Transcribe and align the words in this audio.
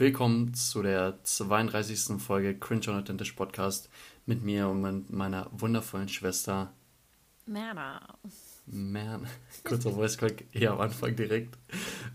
Willkommen 0.00 0.54
zu 0.54 0.82
der 0.82 1.18
32. 1.24 2.18
Folge 2.22 2.58
Cringe 2.58 2.88
Unauthentisch 2.88 3.32
Podcast 3.32 3.90
mit 4.24 4.42
mir 4.42 4.66
und 4.66 5.12
meiner 5.12 5.48
wundervollen 5.52 6.08
Schwester 6.08 6.72
Merna. 7.44 8.00
Man, 8.64 9.26
kurzer 9.64 9.90
Voice 9.90 10.16
Crack 10.16 10.44
hier 10.52 10.72
am 10.72 10.80
Anfang 10.80 11.14
direkt. 11.14 11.58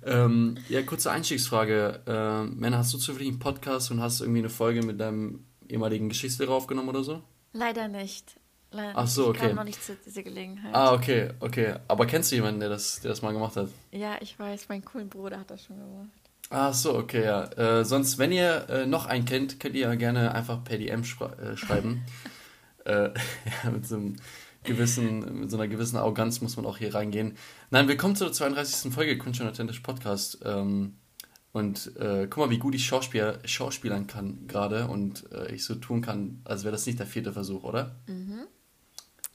Ähm, 0.04 0.58
ja, 0.68 0.82
kurze 0.82 1.12
Einstiegsfrage. 1.12 2.02
Äh, 2.08 2.46
Männer, 2.46 2.80
hast 2.80 2.92
du 2.92 2.98
zufällig 2.98 3.28
einen 3.28 3.38
Podcast 3.38 3.92
und 3.92 4.02
hast 4.02 4.20
irgendwie 4.20 4.40
eine 4.40 4.50
Folge 4.50 4.84
mit 4.84 5.00
deinem 5.00 5.46
ehemaligen 5.70 6.10
Geschichtslehrer 6.10 6.54
aufgenommen 6.54 6.90
oder 6.90 7.04
so? 7.04 7.22
Leider 7.54 7.88
nicht. 7.88 8.40
Leider 8.72 8.94
Ach 8.96 9.08
so, 9.08 9.28
nicht. 9.28 9.36
Ich 9.36 9.38
okay. 9.42 9.48
kam 9.50 9.58
noch 9.58 9.64
nicht 9.64 9.84
zu 9.84 9.96
dieser 10.04 10.24
Gelegenheit. 10.24 10.74
Ah, 10.74 10.92
okay, 10.92 11.34
okay. 11.40 11.76
Aber 11.88 12.08
kennst 12.08 12.32
du 12.32 12.36
jemanden, 12.36 12.62
der 12.62 12.70
das, 12.70 13.02
der 13.02 13.10
das 13.10 13.22
mal 13.22 13.32
gemacht 13.32 13.56
hat? 13.56 13.70
Ja, 13.92 14.18
ich 14.22 14.40
weiß, 14.40 14.70
mein 14.70 14.84
coolen 14.84 15.08
Bruder 15.08 15.40
hat 15.40 15.52
das 15.52 15.66
schon 15.66 15.78
gemacht. 15.78 16.25
Ach 16.50 16.74
so, 16.74 16.96
okay, 16.96 17.24
ja. 17.24 17.46
Äh, 17.54 17.86
sonst, 17.86 18.18
wenn 18.18 18.32
ihr 18.32 18.70
äh, 18.70 18.86
noch 18.86 19.08
einen 19.08 19.26
kennt, 19.26 19.60
könnt 19.60 19.76
ihr 19.76 19.88
ja 19.88 19.96
gerne 19.96 20.34
einfach 20.34 20.64
per 20.64 20.78
DM 20.78 21.02
äh, 21.02 21.58
schreiben. 21.58 22.04
äh, 22.86 23.10
ja, 23.64 23.72
mit 23.72 23.86
so 23.86 23.96
einem 23.96 24.16
gewissen, 24.64 25.42
mit 25.42 25.52
so 25.52 25.58
einer 25.58 25.68
gewissen 25.68 25.98
Arroganz 25.98 26.42
muss 26.42 26.56
man 26.56 26.66
auch 26.66 26.78
hier 26.78 26.94
reingehen. 26.94 27.36
Nein, 27.72 27.88
willkommen 27.88 28.16
zur 28.16 28.32
32. 28.32 28.94
Folge 28.94 29.18
Kunst 29.18 29.42
und 29.42 29.48
Authentisch 29.48 29.80
Podcast. 29.80 30.40
Ähm, 30.44 30.96
und 31.52 31.96
äh, 31.98 32.28
guck 32.30 32.46
mal, 32.46 32.50
wie 32.50 32.60
gut 32.60 32.76
ich 32.76 32.86
Schauspieler, 32.86 33.40
schauspielern 33.46 34.08
kann 34.08 34.46
gerade 34.48 34.88
und 34.88 35.32
äh, 35.32 35.54
ich 35.54 35.64
so 35.64 35.76
tun 35.76 36.02
kann, 36.02 36.42
als 36.44 36.64
wäre 36.64 36.74
das 36.74 36.86
nicht 36.86 37.00
der 37.00 37.08
vierte 37.08 37.32
Versuch, 37.32 37.64
oder? 37.64 37.96
Mhm. 38.08 38.42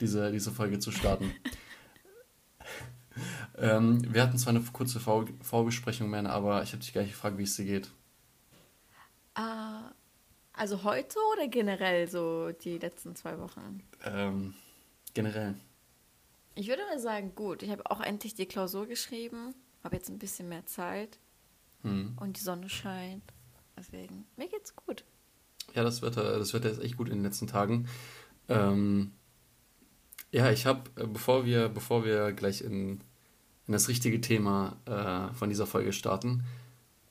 Diese, 0.01 0.31
diese 0.31 0.51
Folge 0.53 0.79
zu 0.79 0.93
starten. 0.93 1.33
ähm, 3.59 4.03
wir 4.13 4.23
hatten 4.23 4.39
zwar 4.39 4.55
eine 4.55 4.63
kurze 4.73 5.01
Vor 5.01 5.27
Vorbesprechung, 5.43 6.11
mehr, 6.11 6.29
aber 6.31 6.63
ich 6.63 6.73
habe 6.73 6.81
dich 6.81 6.93
gar 6.93 7.03
nicht 7.03 7.13
gefragt, 7.13 7.39
wie 7.39 7.45
es 7.45 7.57
dir 7.57 7.65
geht. 7.65 7.91
Äh, 9.37 9.91
also 10.53 10.85
heute 10.85 11.19
oder 11.33 11.49
generell 11.49 12.09
so 12.09 12.51
die 12.53 12.79
letzten 12.79 13.17
zwei 13.17 13.39
Wochen? 13.39 13.83
Ähm, 14.05 14.55
generell. 15.15 15.55
Ich 16.55 16.69
würde 16.69 16.83
mal 16.83 16.99
sagen, 16.99 17.35
gut. 17.35 17.63
Ich 17.63 17.71
habe 17.71 17.91
auch 17.91 18.01
endlich 18.01 18.35
die 18.35 18.47
Klausur 18.47 18.87
geschrieben. 18.87 19.55
Habe 19.83 19.97
jetzt 19.97 20.11
ein 20.11 20.19
bisschen 20.19 20.49
mehr 20.49 20.67
Zeit. 20.67 21.19
Hm. 21.83 22.17
Und 22.21 22.37
die 22.37 22.43
Sonne 22.43 22.69
scheint. 22.69 23.23
Deswegen, 23.77 24.27
mir 24.37 24.49
geht's 24.49 24.77
gut. 24.77 25.05
Ja, 25.75 25.83
das 25.85 26.03
Wetter, 26.03 26.39
das 26.39 26.53
Wetter 26.53 26.71
ist 26.71 26.83
echt 26.83 26.97
gut 26.97 27.09
in 27.09 27.15
den 27.15 27.25
letzten 27.25 27.47
Tagen. 27.47 27.89
Ähm, 28.49 29.13
ja, 30.33 30.51
ich 30.51 30.67
habe, 30.67 30.91
bevor 31.07 31.45
wir, 31.45 31.69
bevor 31.69 32.05
wir 32.05 32.33
gleich 32.33 32.61
in, 32.61 33.01
in 33.71 33.73
das 33.73 33.87
richtige 33.87 34.21
Thema 34.21 34.77
äh, 34.85 35.33
von 35.33 35.49
dieser 35.49 35.65
Folge 35.65 35.93
starten, 35.93 36.43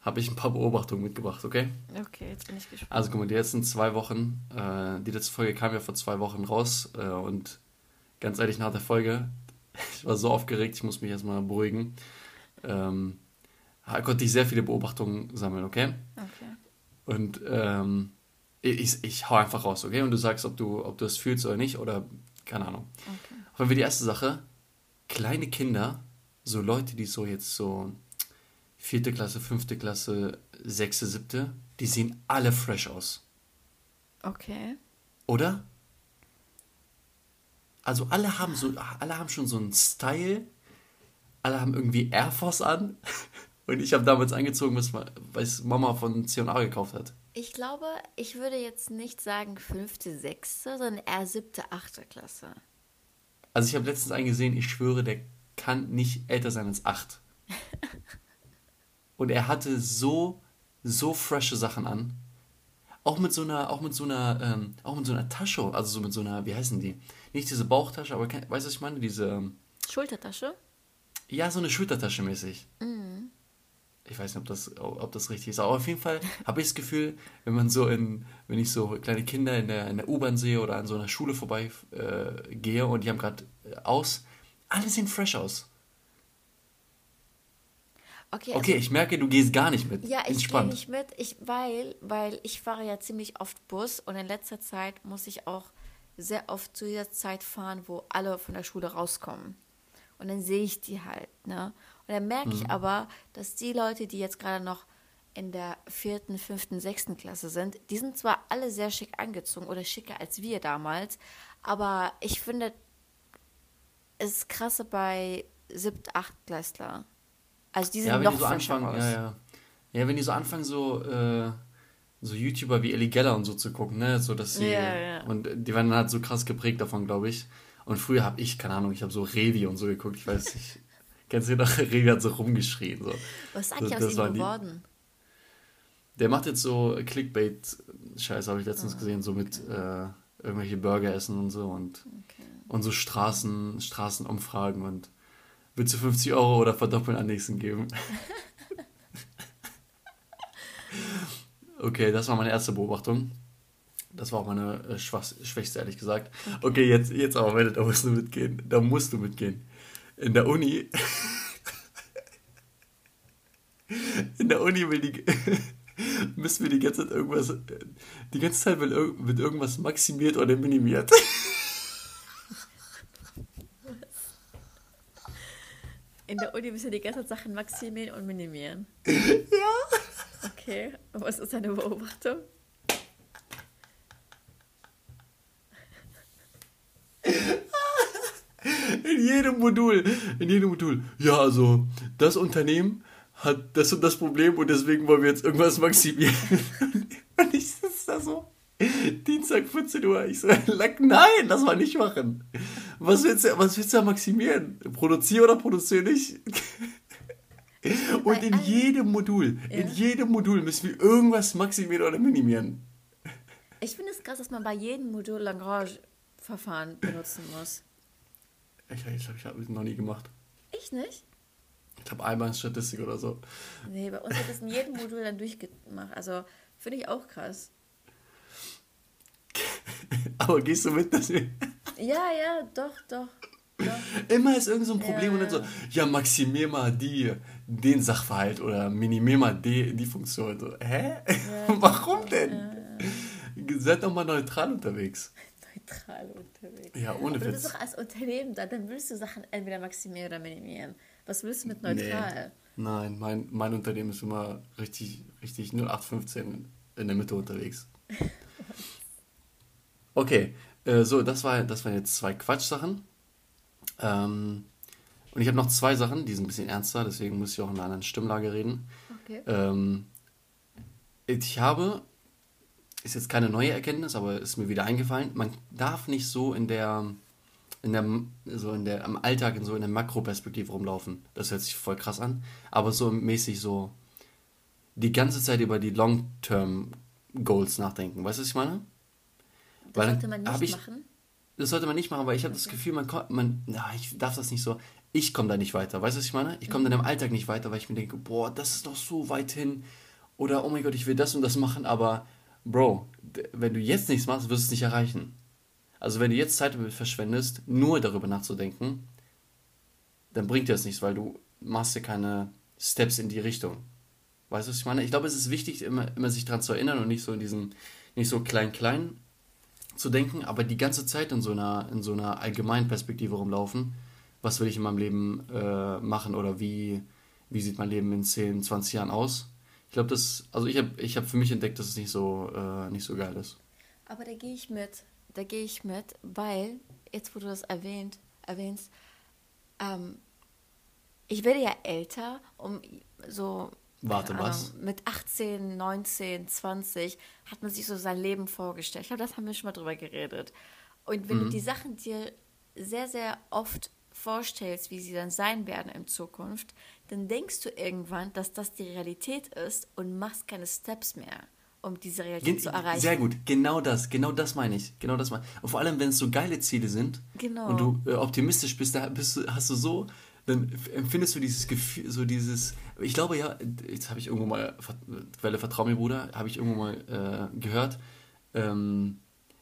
habe 0.01 0.19
ich 0.19 0.29
ein 0.29 0.35
paar 0.35 0.51
Beobachtungen 0.51 1.01
mitgebracht, 1.01 1.45
okay? 1.45 1.69
Okay, 1.97 2.31
jetzt 2.31 2.47
bin 2.47 2.57
ich 2.57 2.69
gespannt. 2.69 2.91
Also 2.91 3.09
guck 3.09 3.21
mal, 3.21 3.27
die 3.27 3.33
letzten 3.33 3.63
zwei 3.63 3.93
Wochen, 3.93 4.41
äh, 4.53 4.99
die 5.01 5.11
letzte 5.11 5.31
Folge 5.31 5.53
kam 5.53 5.71
ja 5.71 5.79
vor 5.79 5.95
zwei 5.95 6.19
Wochen 6.19 6.43
raus 6.43 6.91
äh, 6.97 7.07
und 7.07 7.61
ganz 8.19 8.39
ehrlich, 8.39 8.59
nach 8.59 8.73
der 8.73 8.81
Folge, 8.81 9.29
ich 9.95 10.03
war 10.03 10.17
so 10.17 10.29
aufgeregt, 10.29 10.75
ich 10.75 10.83
muss 10.83 10.99
mich 10.99 11.09
erstmal 11.11 11.41
beruhigen, 11.41 11.95
ähm, 12.65 13.19
konnte 14.03 14.25
ich 14.25 14.31
sehr 14.33 14.45
viele 14.45 14.63
Beobachtungen 14.63 15.33
sammeln, 15.37 15.63
okay? 15.63 15.93
Okay. 16.17 16.55
Und 17.05 17.39
ähm, 17.47 18.11
ich, 18.61 19.01
ich 19.01 19.29
hau 19.29 19.35
einfach 19.35 19.63
raus, 19.63 19.85
okay? 19.85 20.01
Und 20.01 20.11
du 20.11 20.17
sagst, 20.17 20.43
ob 20.43 20.57
du, 20.57 20.83
ob 20.83 20.97
du 20.97 21.05
es 21.05 21.15
fühlst 21.15 21.45
oder 21.45 21.55
nicht, 21.55 21.77
oder 21.77 22.05
keine 22.43 22.67
Ahnung. 22.67 22.85
Okay. 23.05 23.35
Fall 23.53 23.75
die 23.75 23.79
erste 23.79 24.03
Sache, 24.03 24.43
kleine 25.07 25.47
Kinder, 25.47 26.03
so 26.49 26.61
Leute, 26.61 26.95
die 26.95 27.05
so 27.05 27.25
jetzt 27.25 27.55
so 27.55 27.91
vierte 28.77 29.13
Klasse, 29.13 29.39
fünfte 29.39 29.77
Klasse, 29.77 30.39
sechste, 30.63 31.05
siebte, 31.05 31.53
die 31.79 31.85
sehen 31.85 32.23
alle 32.27 32.51
fresh 32.51 32.87
aus. 32.87 33.23
Okay. 34.23 34.75
Oder? 35.27 35.63
Also 37.83 38.07
alle 38.09 38.39
haben 38.39 38.55
so, 38.55 38.73
alle 38.99 39.17
haben 39.17 39.29
schon 39.29 39.47
so 39.47 39.57
einen 39.57 39.73
Style, 39.73 40.45
alle 41.43 41.61
haben 41.61 41.73
irgendwie 41.73 42.09
Air 42.09 42.31
Force 42.31 42.61
an. 42.61 42.97
Und 43.67 43.81
ich 43.81 43.93
habe 43.93 44.03
damals 44.03 44.33
angezogen, 44.33 44.75
was, 44.75 45.63
Mama 45.63 45.93
von 45.93 46.27
C&A 46.27 46.59
gekauft 46.63 46.95
hat. 46.95 47.13
Ich 47.33 47.53
glaube, 47.53 47.85
ich 48.15 48.35
würde 48.35 48.57
jetzt 48.57 48.89
nicht 48.89 49.21
sagen 49.21 49.57
fünfte, 49.57 50.17
sechste, 50.17 50.79
sondern 50.79 51.03
eher 51.05 51.27
siebte, 51.27 51.71
achte 51.71 52.01
Klasse. 52.01 52.51
Also 53.53 53.69
ich 53.69 53.75
habe 53.75 53.85
letztens 53.85 54.11
einen 54.11 54.25
gesehen, 54.25 54.57
ich 54.57 54.67
schwöre, 54.67 55.03
der 55.03 55.19
kann 55.59 55.89
nicht 55.89 56.23
älter 56.29 56.51
sein 56.51 56.67
als 56.67 56.85
acht. 56.85 57.21
Und 59.17 59.29
er 59.29 59.47
hatte 59.47 59.79
so, 59.79 60.41
so 60.83 61.13
frische 61.13 61.57
Sachen 61.57 61.85
an. 61.85 62.13
Auch 63.03 63.19
mit 63.19 63.33
so 63.33 63.41
einer, 63.41 63.69
auch 63.69 63.81
mit 63.81 63.93
so 63.93 64.05
einer, 64.05 64.39
ähm, 64.41 64.75
auch 64.83 64.95
mit 64.95 65.05
so 65.05 65.13
einer 65.13 65.27
Tasche, 65.27 65.63
also 65.73 65.89
so 65.89 65.99
mit 65.99 66.13
so 66.13 66.21
einer, 66.21 66.45
wie 66.45 66.55
heißen 66.55 66.79
die? 66.79 66.99
Nicht 67.33 67.49
diese 67.49 67.65
Bauchtasche, 67.65 68.13
aber 68.13 68.27
weißt 68.27 68.41
du, 68.41 68.49
was 68.49 68.67
ich 68.67 68.81
meine? 68.81 68.99
Diese, 68.99 69.27
ähm, 69.29 69.57
Schultertasche? 69.89 70.55
ja, 71.29 71.51
so 71.51 71.59
eine 71.59 71.69
Schultertasche 71.69 72.23
mäßig. 72.23 72.67
Mhm. 72.79 73.29
Ich 74.09 74.17
weiß 74.17 74.33
nicht, 74.33 74.41
ob 74.41 74.47
das, 74.47 74.75
ob 74.79 75.11
das 75.11 75.29
richtig 75.29 75.49
ist, 75.49 75.59
aber 75.59 75.75
auf 75.75 75.87
jeden 75.87 75.99
Fall 75.99 76.19
habe 76.45 76.61
ich 76.61 76.67
das 76.67 76.73
Gefühl, 76.73 77.15
wenn 77.45 77.53
man 77.53 77.69
so 77.69 77.87
in, 77.87 78.25
wenn 78.47 78.57
ich 78.57 78.71
so 78.71 78.87
kleine 79.01 79.23
Kinder 79.23 79.57
in 79.57 79.67
der, 79.67 79.87
in 79.87 79.97
der 79.97 80.09
U-Bahn 80.09 80.35
sehe 80.35 80.59
oder 80.61 80.77
an 80.77 80.87
so 80.87 80.95
einer 80.95 81.07
Schule 81.07 81.35
vorbei 81.35 81.69
äh, 81.91 82.55
gehe 82.55 82.87
und 82.87 83.03
die 83.03 83.09
haben 83.09 83.19
gerade 83.19 83.43
äh, 83.63 83.75
aus, 83.83 84.25
alle 84.69 84.89
sehen 84.89 85.07
fresh 85.07 85.35
aus. 85.35 85.67
Okay, 88.31 88.53
Okay, 88.55 88.75
ich 88.75 88.91
merke, 88.91 89.17
du 89.17 89.27
gehst 89.27 89.51
gar 89.53 89.71
nicht 89.71 89.89
mit. 89.89 90.05
Ja, 90.05 90.23
ich 90.27 90.47
gehe 90.47 90.63
nicht 90.65 90.87
mit, 90.87 91.07
ich, 91.17 91.35
weil, 91.39 91.95
weil 91.99 92.39
ich 92.43 92.61
fahre 92.61 92.85
ja 92.85 92.99
ziemlich 92.99 93.39
oft 93.41 93.67
Bus 93.67 93.99
und 93.99 94.15
in 94.15 94.27
letzter 94.27 94.59
Zeit 94.59 95.03
muss 95.03 95.25
ich 95.25 95.47
auch 95.47 95.65
sehr 96.15 96.43
oft 96.47 96.77
zu 96.77 96.85
dieser 96.85 97.09
Zeit 97.11 97.41
fahren, 97.43 97.83
wo 97.87 98.03
alle 98.09 98.37
von 98.37 98.53
der 98.53 98.63
Schule 98.63 98.91
rauskommen. 98.93 99.57
Und 100.19 100.27
dann 100.27 100.41
sehe 100.43 100.63
ich 100.63 100.81
die 100.81 101.01
halt, 101.01 101.29
ne? 101.47 101.73
Und 102.07 102.13
dann 102.13 102.27
merke 102.27 102.49
Mhm. 102.49 102.55
ich 102.55 102.69
aber, 102.69 103.07
dass 103.33 103.55
die 103.55 103.73
Leute, 103.73 104.05
die 104.05 104.19
jetzt 104.19 104.37
gerade 104.37 104.63
noch 104.63 104.85
in 105.33 105.51
der 105.51 105.77
vierten, 105.87 106.37
fünften, 106.37 106.79
sechsten 106.79 107.17
Klasse 107.17 107.49
sind, 107.49 107.79
die 107.89 107.97
sind 107.97 108.17
zwar 108.17 108.43
alle 108.49 108.69
sehr 108.69 108.91
schick 108.91 109.13
angezogen 109.17 109.67
oder 109.67 109.83
schicker 109.83 110.19
als 110.19 110.41
wir 110.41 110.59
damals, 110.59 111.17
aber 111.63 112.11
ich 112.19 112.41
finde, 112.41 112.73
ist 114.19 114.49
krasse 114.49 114.85
bei 114.85 115.45
siebt, 115.73 116.13
acht 116.15 116.33
Klässler. 116.45 117.05
Also 117.71 117.91
die 117.91 118.01
sind 118.01 118.09
Ja, 118.09 118.17
noch 118.19 118.31
die 118.33 118.37
so 118.39 118.45
anfangen, 118.45 118.95
ja, 118.97 119.11
ja. 119.11 119.35
Ja, 119.93 120.07
wenn 120.07 120.15
die 120.15 120.23
so 120.23 120.31
anfangen, 120.31 120.63
so, 120.63 121.03
äh, 121.03 121.51
so 122.21 122.35
YouTuber 122.35 122.81
wie 122.83 122.93
Ellie 122.93 123.09
Geller 123.09 123.35
und 123.35 123.45
so 123.45 123.53
zu 123.53 123.71
gucken, 123.71 123.97
ne? 123.97 124.19
So, 124.19 124.35
dass 124.35 124.55
sie. 124.55 124.67
Ja, 124.71 124.95
ja. 124.95 125.23
Und 125.23 125.47
die 125.55 125.73
werden 125.73 125.93
halt 125.93 126.09
so 126.09 126.19
krass 126.19 126.45
geprägt 126.45 126.81
davon, 126.81 127.05
glaube 127.05 127.29
ich. 127.29 127.47
Und 127.85 127.97
früher 127.97 128.23
habe 128.23 128.39
ich, 128.41 128.57
keine 128.59 128.75
Ahnung, 128.75 128.91
ich 128.91 129.01
habe 129.01 129.11
so 129.11 129.23
Revi 129.23 129.65
und 129.65 129.77
so 129.77 129.85
geguckt, 129.87 130.15
ich 130.17 130.27
weiß 130.27 130.53
nicht. 130.55 130.79
Kennst 131.29 131.49
du 131.49 131.55
noch? 131.55 131.77
Revi 131.77 132.05
hat 132.07 132.21
so 132.21 132.29
rumgeschrien. 132.29 133.03
So. 133.03 133.13
Was 133.53 133.67
ist 133.67 133.73
eigentlich 133.73 133.91
das 133.93 134.03
aus 134.03 134.11
ihm 134.13 134.17
waren 134.17 134.33
die- 134.33 134.39
geworden? 134.39 134.83
Der 136.15 136.27
macht 136.29 136.45
jetzt 136.47 136.61
so 136.61 136.97
Clickbait-Scheiß, 137.05 138.47
habe 138.49 138.59
ich 138.59 138.65
letztens 138.65 138.97
gesehen, 138.97 139.21
so 139.21 139.33
mit 139.33 139.57
äh, 139.69 140.07
irgendwelche 140.43 140.75
Burger 140.77 141.13
essen 141.13 141.39
und 141.39 141.49
so 141.49 141.69
und, 141.69 142.05
Okay. 142.25 142.43
Und 142.69 142.83
so 142.83 142.91
Straßen, 142.91 143.81
Straßenumfragen 143.81 144.83
und 144.83 145.09
willst 145.75 145.93
du 145.93 145.97
50 145.97 146.33
Euro 146.33 146.59
oder 146.61 146.73
verdoppeln 146.73 147.17
an 147.17 147.25
nächsten 147.25 147.59
geben? 147.59 147.87
okay, 151.79 152.11
das 152.11 152.29
war 152.29 152.37
meine 152.37 152.51
erste 152.51 152.71
Beobachtung. 152.71 153.31
Das 154.11 154.31
war 154.31 154.39
auch 154.39 154.47
meine 154.47 154.83
äh, 154.87 154.97
schwächste, 154.97 155.79
ehrlich 155.79 155.97
gesagt. 155.97 156.31
Okay, 156.61 156.87
jetzt, 156.87 157.11
jetzt 157.11 157.35
aber, 157.35 157.53
Mette, 157.53 157.71
da 157.73 157.83
musst 157.83 158.05
du 158.05 158.09
mitgehen. 158.09 158.61
Da 158.67 158.81
musst 158.81 159.13
du 159.13 159.17
mitgehen. 159.17 159.65
In 160.17 160.33
der 160.33 160.47
Uni. 160.47 160.89
In 164.37 164.49
der 164.49 164.61
Uni 164.61 164.89
will 164.89 164.99
die. 164.99 165.25
müssen 166.35 166.63
wir 166.63 166.69
die 166.69 166.79
ganze 166.79 167.03
Zeit 167.03 167.11
irgendwas. 167.15 167.53
Die 168.33 168.39
ganze 168.39 168.59
Zeit 168.59 168.79
wird 168.79 169.39
irgendwas 169.39 169.77
maximiert 169.79 170.37
oder 170.37 170.55
minimiert. 170.55 171.11
In 176.29 176.37
der 176.37 176.53
Uni 176.53 176.69
müssen 176.69 176.85
wir 176.85 176.91
die 176.91 177.01
ganzen 177.01 177.25
Sachen 177.25 177.55
maximieren 177.55 178.15
und 178.15 178.27
minimieren. 178.27 178.85
ja. 179.07 180.51
Okay, 180.51 180.93
und 181.11 181.21
was 181.21 181.39
ist 181.39 181.51
deine 181.51 181.69
Beobachtung? 181.69 182.37
In 189.03 189.25
jedem 189.25 189.57
Modul. 189.57 190.03
In 190.37 190.49
jedem 190.49 190.69
Modul. 190.69 191.01
Ja, 191.17 191.39
also, 191.39 191.87
das 192.19 192.37
Unternehmen 192.37 193.03
hat 193.33 193.75
das 193.75 193.91
und 193.93 194.03
das 194.03 194.17
Problem 194.17 194.55
und 194.59 194.69
deswegen 194.69 195.07
wollen 195.07 195.23
wir 195.23 195.29
jetzt 195.29 195.43
irgendwas 195.43 195.79
maximieren. 195.79 196.35
Und 197.37 197.53
ich 197.53 197.71
sitze 197.71 198.07
da 198.07 198.19
so. 198.19 198.48
Dienstag 199.27 199.67
14 199.67 200.05
Uhr. 200.05 200.25
Ich 200.25 200.39
so, 200.39 200.47
nein, 200.99 201.47
das 201.47 201.61
mal 201.63 201.75
nicht 201.75 201.97
machen. 201.97 202.43
Was 202.99 203.23
willst 203.23 203.45
du, 203.45 203.57
was 203.57 203.77
willst 203.77 203.93
du 203.93 203.97
da 203.97 204.03
maximieren? 204.03 204.79
Produziere 204.79 205.43
oder 205.43 205.55
produziere 205.57 206.03
nicht? 206.03 206.39
Und 208.23 208.43
in 208.43 208.59
jedem 208.59 209.11
Modul, 209.11 209.57
ja. 209.69 209.77
in 209.77 209.87
jedem 209.89 210.29
Modul 210.29 210.61
müssen 210.61 210.89
wir 210.89 210.99
irgendwas 210.99 211.55
maximieren 211.55 212.07
oder 212.07 212.19
minimieren. 212.19 212.85
Ich 213.79 213.95
finde 213.95 214.11
es 214.11 214.21
krass, 214.21 214.37
dass 214.37 214.49
man 214.49 214.63
bei 214.63 214.73
jedem 214.73 215.11
Modul 215.11 215.39
Lagrange-Verfahren 215.39 216.99
benutzen 216.99 217.43
muss. 217.57 217.83
Ich, 218.89 218.97
ich 218.97 219.23
glaube, 219.23 219.37
ich 219.37 219.45
habe 219.45 219.61
es 219.61 219.69
noch 219.69 219.83
nie 219.83 219.95
gemacht. 219.95 220.29
Ich 220.77 220.91
nicht? 220.91 221.23
Ich 221.99 222.03
glaube, 222.05 222.25
einmal 222.25 222.49
in 222.49 222.53
Statistik 222.53 222.99
oder 222.99 223.17
so. 223.17 223.39
Nee, 223.89 224.09
bei 224.09 224.19
uns 224.19 224.35
wird 224.35 224.49
das 224.49 224.59
in 224.59 224.67
jedem 224.67 224.93
Modul 224.93 225.23
dann 225.23 225.37
durchgemacht. 225.37 226.15
Also, 226.15 226.43
finde 226.77 226.97
ich 226.97 227.07
auch 227.07 227.27
krass. 227.27 227.71
Aber 230.37 230.61
gehst 230.61 230.85
du 230.85 230.91
mit, 230.91 231.13
dass 231.13 231.29
wir. 231.29 231.41
Ja, 231.97 232.31
ja, 232.31 232.69
doch, 232.73 232.93
doch. 233.07 233.27
doch. 233.77 234.27
Immer 234.27 234.57
ist 234.57 234.67
irgend 234.67 234.85
so 234.85 234.93
ein 234.93 234.99
Problem 234.99 235.31
ja, 235.31 235.31
und 235.31 235.39
dann 235.39 235.49
so, 235.49 235.61
ja, 235.91 236.05
maximier 236.05 236.67
mal 236.67 236.91
die, 236.91 237.33
den 237.65 238.01
Sachverhalt 238.01 238.59
oder 238.61 238.89
minimier 238.89 239.37
mal 239.37 239.53
die, 239.53 239.95
die 239.95 240.05
Funktion. 240.05 240.59
So, 240.59 240.75
hä? 240.79 241.17
Ja, 241.27 241.35
Warum 241.81 242.25
denn? 242.27 242.51
Ja, 243.55 243.79
Seid 243.79 244.03
doch 244.03 244.13
mal 244.13 244.25
neutral 244.25 244.73
unterwegs. 244.73 245.33
Neutral 245.75 246.27
unterwegs. 246.27 246.99
Ja, 246.99 247.15
ohne 247.15 247.35
Aber 247.35 247.45
Witz. 247.45 247.45
Du 247.45 247.51
bist 247.51 247.65
doch 247.65 247.79
als 247.79 247.95
Unternehmen 247.95 248.53
da, 248.53 248.65
dann 248.65 248.89
willst 248.89 249.11
du 249.11 249.17
Sachen 249.17 249.43
entweder 249.51 249.79
maximieren 249.79 250.27
oder 250.27 250.39
minimieren. 250.39 250.95
Was 251.25 251.43
willst 251.43 251.63
du 251.63 251.69
mit 251.69 251.81
neutral? 251.81 252.51
Nee. 252.75 252.83
Nein, 252.83 253.19
mein, 253.19 253.47
mein 253.51 253.73
Unternehmen 253.73 254.11
ist 254.11 254.23
immer 254.23 254.61
richtig, 254.77 255.25
richtig 255.41 255.73
0815 255.73 256.71
in 256.95 257.07
der 257.07 257.15
Mitte 257.15 257.35
unterwegs. 257.35 257.89
Okay, 260.13 260.55
äh, 260.85 261.03
so, 261.03 261.21
das, 261.21 261.43
war, 261.43 261.63
das 261.63 261.85
waren 261.85 261.93
jetzt 261.93 262.15
zwei 262.15 262.33
Quatschsachen. 262.33 263.03
Ähm, 263.99 264.65
und 265.31 265.41
ich 265.41 265.47
habe 265.47 265.57
noch 265.57 265.67
zwei 265.67 265.95
Sachen, 265.95 266.25
die 266.25 266.33
sind 266.33 266.45
ein 266.45 266.47
bisschen 266.47 266.69
ernster, 266.69 267.03
deswegen 267.03 267.37
muss 267.37 267.53
ich 267.53 267.61
auch 267.61 267.69
in 267.69 267.75
einer 267.75 267.83
anderen 267.83 268.01
Stimmlage 268.01 268.51
reden. 268.51 268.87
Okay. 269.23 269.41
Ähm, 269.45 270.07
ich 271.27 271.59
habe, 271.59 272.01
ist 273.03 273.15
jetzt 273.15 273.29
keine 273.29 273.49
neue 273.49 273.71
Erkenntnis, 273.71 274.15
aber 274.15 274.41
ist 274.41 274.57
mir 274.57 274.69
wieder 274.69 274.85
eingefallen, 274.85 275.31
man 275.35 275.51
darf 275.69 276.07
nicht 276.07 276.27
so 276.27 276.53
in 276.53 276.67
der, 276.67 277.05
in 277.83 277.93
der, 277.93 278.03
so 278.45 278.73
in 278.73 278.85
der, 278.85 279.05
am 279.05 279.17
Alltag 279.17 279.55
in 279.55 279.63
so 279.63 279.75
in 279.75 279.81
der 279.81 279.89
Makroperspektive 279.89 280.71
rumlaufen. 280.71 281.23
Das 281.35 281.51
hört 281.51 281.61
sich 281.61 281.75
voll 281.75 281.95
krass 281.95 282.19
an, 282.19 282.43
aber 282.71 282.91
so 282.91 283.11
mäßig 283.11 283.59
so 283.59 283.91
die 284.95 285.11
ganze 285.11 285.41
Zeit 285.41 285.61
über 285.61 285.77
die 285.79 285.91
Long-Term 285.91 286.91
Goals 287.43 287.77
nachdenken. 287.77 288.23
Weißt 288.23 288.39
du, 288.39 288.41
was 288.41 288.49
ich 288.49 288.55
meine? 288.55 288.81
Das 289.93 290.05
sollte 290.05 290.27
man 290.27 290.43
nicht 290.43 290.61
ich, 290.61 290.71
machen. 290.71 291.05
Das 291.57 291.69
sollte 291.69 291.85
man 291.87 291.95
nicht 291.95 292.09
machen, 292.09 292.25
weil 292.25 292.37
ich 292.37 292.45
habe 292.45 292.53
okay. 292.53 292.63
das 292.63 292.71
Gefühl, 292.71 292.93
man, 292.93 293.07
man, 293.29 293.63
na, 293.65 293.91
ich 293.95 294.17
darf 294.17 294.35
das 294.35 294.49
nicht 294.49 294.63
so, 294.63 294.79
ich 295.11 295.33
komme 295.33 295.49
da 295.49 295.57
nicht 295.57 295.73
weiter. 295.73 296.01
Weißt 296.01 296.15
du, 296.15 296.19
was 296.19 296.25
ich 296.25 296.33
meine? 296.33 296.57
Ich 296.61 296.69
komme 296.69 296.85
mhm. 296.85 296.91
dann 296.91 296.99
im 296.99 297.05
Alltag 297.05 297.31
nicht 297.31 297.47
weiter, 297.47 297.71
weil 297.71 297.79
ich 297.79 297.89
mir 297.89 297.95
denke, 297.95 298.17
boah, 298.17 298.49
das 298.49 298.75
ist 298.75 298.85
doch 298.85 298.95
so 298.95 299.29
weit 299.29 299.51
hin. 299.51 299.83
Oder, 300.37 300.63
oh 300.63 300.69
mein 300.69 300.83
Gott, 300.83 300.95
ich 300.95 301.05
will 301.05 301.15
das 301.15 301.35
und 301.35 301.41
das 301.41 301.57
machen, 301.57 301.85
aber, 301.85 302.25
Bro, 302.63 303.09
wenn 303.51 303.73
du 303.73 303.79
jetzt 303.79 304.09
nichts 304.09 304.27
machst, 304.27 304.49
wirst 304.49 304.63
du 304.63 304.65
es 304.65 304.71
nicht 304.71 304.83
erreichen. 304.83 305.35
Also, 305.99 306.19
wenn 306.19 306.31
du 306.31 306.37
jetzt 306.37 306.55
Zeit 306.55 306.75
damit 306.75 306.93
verschwendest, 306.93 307.63
nur 307.67 307.99
darüber 307.99 308.27
nachzudenken, 308.27 309.07
dann 310.33 310.47
bringt 310.47 310.69
dir 310.69 310.73
das 310.73 310.85
nichts, 310.85 311.01
weil 311.01 311.13
du 311.13 311.39
machst 311.59 311.95
ja 311.95 312.01
keine 312.01 312.53
Steps 312.77 313.19
in 313.19 313.27
die 313.27 313.39
Richtung. 313.39 313.77
Weißt 314.49 314.67
du, 314.67 314.71
was 314.71 314.77
ich 314.77 314.85
meine? 314.85 315.03
Ich 315.03 315.11
glaube, 315.11 315.27
es 315.27 315.35
ist 315.35 315.49
wichtig, 315.49 315.81
immer, 315.81 316.15
immer 316.15 316.29
sich 316.29 316.45
daran 316.45 316.61
zu 316.61 316.73
erinnern 316.73 316.99
und 316.99 317.07
nicht 317.07 317.23
so 317.23 317.33
in 317.33 317.39
diesem, 317.39 317.71
nicht 318.15 318.29
so 318.29 318.39
klein-klein 318.39 319.17
zu 319.99 320.09
denken, 320.09 320.45
aber 320.45 320.63
die 320.63 320.77
ganze 320.77 321.05
Zeit 321.05 321.31
in 321.31 321.41
so 321.41 321.51
einer, 321.51 321.89
in 321.91 322.01
so 322.01 322.13
einer 322.13 322.41
allgemeinen 322.41 322.87
Perspektive 322.87 323.35
rumlaufen. 323.35 323.93
Was 324.41 324.59
will 324.59 324.67
ich 324.67 324.77
in 324.77 324.83
meinem 324.83 324.97
Leben 324.97 325.45
äh, 325.53 325.99
machen 325.99 326.33
oder 326.33 326.59
wie, 326.59 327.03
wie 327.49 327.61
sieht 327.61 327.77
mein 327.77 327.89
Leben 327.89 328.13
in 328.13 328.23
10, 328.23 328.63
20 328.63 328.93
Jahren 328.93 329.11
aus? 329.11 329.49
Ich 329.89 329.93
glaube, 329.93 330.09
das, 330.09 330.47
also 330.53 330.67
ich 330.67 330.77
habe 330.77 330.89
ich 330.97 331.17
hab 331.17 331.27
für 331.27 331.35
mich 331.35 331.51
entdeckt, 331.51 331.77
dass 331.79 331.87
es 331.87 331.97
nicht 331.97 332.09
so, 332.09 332.49
äh, 332.55 332.89
nicht 332.89 333.03
so 333.03 333.15
geil 333.15 333.35
ist. 333.35 333.57
Aber 334.05 334.23
da 334.23 334.33
gehe 334.33 334.53
ich 334.53 334.69
mit, 334.69 335.03
da 335.33 335.43
gehe 335.43 335.63
ich 335.63 335.83
mit, 335.83 336.15
weil, 336.21 336.79
jetzt 337.11 337.35
wo 337.35 337.39
du 337.39 337.47
das 337.47 337.63
erwähnt, 337.63 338.17
erwähnst, 338.43 338.89
ähm, 339.79 340.15
ich 341.27 341.43
werde 341.43 341.61
ja 341.61 341.75
älter, 341.83 342.39
um 342.57 342.81
so 343.27 343.71
Warte, 344.01 344.33
Ahnung, 344.33 344.45
was? 344.45 344.73
Mit 344.75 345.01
18, 345.05 345.75
19, 345.75 346.47
20 346.47 347.17
hat 347.45 347.61
man 347.61 347.71
sich 347.71 347.85
so 347.85 347.97
sein 347.97 348.17
Leben 348.17 348.47
vorgestellt. 348.47 349.03
Ich 349.03 349.09
glaube, 349.09 349.21
das 349.21 349.35
haben 349.35 349.45
wir 349.45 349.53
schon 349.53 349.67
mal 349.67 349.73
drüber 349.73 349.95
geredet. 349.95 350.53
Und 351.05 351.27
wenn 351.27 351.37
mhm. 351.37 351.43
du 351.45 351.49
die 351.49 351.59
Sachen 351.59 351.97
dir 351.97 352.31
sehr, 352.75 353.07
sehr 353.07 353.37
oft 353.49 353.91
vorstellst, 354.11 354.91
wie 354.91 354.99
sie 354.99 355.13
dann 355.13 355.31
sein 355.31 355.67
werden 355.67 355.91
in 355.91 356.07
Zukunft, 356.07 356.73
dann 357.07 357.27
denkst 357.27 357.61
du 357.61 357.69
irgendwann, 357.69 358.31
dass 358.33 358.53
das 358.53 358.73
die 358.73 358.83
Realität 358.83 359.47
ist 359.49 359.87
und 359.95 360.17
machst 360.17 360.47
keine 360.47 360.67
Steps 360.67 361.15
mehr, 361.15 361.43
um 361.81 361.99
diese 361.99 362.23
Realität 362.23 362.55
Gen 362.55 362.59
zu 362.59 362.69
erreichen. 362.69 363.01
Sehr 363.01 363.17
gut, 363.17 363.37
genau 363.45 363.81
das, 363.81 364.09
genau 364.09 364.31
das 364.31 364.55
meine 364.55 364.75
ich. 364.75 364.97
Genau 364.99 365.17
das 365.17 365.31
meine 365.31 365.43
Und 365.61 365.69
vor 365.69 365.79
allem, 365.79 365.99
wenn 365.99 366.09
es 366.09 366.17
so 366.17 366.29
geile 366.29 366.59
Ziele 366.59 366.87
sind 366.87 367.21
genau. 367.37 367.69
und 367.69 367.79
du 367.79 367.99
äh, 368.05 368.15
optimistisch 368.15 368.77
bist, 368.77 368.95
da 368.95 369.07
bist 369.09 369.37
du, 369.37 369.47
hast 369.47 369.69
du 369.69 369.75
so 369.75 370.07
dann 370.49 370.71
empfindest 370.95 371.35
du 371.35 371.39
dieses 371.39 371.67
Gefühl, 371.67 372.09
so 372.11 372.25
dieses, 372.25 372.73
ich 372.99 373.13
glaube 373.13 373.37
ja, 373.37 373.57
jetzt 373.87 374.09
habe 374.09 374.19
ich 374.19 374.27
irgendwo 374.27 374.45
mal, 374.45 374.75
Quelle 375.39 375.57
Vertrau 375.57 375.85
mir 375.85 375.95
Bruder, 375.95 376.29
habe 376.33 376.47
ich 376.47 376.57
irgendwo 376.57 376.77
mal 376.77 377.49
äh, 377.53 377.59
gehört, 377.59 377.99
ähm, 378.53 379.19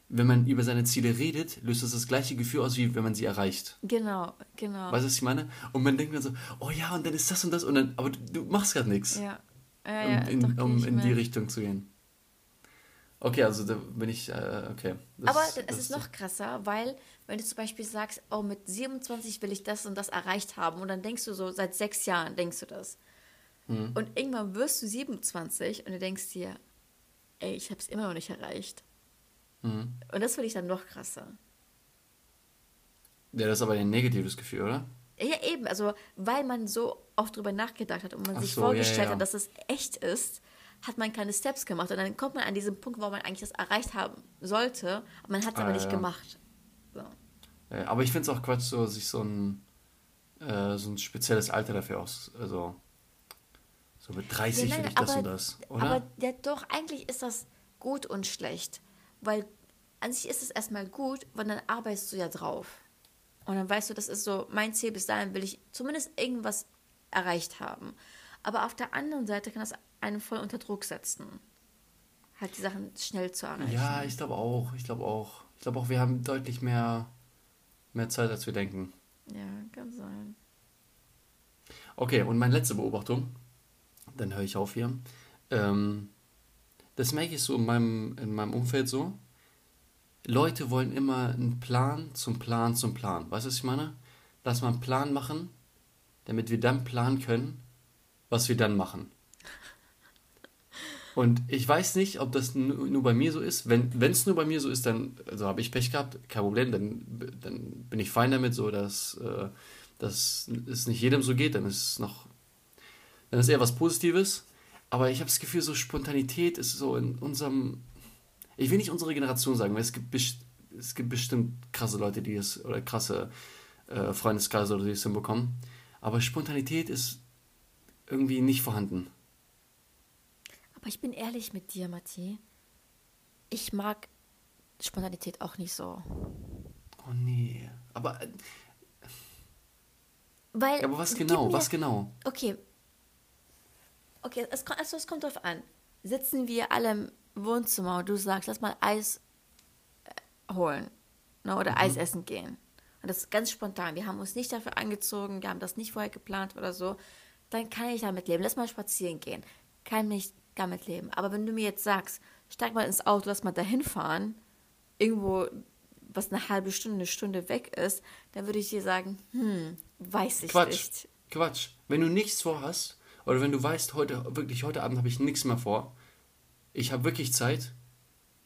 wenn 0.08 0.26
man 0.26 0.46
über 0.46 0.64
seine 0.64 0.84
Ziele 0.84 1.18
redet, 1.18 1.62
löst 1.62 1.82
das 1.82 1.92
das 1.92 2.08
gleiche 2.08 2.34
Gefühl 2.34 2.62
aus, 2.62 2.76
wie 2.76 2.94
wenn 2.94 3.04
man 3.04 3.14
sie 3.14 3.26
erreicht. 3.26 3.78
Genau, 3.82 4.32
genau. 4.56 4.90
Weißt 4.90 5.02
du, 5.02 5.06
was 5.06 5.14
ich 5.14 5.22
meine? 5.22 5.50
Und 5.72 5.82
man 5.82 5.98
denkt 5.98 6.14
dann 6.14 6.22
so, 6.22 6.32
oh 6.60 6.70
ja, 6.70 6.94
und 6.94 7.04
dann 7.06 7.12
ist 7.12 7.30
das 7.30 7.44
und 7.44 7.50
das, 7.50 7.62
und 7.62 7.74
dann, 7.74 7.92
aber 7.96 8.10
du, 8.10 8.18
du 8.32 8.44
machst 8.44 8.72
gerade 8.72 8.88
nichts. 8.88 9.18
Ja. 9.18 9.38
Ja, 9.86 10.08
ja, 10.08 10.20
um 10.20 10.28
in, 10.28 10.60
um 10.60 10.84
in 10.84 11.00
die 11.00 11.12
Richtung 11.12 11.48
zu 11.48 11.60
gehen. 11.60 11.90
Okay, 13.20 13.42
also 13.42 13.64
da 13.64 13.74
bin 13.74 14.08
ich, 14.08 14.28
äh, 14.28 14.68
okay. 14.70 14.94
Das, 15.16 15.36
aber 15.36 15.44
es 15.66 15.78
ist 15.78 15.90
noch 15.90 16.12
krasser, 16.12 16.60
weil 16.64 16.94
wenn 17.28 17.38
du 17.38 17.44
zum 17.44 17.56
Beispiel 17.56 17.84
sagst, 17.84 18.22
oh, 18.30 18.42
mit 18.42 18.66
27 18.66 19.40
will 19.42 19.52
ich 19.52 19.62
das 19.62 19.84
und 19.84 19.94
das 19.96 20.08
erreicht 20.08 20.56
haben 20.56 20.80
und 20.80 20.88
dann 20.88 21.02
denkst 21.02 21.26
du 21.26 21.34
so, 21.34 21.50
seit 21.50 21.74
sechs 21.74 22.06
Jahren 22.06 22.34
denkst 22.34 22.58
du 22.60 22.66
das. 22.66 22.98
Mhm. 23.66 23.92
Und 23.94 24.18
irgendwann 24.18 24.54
wirst 24.54 24.82
du 24.82 24.88
27 24.88 25.86
und 25.86 25.92
du 25.92 25.98
denkst 25.98 26.30
dir, 26.30 26.58
ey, 27.40 27.52
ich 27.52 27.70
habe 27.70 27.80
es 27.80 27.88
immer 27.88 28.08
noch 28.08 28.14
nicht 28.14 28.30
erreicht. 28.30 28.82
Mhm. 29.60 29.92
Und 30.10 30.22
das 30.22 30.34
finde 30.34 30.46
ich 30.46 30.54
dann 30.54 30.66
noch 30.66 30.86
krasser. 30.86 31.36
Ja, 33.32 33.46
das 33.46 33.58
ist 33.58 33.62
aber 33.62 33.74
ein 33.74 33.90
negatives 33.90 34.38
Gefühl, 34.38 34.62
oder? 34.62 34.86
Ja, 35.20 35.36
eben, 35.42 35.66
also 35.66 35.92
weil 36.16 36.44
man 36.44 36.66
so 36.66 37.04
oft 37.14 37.36
drüber 37.36 37.52
nachgedacht 37.52 38.04
hat 38.04 38.14
und 38.14 38.26
man 38.26 38.36
Ach 38.36 38.40
sich 38.40 38.54
so, 38.54 38.62
vorgestellt 38.62 38.98
ja, 38.98 39.04
ja. 39.04 39.10
hat, 39.10 39.20
dass 39.20 39.34
es 39.34 39.50
echt 39.66 39.98
ist, 39.98 40.40
hat 40.86 40.96
man 40.96 41.12
keine 41.12 41.34
Steps 41.34 41.66
gemacht. 41.66 41.90
Und 41.90 41.98
dann 41.98 42.16
kommt 42.16 42.36
man 42.36 42.44
an 42.44 42.54
diesen 42.54 42.80
Punkt, 42.80 43.00
wo 43.00 43.10
man 43.10 43.20
eigentlich 43.20 43.40
das 43.40 43.50
erreicht 43.50 43.92
haben 43.92 44.22
sollte, 44.40 45.02
aber 45.24 45.32
man 45.32 45.44
hat 45.44 45.54
es 45.54 45.60
ah, 45.60 45.64
aber 45.64 45.72
nicht 45.72 45.84
ja. 45.84 45.90
gemacht. 45.90 46.38
So. 47.70 47.76
aber 47.76 48.02
ich 48.02 48.12
finde 48.12 48.30
es 48.30 48.36
auch 48.36 48.42
Quatsch, 48.42 48.62
so, 48.62 48.86
sich 48.86 49.06
so 49.08 49.22
ein, 49.22 49.64
äh, 50.40 50.76
so 50.76 50.90
ein 50.90 50.98
spezielles 50.98 51.50
Alter 51.50 51.72
dafür 51.72 52.00
aus. 52.00 52.30
Also, 52.38 52.74
so 53.98 54.12
mit 54.12 54.26
30 54.30 54.70
ja, 54.70 54.78
will 54.78 54.86
ich 54.86 54.94
das 54.94 55.10
aber, 55.10 55.18
und 55.18 55.24
das, 55.24 55.58
oder? 55.68 55.82
Aber 55.82 56.06
ja, 56.20 56.32
doch, 56.42 56.64
eigentlich 56.70 57.08
ist 57.08 57.22
das 57.22 57.46
gut 57.78 58.06
und 58.06 58.26
schlecht. 58.26 58.80
Weil 59.20 59.46
an 60.00 60.12
sich 60.12 60.28
ist 60.28 60.42
es 60.42 60.50
erstmal 60.50 60.86
gut, 60.86 61.26
weil 61.34 61.44
dann 61.46 61.60
arbeitest 61.66 62.12
du 62.12 62.16
ja 62.16 62.28
drauf. 62.28 62.78
Und 63.44 63.56
dann 63.56 63.68
weißt 63.68 63.90
du, 63.90 63.94
das 63.94 64.08
ist 64.08 64.24
so, 64.24 64.46
mein 64.50 64.74
Ziel 64.74 64.92
bis 64.92 65.06
dahin 65.06 65.34
will 65.34 65.42
ich 65.42 65.58
zumindest 65.72 66.10
irgendwas 66.20 66.66
erreicht 67.10 67.60
haben. 67.60 67.94
Aber 68.42 68.66
auf 68.66 68.74
der 68.74 68.94
anderen 68.94 69.26
Seite 69.26 69.50
kann 69.50 69.60
das 69.60 69.72
einen 70.00 70.20
voll 70.20 70.38
unter 70.38 70.58
Druck 70.58 70.84
setzen. 70.84 71.40
Halt 72.40 72.56
die 72.56 72.62
Sachen 72.62 72.92
schnell 72.96 73.32
zu 73.32 73.46
erreichen. 73.46 73.72
Ja, 73.72 74.04
ich 74.04 74.16
glaube 74.16 74.34
auch. 74.34 74.72
Ich 74.74 74.84
glaube 74.84 75.04
auch. 75.04 75.44
Ich 75.56 75.62
glaube 75.62 75.80
auch, 75.80 75.88
wir 75.88 75.98
haben 75.98 76.22
deutlich 76.22 76.62
mehr, 76.62 77.08
mehr 77.92 78.08
Zeit, 78.08 78.30
als 78.30 78.46
wir 78.46 78.52
denken. 78.52 78.92
Ja, 79.32 79.46
kann 79.72 79.90
sein. 79.90 80.36
Okay, 81.96 82.22
und 82.22 82.38
meine 82.38 82.54
letzte 82.54 82.74
Beobachtung, 82.74 83.28
dann 84.16 84.34
höre 84.34 84.42
ich 84.42 84.56
auf 84.56 84.74
hier. 84.74 84.96
Ähm, 85.50 86.10
das 86.96 87.12
merke 87.12 87.34
ich 87.34 87.42
so 87.42 87.54
in 87.56 87.66
meinem, 87.66 88.16
in 88.18 88.32
meinem 88.32 88.54
Umfeld 88.54 88.88
so. 88.88 89.18
Leute 90.26 90.70
wollen 90.70 90.96
immer 90.96 91.28
einen 91.28 91.60
Plan 91.60 92.14
zum 92.14 92.38
Plan 92.38 92.76
zum 92.76 92.94
Plan. 92.94 93.30
Weißt 93.30 93.46
du, 93.46 93.48
was 93.48 93.56
ich 93.56 93.64
meine? 93.64 93.94
Lass 94.44 94.62
mal 94.62 94.68
einen 94.68 94.80
Plan 94.80 95.12
machen, 95.12 95.50
damit 96.24 96.50
wir 96.50 96.60
dann 96.60 96.84
planen 96.84 97.20
können, 97.20 97.62
was 98.28 98.48
wir 98.48 98.56
dann 98.56 98.76
machen. 98.76 99.10
Und 101.18 101.42
ich 101.48 101.66
weiß 101.66 101.96
nicht, 101.96 102.20
ob 102.20 102.30
das 102.30 102.54
nur 102.54 103.02
bei 103.02 103.12
mir 103.12 103.32
so 103.32 103.40
ist. 103.40 103.68
Wenn 103.68 103.90
es 104.00 104.26
nur 104.26 104.36
bei 104.36 104.44
mir 104.44 104.60
so 104.60 104.70
ist, 104.70 104.86
dann 104.86 105.16
also 105.28 105.46
habe 105.48 105.60
ich 105.60 105.72
Pech 105.72 105.90
gehabt, 105.90 106.16
kein 106.28 106.44
Problem, 106.44 106.70
dann, 106.70 107.32
dann 107.40 107.58
bin 107.90 107.98
ich 107.98 108.12
fein 108.12 108.30
damit, 108.30 108.54
so 108.54 108.70
dass, 108.70 109.14
äh, 109.14 109.48
dass 109.98 110.48
es 110.70 110.86
nicht 110.86 111.00
jedem 111.00 111.22
so 111.22 111.34
geht, 111.34 111.56
dann 111.56 111.66
ist 111.66 111.82
es 111.82 111.98
noch, 111.98 112.28
dann 113.32 113.40
ist 113.40 113.48
eher 113.48 113.58
was 113.58 113.74
Positives. 113.74 114.44
Aber 114.90 115.10
ich 115.10 115.18
habe 115.18 115.26
das 115.26 115.40
Gefühl, 115.40 115.60
so 115.60 115.74
Spontanität 115.74 116.56
ist 116.56 116.78
so 116.78 116.94
in 116.94 117.16
unserem, 117.16 117.82
ich 118.56 118.70
will 118.70 118.78
nicht 118.78 118.92
unsere 118.92 119.12
Generation 119.12 119.56
sagen, 119.56 119.74
weil 119.74 119.82
es 119.82 119.92
gibt, 119.92 120.14
es 120.14 120.94
gibt 120.94 121.08
bestimmt 121.08 121.54
krasse 121.72 121.98
Leute, 121.98 122.22
die 122.22 122.36
es, 122.36 122.64
oder 122.64 122.80
krasse 122.80 123.28
äh, 123.88 124.12
Freundeskreise 124.12 124.76
oder 124.76 124.84
die 124.84 124.92
es 124.92 125.02
hinbekommen. 125.02 125.56
Aber 126.00 126.20
Spontanität 126.20 126.88
ist 126.88 127.18
irgendwie 128.06 128.40
nicht 128.40 128.62
vorhanden. 128.62 129.08
Aber 130.80 130.88
ich 130.88 131.00
bin 131.00 131.12
ehrlich 131.12 131.52
mit 131.52 131.74
dir, 131.74 131.88
Matti. 131.88 132.38
Ich 133.50 133.72
mag 133.72 134.08
Spontanität 134.80 135.40
auch 135.40 135.58
nicht 135.58 135.72
so. 135.72 136.02
Oh 137.06 137.12
nee. 137.12 137.68
Aber. 137.94 138.20
Äh, 138.22 138.28
Weil, 140.52 140.84
aber 140.84 140.98
was 140.98 141.14
genau? 141.14 141.46
Mir, 141.46 141.52
was 141.52 141.68
genau? 141.68 142.12
Okay. 142.24 142.56
Okay, 144.22 144.46
es, 144.50 144.66
also 144.66 144.96
es 144.96 145.06
kommt 145.06 145.24
drauf 145.24 145.44
an. 145.44 145.62
Sitzen 146.02 146.46
wir 146.48 146.70
alle 146.70 146.90
im 146.90 147.12
Wohnzimmer 147.34 147.98
und 147.98 148.08
du 148.08 148.16
sagst, 148.16 148.46
lass 148.46 148.60
mal 148.60 148.76
Eis 148.80 149.20
äh, 150.04 150.54
holen 150.54 150.90
ne, 151.44 151.56
oder 151.56 151.72
mhm. 151.72 151.78
Eis 151.78 151.96
essen 151.96 152.24
gehen. 152.24 152.56
Und 153.02 153.08
das 153.08 153.18
ist 153.18 153.30
ganz 153.30 153.50
spontan. 153.50 153.94
Wir 153.94 154.06
haben 154.06 154.20
uns 154.20 154.34
nicht 154.34 154.52
dafür 154.52 154.76
angezogen, 154.76 155.42
wir 155.42 155.50
haben 155.50 155.60
das 155.60 155.76
nicht 155.76 155.92
vorher 155.92 156.10
geplant 156.10 156.56
oder 156.56 156.72
so. 156.72 156.96
Dann 157.50 157.70
kann 157.70 157.90
ich 157.90 158.02
damit 158.02 158.28
leben. 158.28 158.42
Lass 158.42 158.56
mal 158.56 158.68
spazieren 158.68 159.20
gehen. 159.20 159.42
Kann 159.84 160.08
mich 160.08 160.32
damit 160.58 160.86
leben. 160.86 161.10
Aber 161.12 161.32
wenn 161.32 161.46
du 161.46 161.52
mir 161.52 161.64
jetzt 161.64 161.84
sagst, 161.84 162.20
steig 162.48 162.74
mal 162.74 162.86
ins 162.86 163.06
Auto, 163.06 163.28
lass 163.28 163.44
mal 163.44 163.52
dahin 163.52 163.82
fahren, 163.82 164.34
irgendwo, 164.98 165.46
was 166.00 166.32
eine 166.32 166.48
halbe 166.48 166.72
Stunde, 166.72 166.96
eine 166.96 167.06
Stunde 167.06 167.48
weg 167.48 167.76
ist, 167.76 168.02
dann 168.32 168.46
würde 168.46 168.58
ich 168.58 168.70
dir 168.70 168.82
sagen, 168.82 169.18
hm, 169.32 169.76
weiß 169.98 170.44
ich 170.44 170.50
Quatsch. 170.50 170.70
nicht. 170.70 171.08
Quatsch. 171.30 171.68
Wenn 171.88 172.00
du 172.00 172.08
nichts 172.08 172.42
vorhast, 172.42 172.98
oder 173.26 173.40
wenn 173.40 173.52
du 173.52 173.62
weißt, 173.62 173.94
heute, 173.94 174.24
wirklich, 174.36 174.64
heute 174.64 174.82
Abend 174.82 174.98
habe 174.98 175.08
ich 175.08 175.20
nichts 175.20 175.44
mehr 175.44 175.58
vor, 175.58 175.94
ich 176.72 176.92
habe 176.92 177.04
wirklich 177.04 177.32
Zeit, 177.32 177.72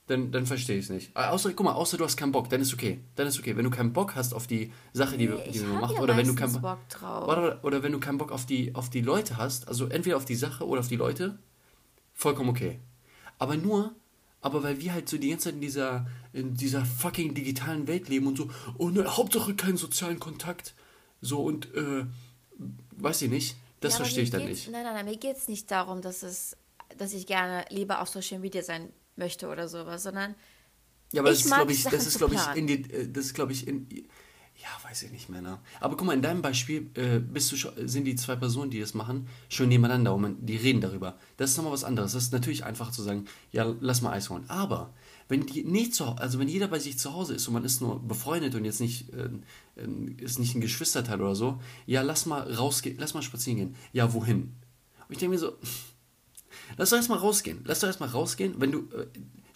dann, 0.06 0.32
dann 0.32 0.46
verstehe 0.46 0.76
ich 0.76 0.84
es 0.86 0.90
nicht. 0.90 1.16
Außer, 1.16 1.52
guck 1.52 1.64
mal, 1.64 1.72
außer 1.72 1.96
du 1.96 2.04
hast 2.04 2.16
keinen 2.16 2.32
Bock, 2.32 2.48
dann 2.50 2.60
ist 2.60 2.74
okay. 2.74 3.00
Dann 3.14 3.26
ist 3.26 3.38
okay. 3.38 3.56
Wenn 3.56 3.64
du 3.64 3.70
keinen 3.70 3.92
Bock 3.92 4.16
hast 4.16 4.34
auf 4.34 4.46
die 4.46 4.72
Sache, 4.92 5.16
die, 5.16 5.28
nee, 5.28 5.50
die 5.52 5.60
man 5.60 5.80
macht, 5.80 5.94
ja 5.94 6.00
oder 6.00 6.16
wenn 6.16 6.26
du 6.26 6.34
keinen 6.34 6.60
Bock 6.60 6.88
drauf. 6.88 7.28
Oder, 7.28 7.62
oder 7.62 7.82
wenn 7.82 7.92
du 7.92 8.00
keinen 8.00 8.18
Bock 8.18 8.32
auf 8.32 8.44
die, 8.44 8.74
auf 8.74 8.90
die 8.90 9.00
Leute 9.00 9.36
hast, 9.36 9.68
also 9.68 9.86
entweder 9.86 10.16
auf 10.16 10.24
die 10.24 10.34
Sache 10.34 10.66
oder 10.66 10.80
auf 10.80 10.88
die 10.88 10.96
Leute, 10.96 11.38
vollkommen 12.22 12.50
okay. 12.50 12.78
Aber 13.38 13.56
nur, 13.56 13.94
aber 14.40 14.62
weil 14.62 14.80
wir 14.80 14.92
halt 14.92 15.08
so 15.08 15.18
die 15.18 15.30
ganze 15.30 15.44
Zeit 15.44 15.54
in 15.54 15.60
dieser, 15.60 16.06
in 16.32 16.54
dieser 16.54 16.84
fucking 16.84 17.34
digitalen 17.34 17.86
Welt 17.86 18.08
leben 18.08 18.26
und 18.26 18.36
so, 18.36 18.50
oh 18.78 18.88
ne, 18.88 19.04
Hauptsache 19.16 19.54
keinen 19.54 19.76
sozialen 19.76 20.18
Kontakt. 20.18 20.74
So 21.20 21.42
und, 21.42 21.72
äh, 21.74 22.04
weiß 22.92 23.22
ich 23.22 23.30
nicht, 23.30 23.56
das 23.80 23.94
ja, 23.94 23.96
verstehe 23.98 24.24
ich 24.24 24.30
dann 24.30 24.44
nicht. 24.44 24.70
Nein, 24.70 24.84
nein, 24.84 24.94
nein, 24.94 25.04
mir 25.04 25.16
geht 25.16 25.36
es 25.36 25.48
nicht 25.48 25.70
darum, 25.70 26.02
dass 26.02 26.22
es, 26.22 26.56
dass 26.96 27.12
ich 27.12 27.26
gerne 27.26 27.64
lieber 27.70 28.00
auf 28.00 28.08
Social 28.08 28.38
Media 28.38 28.62
sein 28.62 28.88
möchte 29.16 29.48
oder 29.48 29.68
sowas, 29.68 30.04
sondern 30.04 30.34
ja, 31.12 31.20
aber 31.20 31.30
ich 31.30 31.42
das 31.42 31.46
ist, 31.46 31.54
glaube 31.54 31.72
ich, 31.72 31.84
das 31.84 32.06
ist, 32.06 32.18
glaube 32.18 32.34
ich, 32.34 32.56
in 32.56 32.66
die, 32.66 32.90
äh, 32.90 33.08
das 33.08 33.26
ist, 33.26 33.34
glaube 33.34 33.52
ich, 33.52 33.66
in, 33.66 33.86
ja, 34.62 34.68
weiß 34.88 35.02
ich 35.02 35.10
nicht 35.10 35.28
mehr. 35.28 35.42
Ne? 35.42 35.58
Aber 35.80 35.96
guck 35.96 36.06
mal, 36.06 36.14
in 36.14 36.22
deinem 36.22 36.40
Beispiel 36.40 36.88
äh, 36.94 37.18
bist 37.18 37.50
du 37.50 37.56
schon, 37.56 37.72
sind 37.88 38.04
die 38.04 38.14
zwei 38.14 38.36
Personen, 38.36 38.70
die 38.70 38.78
das 38.78 38.94
machen, 38.94 39.26
schon 39.48 39.68
nebeneinander 39.68 40.14
und 40.14 40.36
die 40.40 40.56
reden 40.56 40.80
darüber. 40.80 41.18
Das 41.36 41.50
ist 41.50 41.56
nochmal 41.56 41.72
was 41.72 41.82
anderes. 41.82 42.12
Das 42.12 42.24
ist 42.24 42.32
natürlich 42.32 42.64
einfach 42.64 42.92
zu 42.92 43.02
sagen, 43.02 43.26
ja, 43.50 43.74
lass 43.80 44.02
mal 44.02 44.12
Eis 44.12 44.30
holen. 44.30 44.44
Aber 44.48 44.94
wenn 45.28 45.46
die 45.46 45.64
nicht 45.64 45.94
zu, 45.94 46.04
also 46.04 46.38
wenn 46.38 46.48
jeder 46.48 46.68
bei 46.68 46.78
sich 46.78 46.96
zu 46.96 47.12
Hause 47.12 47.34
ist 47.34 47.48
und 47.48 47.54
man 47.54 47.64
ist 47.64 47.80
nur 47.80 48.00
befreundet 48.06 48.54
und 48.54 48.64
jetzt 48.64 48.80
nicht 48.80 49.12
äh, 49.12 49.30
ist 50.18 50.38
nicht 50.38 50.54
ein 50.54 50.60
Geschwisterteil 50.60 51.20
oder 51.20 51.34
so, 51.34 51.60
ja, 51.86 52.02
lass 52.02 52.26
mal 52.26 52.42
rausgehen, 52.52 52.96
lass 52.98 53.14
mal 53.14 53.22
spazieren 53.22 53.58
gehen. 53.58 53.76
Ja, 53.92 54.12
wohin? 54.12 54.54
Und 55.08 55.10
ich 55.10 55.18
denke 55.18 55.34
mir 55.34 55.38
so, 55.40 55.56
lass 56.76 56.90
doch 56.90 56.98
erstmal 56.98 57.18
rausgehen. 57.18 57.62
Lass 57.64 57.80
doch 57.80 57.88
erstmal 57.88 58.10
rausgehen. 58.10 58.54
Wenn 58.58 58.70
du, 58.70 58.78
äh, 58.96 59.06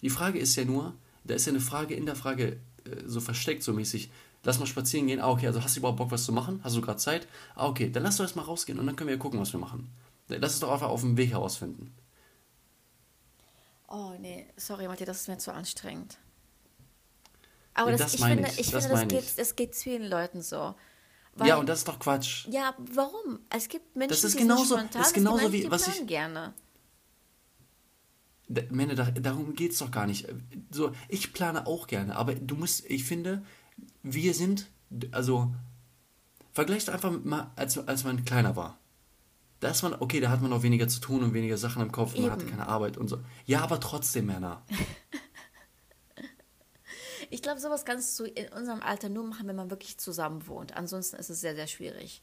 die 0.01 0.09
Frage 0.09 0.37
ist 0.37 0.55
ja 0.57 0.65
nur, 0.65 0.95
da 1.23 1.35
ist 1.35 1.45
ja 1.45 1.53
eine 1.53 1.61
Frage 1.61 1.95
in 1.95 2.05
der 2.05 2.15
Frage 2.15 2.57
äh, 2.83 3.03
so 3.05 3.21
versteckt, 3.21 3.63
so 3.63 3.71
mäßig 3.73 4.09
lass 4.47 4.59
mal 4.59 4.65
spazieren 4.65 5.07
gehen. 5.07 5.19
Ah, 5.19 5.29
okay, 5.29 5.45
also 5.45 5.61
hast 5.61 5.75
du 5.75 5.81
überhaupt 5.81 5.97
Bock, 5.97 6.09
was 6.09 6.23
zu 6.23 6.31
machen? 6.31 6.61
Hast 6.63 6.75
du 6.75 6.81
gerade 6.81 6.97
Zeit? 6.97 7.27
Ah, 7.53 7.67
okay, 7.67 7.91
dann 7.91 8.03
lass 8.03 8.15
doch 8.15 8.23
erstmal 8.23 8.45
rausgehen 8.45 8.79
und 8.79 8.87
dann 8.87 8.95
können 8.95 9.09
wir 9.09 9.15
ja 9.15 9.21
gucken, 9.21 9.39
was 9.41 9.51
wir 9.51 9.59
machen. 9.59 9.91
Lass 10.29 10.53
es 10.53 10.61
doch 10.61 10.71
einfach 10.71 10.87
auf 10.87 11.01
dem 11.01 11.17
Weg 11.17 11.31
herausfinden. 11.31 11.93
Oh, 13.89 14.13
nee, 14.19 14.47
sorry, 14.55 14.87
Matthias, 14.87 15.07
das 15.07 15.21
ist 15.21 15.27
mir 15.27 15.37
zu 15.37 15.53
anstrengend. 15.53 16.17
Aber 17.73 17.91
das, 17.91 17.99
das 17.99 18.13
ich 18.15 18.23
finde, 18.23 18.47
ich, 18.47 18.59
ich 18.59 18.71
das 18.71 18.87
finde, 18.87 19.15
das 19.15 19.25
geht, 19.25 19.37
das 19.37 19.55
geht 19.55 19.75
vielen 19.75 20.09
Leuten 20.09 20.41
so. 20.41 20.75
Weil, 21.35 21.49
ja, 21.49 21.57
und 21.57 21.67
das 21.67 21.79
ist 21.79 21.87
doch 21.87 21.99
Quatsch. 21.99 22.47
Ja, 22.49 22.73
warum? 22.77 23.39
Es 23.49 23.67
gibt 23.67 23.95
Menschen, 23.97 24.09
das 24.09 24.23
ist 24.23 24.35
die 24.35 24.43
genauso, 24.43 24.63
sind 24.63 24.77
spontan, 24.77 25.01
das 25.01 25.07
ist 25.07 25.13
genauso 25.13 25.49
Menschen, 25.49 25.53
wie 25.53 25.71
was 25.71 25.87
ich 25.87 26.07
gerne. 26.07 26.53
Männer, 28.69 28.95
darum 28.95 29.53
geht 29.55 29.73
es 29.73 29.79
doch 29.79 29.91
gar 29.91 30.07
nicht. 30.07 30.25
So, 30.71 30.93
ich 31.09 31.33
plane 31.33 31.67
auch 31.67 31.87
gerne, 31.87 32.15
aber 32.15 32.33
du 32.33 32.55
musst, 32.55 32.89
ich 32.89 33.03
finde, 33.03 33.43
wir 34.13 34.33
sind, 34.33 34.67
also 35.11 35.53
vergleicht 36.53 36.89
einfach 36.89 37.11
mal, 37.23 37.51
als, 37.55 37.77
als 37.77 38.03
man 38.03 38.25
kleiner 38.25 38.55
war. 38.55 38.79
Da 39.59 39.69
ist 39.69 39.81
man, 39.81 39.95
okay, 39.95 40.19
da 40.19 40.29
hat 40.29 40.41
man 40.41 40.53
auch 40.53 40.63
weniger 40.63 40.87
zu 40.87 40.99
tun 40.99 41.23
und 41.23 41.33
weniger 41.33 41.57
Sachen 41.57 41.81
im 41.81 41.91
Kopf, 41.91 42.17
man 42.17 42.31
hatte 42.31 42.45
keine 42.45 42.67
Arbeit 42.67 42.97
und 42.97 43.07
so. 43.07 43.19
Ja, 43.45 43.61
aber 43.61 43.79
trotzdem, 43.79 44.27
Männer. 44.27 44.63
ich 47.29 47.41
glaube, 47.41 47.59
sowas 47.59 47.85
kannst 47.85 48.19
du 48.19 48.25
in 48.25 48.51
unserem 48.53 48.81
Alter 48.81 49.09
nur 49.09 49.25
machen, 49.25 49.47
wenn 49.47 49.55
man 49.55 49.71
wirklich 49.71 49.97
zusammen 49.97 50.45
wohnt. 50.47 50.77
Ansonsten 50.77 51.15
ist 51.15 51.29
es 51.29 51.41
sehr, 51.41 51.55
sehr 51.55 51.67
schwierig. 51.67 52.21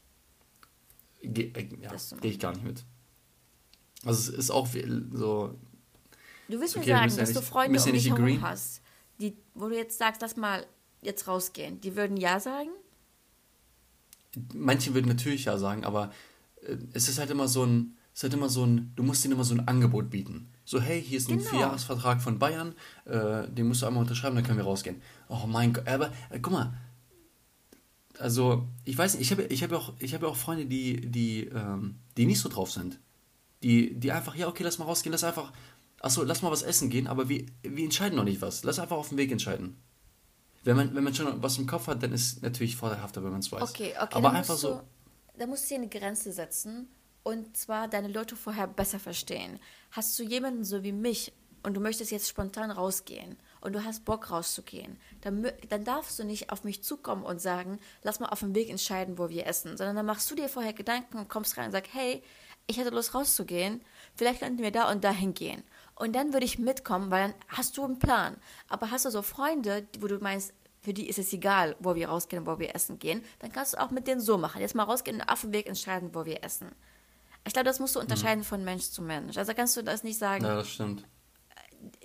Ge 1.21 1.51
äh, 1.53 1.67
ja, 1.81 1.91
gehe 2.21 2.31
ich 2.31 2.39
gar 2.39 2.53
nicht 2.53 2.63
mit. 2.63 2.85
Also 4.05 4.31
es 4.31 4.37
ist 4.37 4.51
auch 4.51 4.67
so. 4.67 5.57
Du 6.47 6.59
willst 6.59 6.77
okay, 6.77 6.91
mir 6.91 6.97
sagen, 6.97 7.17
dass 7.17 7.29
ja 7.29 7.39
du 7.39 7.41
Freunde 7.41 7.79
um 7.79 7.91
dich 7.91 8.09
herum 8.09 8.41
hast, 8.41 8.81
die, 9.19 9.35
wo 9.55 9.67
du 9.67 9.75
jetzt 9.75 9.97
sagst, 9.97 10.21
lass 10.21 10.35
mal 10.35 10.65
jetzt 11.05 11.27
rausgehen, 11.27 11.79
die 11.81 11.95
würden 11.95 12.17
ja 12.17 12.39
sagen? 12.39 12.69
Manche 14.53 14.93
würden 14.93 15.07
natürlich 15.07 15.45
ja 15.45 15.57
sagen, 15.57 15.85
aber 15.85 16.11
äh, 16.61 16.75
es 16.93 17.07
ist 17.07 17.19
halt 17.19 17.29
immer 17.29 17.47
so 17.47 17.63
ein, 17.63 17.95
es 18.13 18.19
ist 18.19 18.23
halt 18.23 18.33
immer 18.33 18.49
so 18.49 18.65
ein, 18.65 18.91
du 18.95 19.03
musst 19.03 19.23
ihnen 19.25 19.33
immer 19.33 19.43
so 19.43 19.55
ein 19.55 19.67
Angebot 19.67 20.09
bieten. 20.09 20.47
So, 20.65 20.81
hey, 20.81 21.01
hier 21.01 21.17
ist 21.17 21.29
ein 21.29 21.37
genau. 21.37 21.49
Vierjahresvertrag 21.49 22.21
von 22.21 22.39
Bayern, 22.39 22.73
äh, 23.05 23.47
den 23.49 23.67
musst 23.67 23.81
du 23.81 23.85
einmal 23.85 24.01
unterschreiben, 24.01 24.35
dann 24.35 24.43
können 24.43 24.57
wir 24.57 24.65
rausgehen. 24.65 25.01
Oh 25.29 25.45
mein 25.47 25.73
Gott, 25.73 25.87
aber 25.87 26.11
äh, 26.29 26.39
guck 26.41 26.53
mal, 26.53 26.73
also 28.19 28.67
ich 28.83 28.97
weiß 28.97 29.15
nicht, 29.15 29.21
ich 29.21 29.31
habe 29.31 29.43
ich 29.43 29.63
hab 29.63 29.71
auch, 29.73 29.93
hab 30.01 30.23
auch 30.23 30.35
Freunde, 30.35 30.65
die, 30.65 31.09
die, 31.09 31.45
ähm, 31.45 31.95
die 32.17 32.25
nicht 32.25 32.39
so 32.39 32.49
drauf 32.49 32.71
sind. 32.71 32.99
Die, 33.63 33.93
die 33.95 34.11
einfach, 34.11 34.35
ja, 34.35 34.47
okay, 34.47 34.63
lass 34.63 34.79
mal 34.79 34.85
rausgehen, 34.85 35.11
lass 35.11 35.23
einfach, 35.23 35.51
achso, 35.99 36.23
lass 36.23 36.41
mal 36.41 36.51
was 36.51 36.61
essen 36.61 36.89
gehen, 36.89 37.07
aber 37.07 37.29
wir, 37.29 37.45
wir 37.63 37.83
entscheiden 37.83 38.15
noch 38.15 38.23
nicht 38.23 38.41
was. 38.41 38.63
Lass 38.63 38.79
einfach 38.79 38.97
auf 38.97 39.09
dem 39.09 39.17
Weg 39.17 39.31
entscheiden. 39.31 39.77
Wenn 40.65 40.75
man, 40.75 40.95
wenn 40.95 41.03
man 41.03 41.13
schon 41.13 41.41
was 41.41 41.57
im 41.57 41.67
Kopf 41.67 41.87
hat, 41.87 42.01
dann 42.01 42.11
ist 42.11 42.37
es 42.37 42.41
natürlich 42.41 42.75
vorteilhafter, 42.75 43.23
wenn 43.23 43.31
man 43.31 43.39
es 43.39 43.51
weiß. 43.51 43.69
Okay, 43.69 43.93
okay. 44.01 44.15
Aber 44.15 44.31
einfach 44.31 44.57
so. 44.57 44.81
da 45.37 45.45
musst 45.45 45.65
du 45.65 45.75
dir 45.75 45.81
eine 45.81 45.87
Grenze 45.89 46.31
setzen 46.31 46.87
und 47.23 47.55
zwar 47.55 47.87
deine 47.87 48.07
Leute 48.07 48.35
vorher 48.35 48.67
besser 48.67 48.99
verstehen. 48.99 49.59
Hast 49.91 50.17
du 50.17 50.23
jemanden 50.23 50.63
so 50.63 50.83
wie 50.83 50.91
mich 50.91 51.33
und 51.61 51.75
du 51.75 51.81
möchtest 51.81 52.11
jetzt 52.11 52.27
spontan 52.27 52.71
rausgehen 52.71 53.37
und 53.61 53.73
du 53.73 53.83
hast 53.83 54.05
Bock 54.05 54.29
rauszugehen, 54.31 54.97
dann, 55.21 55.47
dann 55.69 55.83
darfst 55.83 56.17
du 56.19 56.23
nicht 56.23 56.51
auf 56.51 56.63
mich 56.63 56.83
zukommen 56.83 57.23
und 57.23 57.41
sagen, 57.41 57.79
lass 58.03 58.19
mal 58.19 58.29
auf 58.29 58.39
dem 58.39 58.55
Weg 58.55 58.69
entscheiden, 58.69 59.17
wo 59.17 59.29
wir 59.29 59.47
essen, 59.47 59.77
sondern 59.77 59.95
dann 59.95 60.05
machst 60.05 60.29
du 60.29 60.35
dir 60.35 60.49
vorher 60.49 60.73
Gedanken 60.73 61.17
und 61.17 61.29
kommst 61.29 61.57
rein 61.57 61.67
und 61.67 61.71
sagst, 61.71 61.93
hey, 61.93 62.23
ich 62.67 62.77
hätte 62.77 62.89
Lust 62.89 63.13
rauszugehen, 63.13 63.81
vielleicht 64.15 64.41
könnten 64.41 64.63
wir 64.63 64.71
da 64.71 64.91
und 64.91 65.03
da 65.03 65.11
hingehen. 65.11 65.63
Und 65.95 66.13
dann 66.13 66.33
würde 66.33 66.45
ich 66.45 66.59
mitkommen, 66.59 67.09
weil 67.09 67.29
dann 67.29 67.33
hast 67.47 67.77
du 67.77 67.85
einen 67.85 67.99
Plan. 67.99 68.37
Aber 68.67 68.91
hast 68.91 69.05
du 69.05 69.09
so 69.09 69.21
Freunde, 69.21 69.87
wo 69.99 70.07
du 70.07 70.19
meinst, 70.19 70.53
für 70.81 70.93
die 70.93 71.09
ist 71.09 71.17
es 71.17 71.33
egal, 71.33 71.75
wo 71.79 71.95
wir 71.95 72.09
rausgehen, 72.09 72.45
wo 72.45 72.59
wir 72.59 72.75
essen 72.75 72.99
gehen, 72.99 73.23
dann 73.39 73.51
kannst 73.51 73.73
du 73.73 73.81
auch 73.81 73.91
mit 73.91 74.07
denen 74.07 74.21
so 74.21 74.37
machen. 74.37 74.61
Jetzt 74.61 74.75
mal 74.75 74.83
rausgehen 74.83 75.19
und 75.19 75.29
auf 75.29 75.41
dem 75.41 75.53
Weg 75.53 75.67
entscheiden, 75.67 76.13
wo 76.13 76.25
wir 76.25 76.43
essen. 76.43 76.71
Ich 77.45 77.53
glaube, 77.53 77.65
das 77.65 77.79
musst 77.79 77.95
du 77.95 77.99
unterscheiden 77.99 78.39
mhm. 78.39 78.45
von 78.45 78.63
Mensch 78.63 78.89
zu 78.89 79.01
Mensch. 79.01 79.37
Also 79.37 79.53
kannst 79.53 79.77
du 79.77 79.83
das 79.83 80.03
nicht 80.03 80.19
sagen. 80.19 80.43
Ja, 80.43 80.55
das 80.55 80.69
stimmt. 80.69 81.05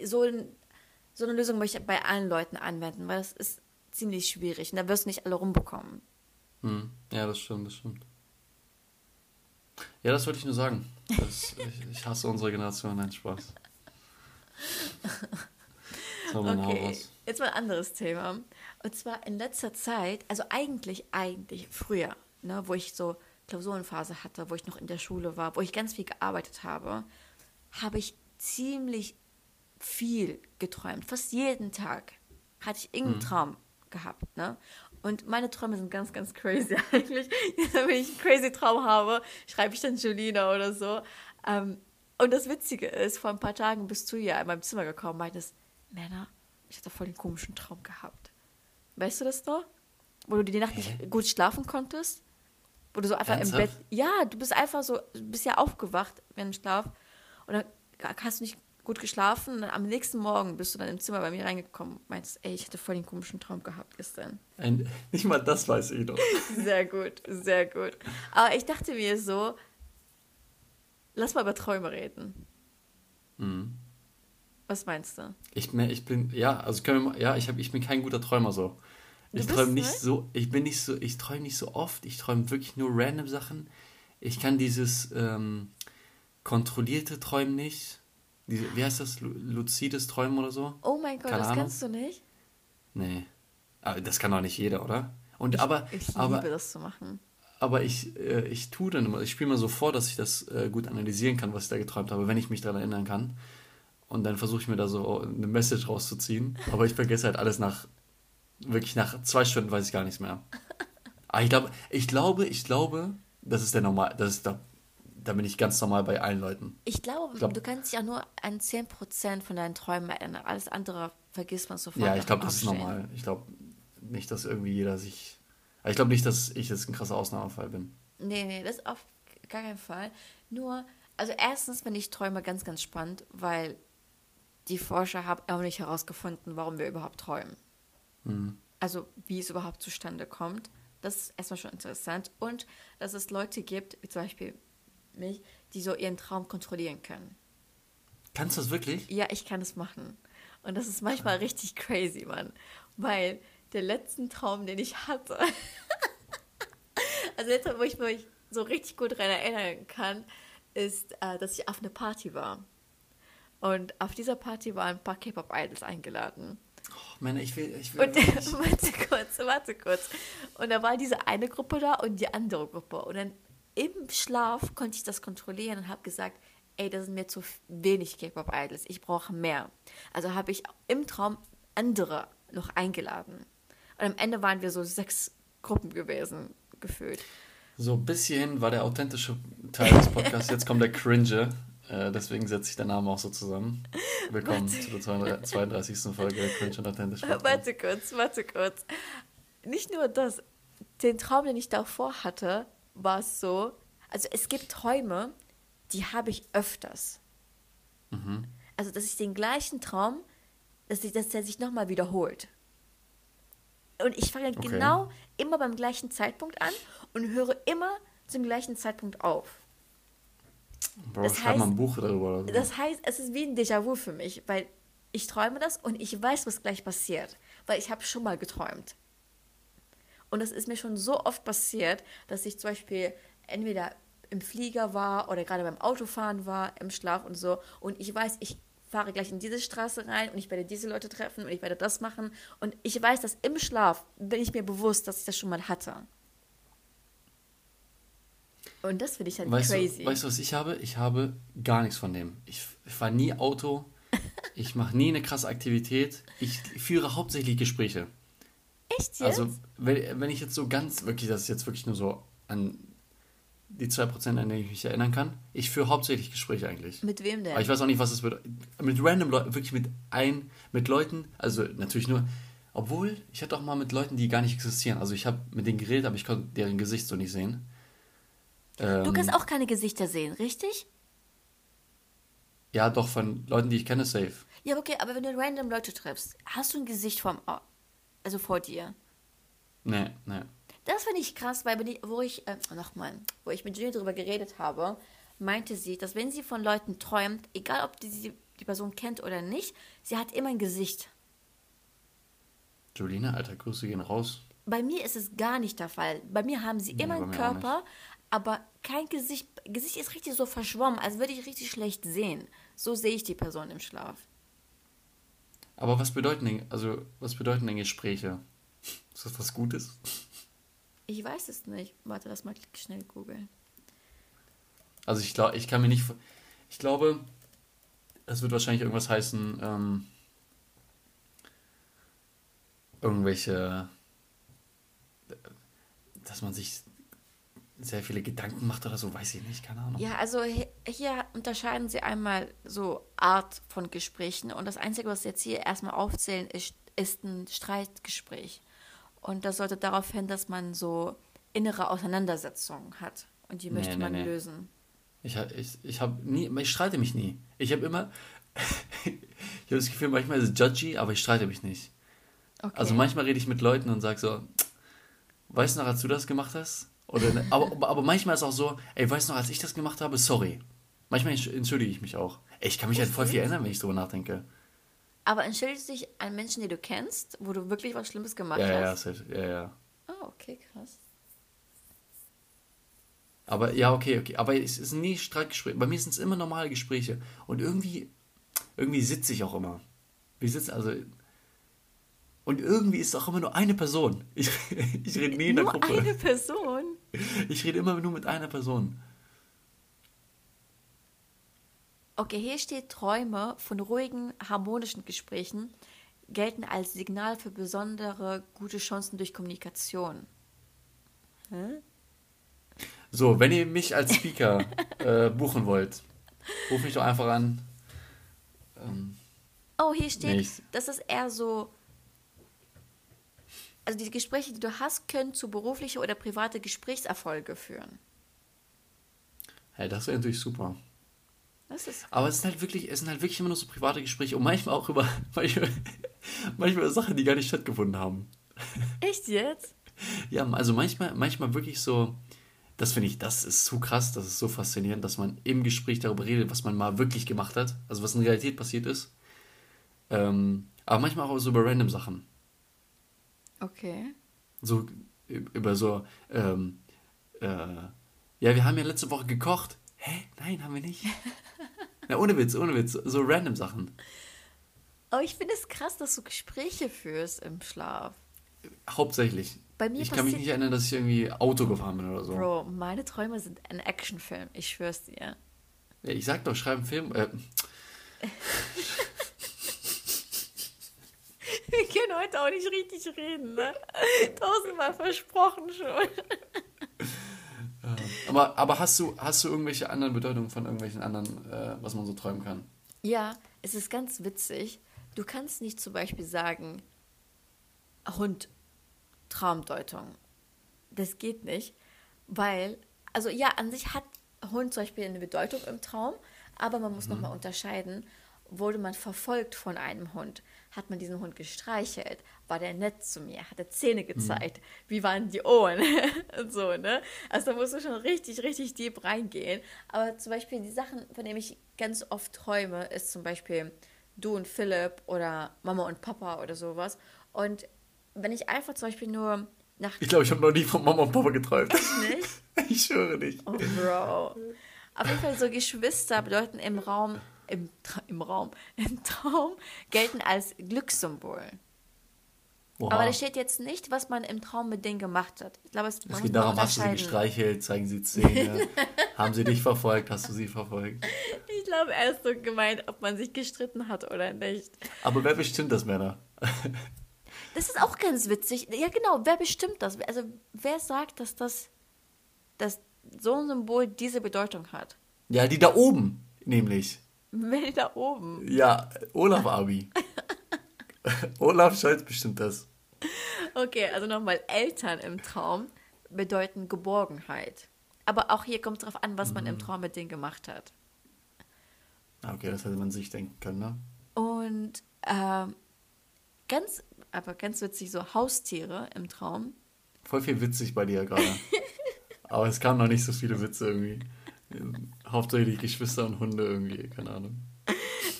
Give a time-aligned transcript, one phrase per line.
[0.04, 0.24] So,
[1.14, 4.76] so eine Lösung möchte ich bei allen Leuten anwenden, weil das ist ziemlich schwierig und
[4.76, 6.00] da wirst du nicht alle rumbekommen.
[6.62, 6.90] Mhm.
[7.12, 8.06] Ja, das stimmt, das stimmt.
[10.02, 10.86] Ja, das wollte ich nur sagen.
[11.18, 13.52] Das, ich, ich hasse unsere Generation, nein, Spaß.
[16.34, 18.40] Okay, jetzt mal ein anderes Thema.
[18.82, 23.16] Und zwar in letzter Zeit, also eigentlich, eigentlich früher, ne, wo ich so
[23.48, 27.04] Klausurenphase hatte, wo ich noch in der Schule war, wo ich ganz viel gearbeitet habe,
[27.72, 29.16] habe ich ziemlich
[29.78, 31.04] viel geträumt.
[31.04, 32.12] Fast jeden Tag
[32.60, 33.26] hatte ich irgendeinen mhm.
[33.26, 33.56] Traum
[33.90, 34.36] gehabt.
[34.36, 34.56] Ne?
[35.02, 37.28] Und meine Träume sind ganz, ganz crazy eigentlich.
[37.72, 41.00] Wenn ich einen crazy Traum habe, schreibe ich dann Julina oder so.
[41.46, 41.80] Ähm,
[42.22, 45.12] und das Witzige ist, vor ein paar Tagen bist du ja in meinem Zimmer gekommen
[45.12, 45.54] und meintest,
[45.90, 46.28] Männer,
[46.68, 48.32] ich hatte voll den komischen Traum gehabt.
[48.96, 49.64] Weißt du das noch?
[50.26, 52.22] Wo du die Nacht nicht gut schlafen konntest?
[52.94, 53.62] Wo du so einfach Ernsthaft?
[53.62, 53.84] im Bett.
[53.90, 56.86] Ja, du bist einfach so, du bist ja aufgewacht während dem Schlaf.
[57.46, 57.64] Und dann
[58.22, 59.62] hast du nicht gut geschlafen.
[59.62, 62.54] Und am nächsten Morgen bist du dann im Zimmer bei mir reingekommen und meinst, ey,
[62.54, 64.38] ich hatte voll den komischen Traum gehabt gestern.
[64.56, 66.18] Ein, nicht mal das weiß ich noch.
[66.56, 67.96] Sehr gut, sehr gut.
[68.32, 69.54] Aber ich dachte mir so,
[71.20, 72.34] lass mal über Träume reden.
[73.38, 73.76] Mhm.
[74.66, 75.34] Was meinst du?
[75.52, 78.20] Ich, me- ich bin, ja, also können wir ja, ich, hab, ich bin kein guter
[78.20, 78.78] Träumer so.
[79.32, 79.98] Du Ich träume nicht ne?
[79.98, 83.28] so, ich bin nicht so, ich träume nicht so oft, ich träume wirklich nur random
[83.28, 83.68] Sachen.
[84.20, 85.70] Ich kann dieses ähm,
[86.44, 88.00] kontrollierte Träumen nicht.
[88.46, 89.20] Diese, wie heißt das?
[89.20, 90.74] Lu- Luzides Träumen oder so?
[90.82, 91.62] Oh mein Gott, Keine das Ahnung.
[91.62, 92.22] kannst du nicht?
[92.94, 93.26] Nee.
[93.82, 95.14] Aber das kann doch nicht jeder, oder?
[95.38, 97.18] Und aber, Ich liebe aber, das zu machen.
[97.60, 100.48] Aber ich, äh, ich tue dann immer, ich spiele mir so vor, dass ich das
[100.48, 103.36] äh, gut analysieren kann, was ich da geträumt habe, wenn ich mich daran erinnern kann.
[104.08, 106.58] Und dann versuche ich mir da so eine Message rauszuziehen.
[106.72, 107.86] Aber ich vergesse halt alles nach,
[108.58, 110.42] wirklich nach zwei Stunden weiß ich gar nichts mehr.
[111.28, 114.58] Aber ich glaube, ich glaube, ich glaube, das ist der normal, das ist da,
[115.22, 116.76] da bin ich ganz normal bei allen Leuten.
[116.84, 120.42] Ich glaube, Ich glaub- du kannst dich auch nur an 10% von deinen Träumen erinnern.
[120.44, 122.04] Alles andere vergisst man sofort.
[122.04, 123.08] Ja, ich glaube, das ist normal.
[123.14, 123.44] Ich glaube
[124.00, 125.38] nicht, dass irgendwie jeder sich.
[125.84, 127.96] Ich glaube nicht, dass ich jetzt ein krasser Ausnahmefall bin.
[128.18, 129.04] Nee, nee, das auf
[129.48, 130.10] gar keinen Fall.
[130.50, 130.84] Nur,
[131.16, 133.76] also erstens finde ich Träume ganz, ganz spannend, weil
[134.68, 137.56] die Forscher haben auch nicht herausgefunden, warum wir überhaupt träumen.
[138.24, 138.58] Mhm.
[138.78, 140.70] Also wie es überhaupt zustande kommt.
[141.02, 142.30] Das ist erstmal schon interessant.
[142.38, 142.66] Und
[142.98, 144.54] dass es Leute gibt, wie zum Beispiel
[145.14, 145.42] mich,
[145.74, 147.36] die so ihren Traum kontrollieren können.
[148.34, 149.10] Kannst du das wirklich?
[149.10, 150.16] Ja, ich kann es machen.
[150.62, 152.52] Und das ist manchmal richtig crazy, Mann.
[152.96, 153.40] Weil
[153.72, 155.38] der letzte Traum, den ich hatte,
[157.36, 160.24] also jetzt, wo ich mich so richtig gut daran erinnern kann,
[160.74, 162.64] ist, äh, dass ich auf eine Party war.
[163.60, 166.58] Und auf dieser Party waren ein paar K-Pop-Idols eingeladen.
[166.90, 167.74] Oh, Männer, ich will.
[167.78, 170.08] Ich will Und warte kurz, warte kurz.
[170.54, 173.04] Und da war diese eine Gruppe da und die andere Gruppe.
[173.04, 173.32] Und dann
[173.74, 176.40] im Schlaf konnte ich das kontrollieren und habe gesagt,
[176.76, 179.70] ey, das sind mir zu wenig K-Pop-Idols, ich brauche mehr.
[180.12, 181.36] Also habe ich im Traum
[181.74, 183.44] andere noch eingeladen.
[184.00, 187.22] Und am Ende waren wir so sechs Gruppen gewesen, gefühlt.
[187.76, 189.36] So, bis hierhin war der authentische
[189.72, 190.50] Teil des Podcasts.
[190.50, 191.50] Jetzt kommt der Cringe.
[191.88, 193.86] Äh, deswegen setzt sich der Name auch so zusammen.
[194.30, 195.50] Willkommen zu der 32.
[195.50, 196.16] 32.
[196.16, 197.44] Folge Cringe und Authentisch Podcast.
[197.44, 198.86] Warte kurz, warte kurz.
[199.66, 200.42] Nicht nur das,
[201.02, 203.72] den Traum, den ich davor hatte, war es so,
[204.08, 205.34] also es gibt Träume,
[205.92, 207.20] die habe ich öfters.
[208.10, 208.46] Mhm.
[208.78, 210.20] Also, dass ich den gleichen Traum,
[210.88, 212.48] dass, ich, dass der sich nochmal wiederholt.
[214.04, 214.68] Und ich fange Okay.
[214.68, 216.72] genau immer beim gleichen Zeitpunkt an
[217.14, 217.90] und höre immer
[218.26, 219.48] zum gleichen Zeitpunkt auf.
[221.12, 222.40] Bro, Das schreib mal heißt- ein Buch darüber.
[222.40, 222.46] So.
[222.52, 224.66] Das heißt, es ist wie ein Déjà-vu für mich, weil
[225.12, 227.36] ich träume das und ich weiß, was gleich passiert,
[227.66, 228.94] weil ich habe schon mal geträumt.
[230.30, 233.12] Und das ist mir schon so oft passiert, dass ich zum Beispiel
[233.48, 233.92] entweder
[234.30, 237.58] im Flieger war oder gerade beim Autofahren war, im Schlaf und so.
[237.80, 238.56] Und ich weiß, ich
[238.90, 241.76] fahre gleich in diese Straße rein und ich werde diese Leute treffen und ich werde
[241.76, 242.32] das machen.
[242.58, 245.68] Und ich weiß, dass im Schlaf bin ich mir bewusst, dass ich das schon mal
[245.68, 245.94] hatte.
[248.82, 249.98] Und das finde ich halt weißt, crazy.
[249.98, 250.76] du, weißt du, was ich habe?
[250.76, 252.36] Ich habe gar nichts von dem.
[252.46, 253.84] Ich, ich fahre nie Auto.
[254.56, 256.22] Ich mache nie eine krasse Aktivität.
[256.40, 258.08] Ich führe hauptsächlich Gespräche.
[258.88, 259.22] Echt jetzt?
[259.22, 259.48] Also,
[259.78, 262.76] wenn, wenn ich jetzt so ganz, wirklich, das ist jetzt wirklich nur so an
[263.70, 267.02] die 2%, an die ich mich erinnern kann, ich führe hauptsächlich Gespräche eigentlich.
[267.02, 267.52] Mit wem denn?
[267.52, 268.46] Aber ich weiß auch nicht, was es bedeutet.
[268.82, 272.24] Mit random Leuten, wirklich mit ein, mit Leuten, also natürlich nur,
[272.72, 274.98] obwohl, ich hatte auch mal mit Leuten, die gar nicht existieren.
[274.98, 277.66] Also ich habe mit denen geredet, aber ich konnte deren Gesicht so nicht sehen.
[278.78, 280.86] Du Ähm, kannst auch keine Gesichter sehen, richtig?
[282.72, 284.32] Ja, doch, von Leuten, die ich kenne, safe.
[284.62, 287.60] Ja, okay, aber wenn du random Leute triffst, hast du ein Gesicht vom, Au-
[288.22, 288.94] also vor dir.
[289.84, 290.42] Nee, nee.
[290.84, 294.58] Das finde ich krass, weil wo ich, äh, nochmal, wo ich mit Jenny darüber geredet
[294.58, 294.96] habe,
[295.38, 299.40] meinte sie, dass wenn sie von Leuten träumt, egal ob die, die, Person kennt oder
[299.40, 301.08] nicht, sie hat immer ein Gesicht.
[302.94, 304.42] Julina, alter, Grüße gehen raus.
[304.66, 306.20] Bei mir ist es gar nicht der Fall.
[306.30, 307.84] Bei mir haben sie Nee, immer einen Körper,
[308.28, 309.48] aber kein Gesicht.
[309.64, 312.46] Gesicht ist richtig so verschwommen, als würde ich richtig schlecht sehen.
[312.76, 314.18] So sehe ich die Person im Schlaf.
[315.76, 318.38] Aber was bedeuten denn, also, was bedeuten denn Gespräche?
[319.14, 319.98] Ist das was Gutes?
[321.10, 321.92] Ich weiß es nicht.
[322.04, 323.48] Warte, lass mal schnell googeln.
[325.06, 326.04] Also ich glaube, ich kann mir nicht.
[326.68, 327.18] Ich glaube,
[328.26, 330.06] es wird wahrscheinlich irgendwas heißen, ähm,
[333.00, 333.88] irgendwelche,
[336.24, 336.82] dass man sich
[337.80, 340.00] sehr viele Gedanken macht oder so, weiß ich nicht, keine Ahnung.
[340.00, 345.22] Ja, also hi- hier unterscheiden sie einmal so Art von Gesprächen und das Einzige, was
[345.22, 348.60] sie jetzt hier erstmal aufzählen, ist, ist ein Streitgespräch.
[349.20, 351.16] Und das sollte darauf hin, dass man so
[351.52, 354.22] innere Auseinandersetzungen hat und die möchte Nee, nee, man nee.
[354.24, 354.68] lösen.
[355.22, 357.38] Ich, ich, ich habe nie, ich streite mich nie.
[357.58, 358.10] Ich habe immer,
[359.04, 359.12] ich
[359.66, 361.92] habe das Gefühl, manchmal ist es judgy, aber ich streite mich nicht.
[362.62, 362.72] Okay.
[362.76, 364.40] Also manchmal rede ich mit Leuten und sage so,
[365.48, 366.88] weißt du noch, als du das gemacht hast?
[367.06, 369.74] Oder, ne, aber, aber- manchmal ist auch so, ey, weißt du noch, als ich das
[369.74, 370.16] gemacht habe?
[370.16, 370.60] Sorry.
[371.10, 372.38] Manchmal entsch- entschuldige ich mich auch.
[372.60, 374.44] Ey, ich kann mich halt voll viel erinnern, wenn ich drüber nachdenke.
[375.24, 378.60] Aber entschuldigst du dich an Menschen, die du kennst, wo du wirklich was Schlimmes gemacht
[378.60, 379.02] Ja, ja, ja, hast?
[379.02, 379.24] safe.
[379.32, 379.76] ja, ja.
[380.08, 380.98] Oh, okay, krass.
[383.46, 384.36] Aber ja, okay, okay.
[384.36, 385.76] Aber es ist nie Streitgespräch.
[385.78, 387.20] Bei mir sind es immer normale Gespräche.
[387.46, 388.08] Und irgendwie,
[388.76, 389.80] irgendwie sitze ich auch immer.
[390.38, 390.92] Wir sitzen, also.
[392.44, 394.24] Und irgendwie ist es auch immer nur eine Person.
[394.34, 394.50] Ich,
[395.04, 395.98] ich rede nie in der Nur Gruppe.
[395.98, 396.84] eine Person?
[397.48, 398.96] Ich rede immer nur mit einer Person.
[402.20, 405.72] Okay, hier steht, Träume von ruhigen, harmonischen Gesprächen
[406.28, 410.26] gelten als Signal für besondere gute Chancen durch Kommunikation.
[413.10, 414.66] So, wenn ihr mich als Speaker
[414.98, 416.02] äh, buchen wollt,
[416.70, 417.62] ruf mich doch einfach an.
[418.76, 419.16] Ähm,
[419.78, 421.72] Oh, hier steht, Nee, ich- das ist eher so.
[423.86, 427.98] Also die Gespräche, die du hast, können zu berufliche oder private Gesprächserfolge führen.
[429.72, 430.76] hey, das wäre natürlich super.
[432.10, 434.42] Aber es sind halt wirklich, es sind halt wirklich immer nur so private Gespräche und
[434.42, 435.68] manchmal auch über manchmal,
[436.56, 438.28] manchmal über Sachen, die gar nicht stattgefunden haben.
[439.00, 439.74] Echt jetzt?
[440.30, 442.16] Ja, also manchmal, manchmal wirklich so,
[442.78, 445.98] das finde ich, das ist so krass, das ist so faszinierend, dass man im Gespräch
[445.98, 449.12] darüber redet, was man mal wirklich gemacht hat, also was in Realität passiert ist.
[450.08, 452.24] Ähm, aber manchmal auch so über random Sachen.
[453.60, 454.14] Okay.
[454.62, 454.86] So
[455.28, 456.80] über so, ähm,
[457.40, 459.78] äh, ja, wir haben ja letzte Woche gekocht.
[460.02, 460.22] Hä?
[460.38, 461.04] Nein, haben wir nicht.
[462.08, 463.94] Na, ohne Witz, ohne Witz, so random Sachen.
[465.10, 468.14] Aber ich finde es krass, dass du Gespräche führst im Schlaf.
[468.88, 469.58] Hauptsächlich.
[469.76, 472.34] Bei mir ich kann mich nicht erinnern, dass ich irgendwie Auto gefahren bin oder so.
[472.34, 474.48] Bro, meine Träume sind ein Actionfilm.
[474.52, 475.36] Ich schwör's dir.
[476.02, 477.14] Ja, ich sag doch, schreib einen Film.
[477.14, 477.28] Äh,
[481.68, 483.74] Wir können heute auch nicht richtig reden, ne?
[484.38, 486.08] Tausendmal versprochen schon.
[488.30, 492.06] Aber, aber hast du, hast du irgendwelche anderen Bedeutungen von irgendwelchen anderen, äh, was man
[492.06, 492.64] so träumen kann?
[493.02, 494.80] Ja, es ist ganz witzig.
[495.14, 496.82] Du kannst nicht zum Beispiel sagen,
[498.16, 498.48] Hund,
[499.28, 500.14] Traumdeutung.
[500.90, 501.74] Das geht nicht,
[502.26, 502.78] weil,
[503.12, 504.04] also ja, an sich hat
[504.50, 506.14] Hund zum Beispiel eine Bedeutung im Traum,
[506.56, 508.06] aber man muss nochmal unterscheiden,
[508.48, 510.42] wurde man verfolgt von einem Hund?
[510.70, 512.18] Hat man diesen Hund gestreichelt?
[512.46, 513.38] War der nett zu mir?
[513.50, 514.60] Hat er Zähne gezeigt?
[514.86, 515.80] Wie waren die Ohren?
[516.38, 517.02] Und so, ne?
[517.28, 519.60] Also da musst du schon richtig, richtig deep reingehen.
[519.88, 523.72] Aber zum Beispiel die Sachen, von denen ich ganz oft träume, ist zum Beispiel
[524.16, 526.98] du und Philipp oder Mama und Papa oder sowas.
[527.32, 527.66] Und
[528.14, 531.02] wenn ich einfach zum Beispiel nur nach Ich glaube, ich habe noch nie von Mama
[531.02, 531.72] und Papa geträumt.
[531.72, 532.28] nicht
[532.70, 533.40] ich schwöre nicht.
[533.46, 534.36] Oh, Bro.
[534.94, 539.52] Auf jeden Fall so Geschwister bedeuten im Raum, im, Tra im Raum, im Traum
[539.90, 541.42] gelten als Glückssymbol.
[542.80, 542.94] Oha.
[542.94, 545.58] Aber da steht jetzt nicht, was man im Traum mit denen gemacht hat.
[545.64, 548.68] Ich glaube, es, es geht darum, hast du sie gestreichelt, zeigen sie Zähne,
[549.16, 551.04] haben sie dich verfolgt, hast du sie verfolgt.
[551.58, 554.72] Ich glaube, er ist so gemeint, ob man sich gestritten hat oder nicht.
[555.02, 556.18] Aber wer bestimmt das, Männer?
[557.54, 558.68] Das ist auch ganz witzig.
[558.72, 560.00] Ja, genau, wer bestimmt das?
[560.00, 561.68] Also, wer sagt, dass das
[562.60, 562.80] dass
[563.20, 564.96] so ein Symbol diese Bedeutung hat?
[565.28, 567.00] Ja, die da oben, nämlich.
[567.32, 568.46] Wer da oben?
[568.50, 569.88] Ja, Olaf Abi.
[571.38, 572.68] Olaf Scholz bestimmt das.
[573.54, 575.66] Okay, also nochmal, Eltern im Traum
[576.10, 577.68] bedeuten Geborgenheit.
[578.04, 580.72] Aber auch hier kommt es darauf an, was man im Traum mit denen gemacht hat.
[582.22, 583.78] Ah, Okay, das hätte man sich denken können, ne?
[584.14, 585.54] Und ähm,
[586.48, 589.54] ganz, aber ganz witzig, so Haustiere im Traum.
[590.04, 591.22] Voll viel witzig bei dir gerade.
[592.24, 593.98] Aber es kamen noch nicht so viele Witze irgendwie.
[595.10, 597.36] Hauptsächlich Geschwister und Hunde irgendwie, keine Ahnung.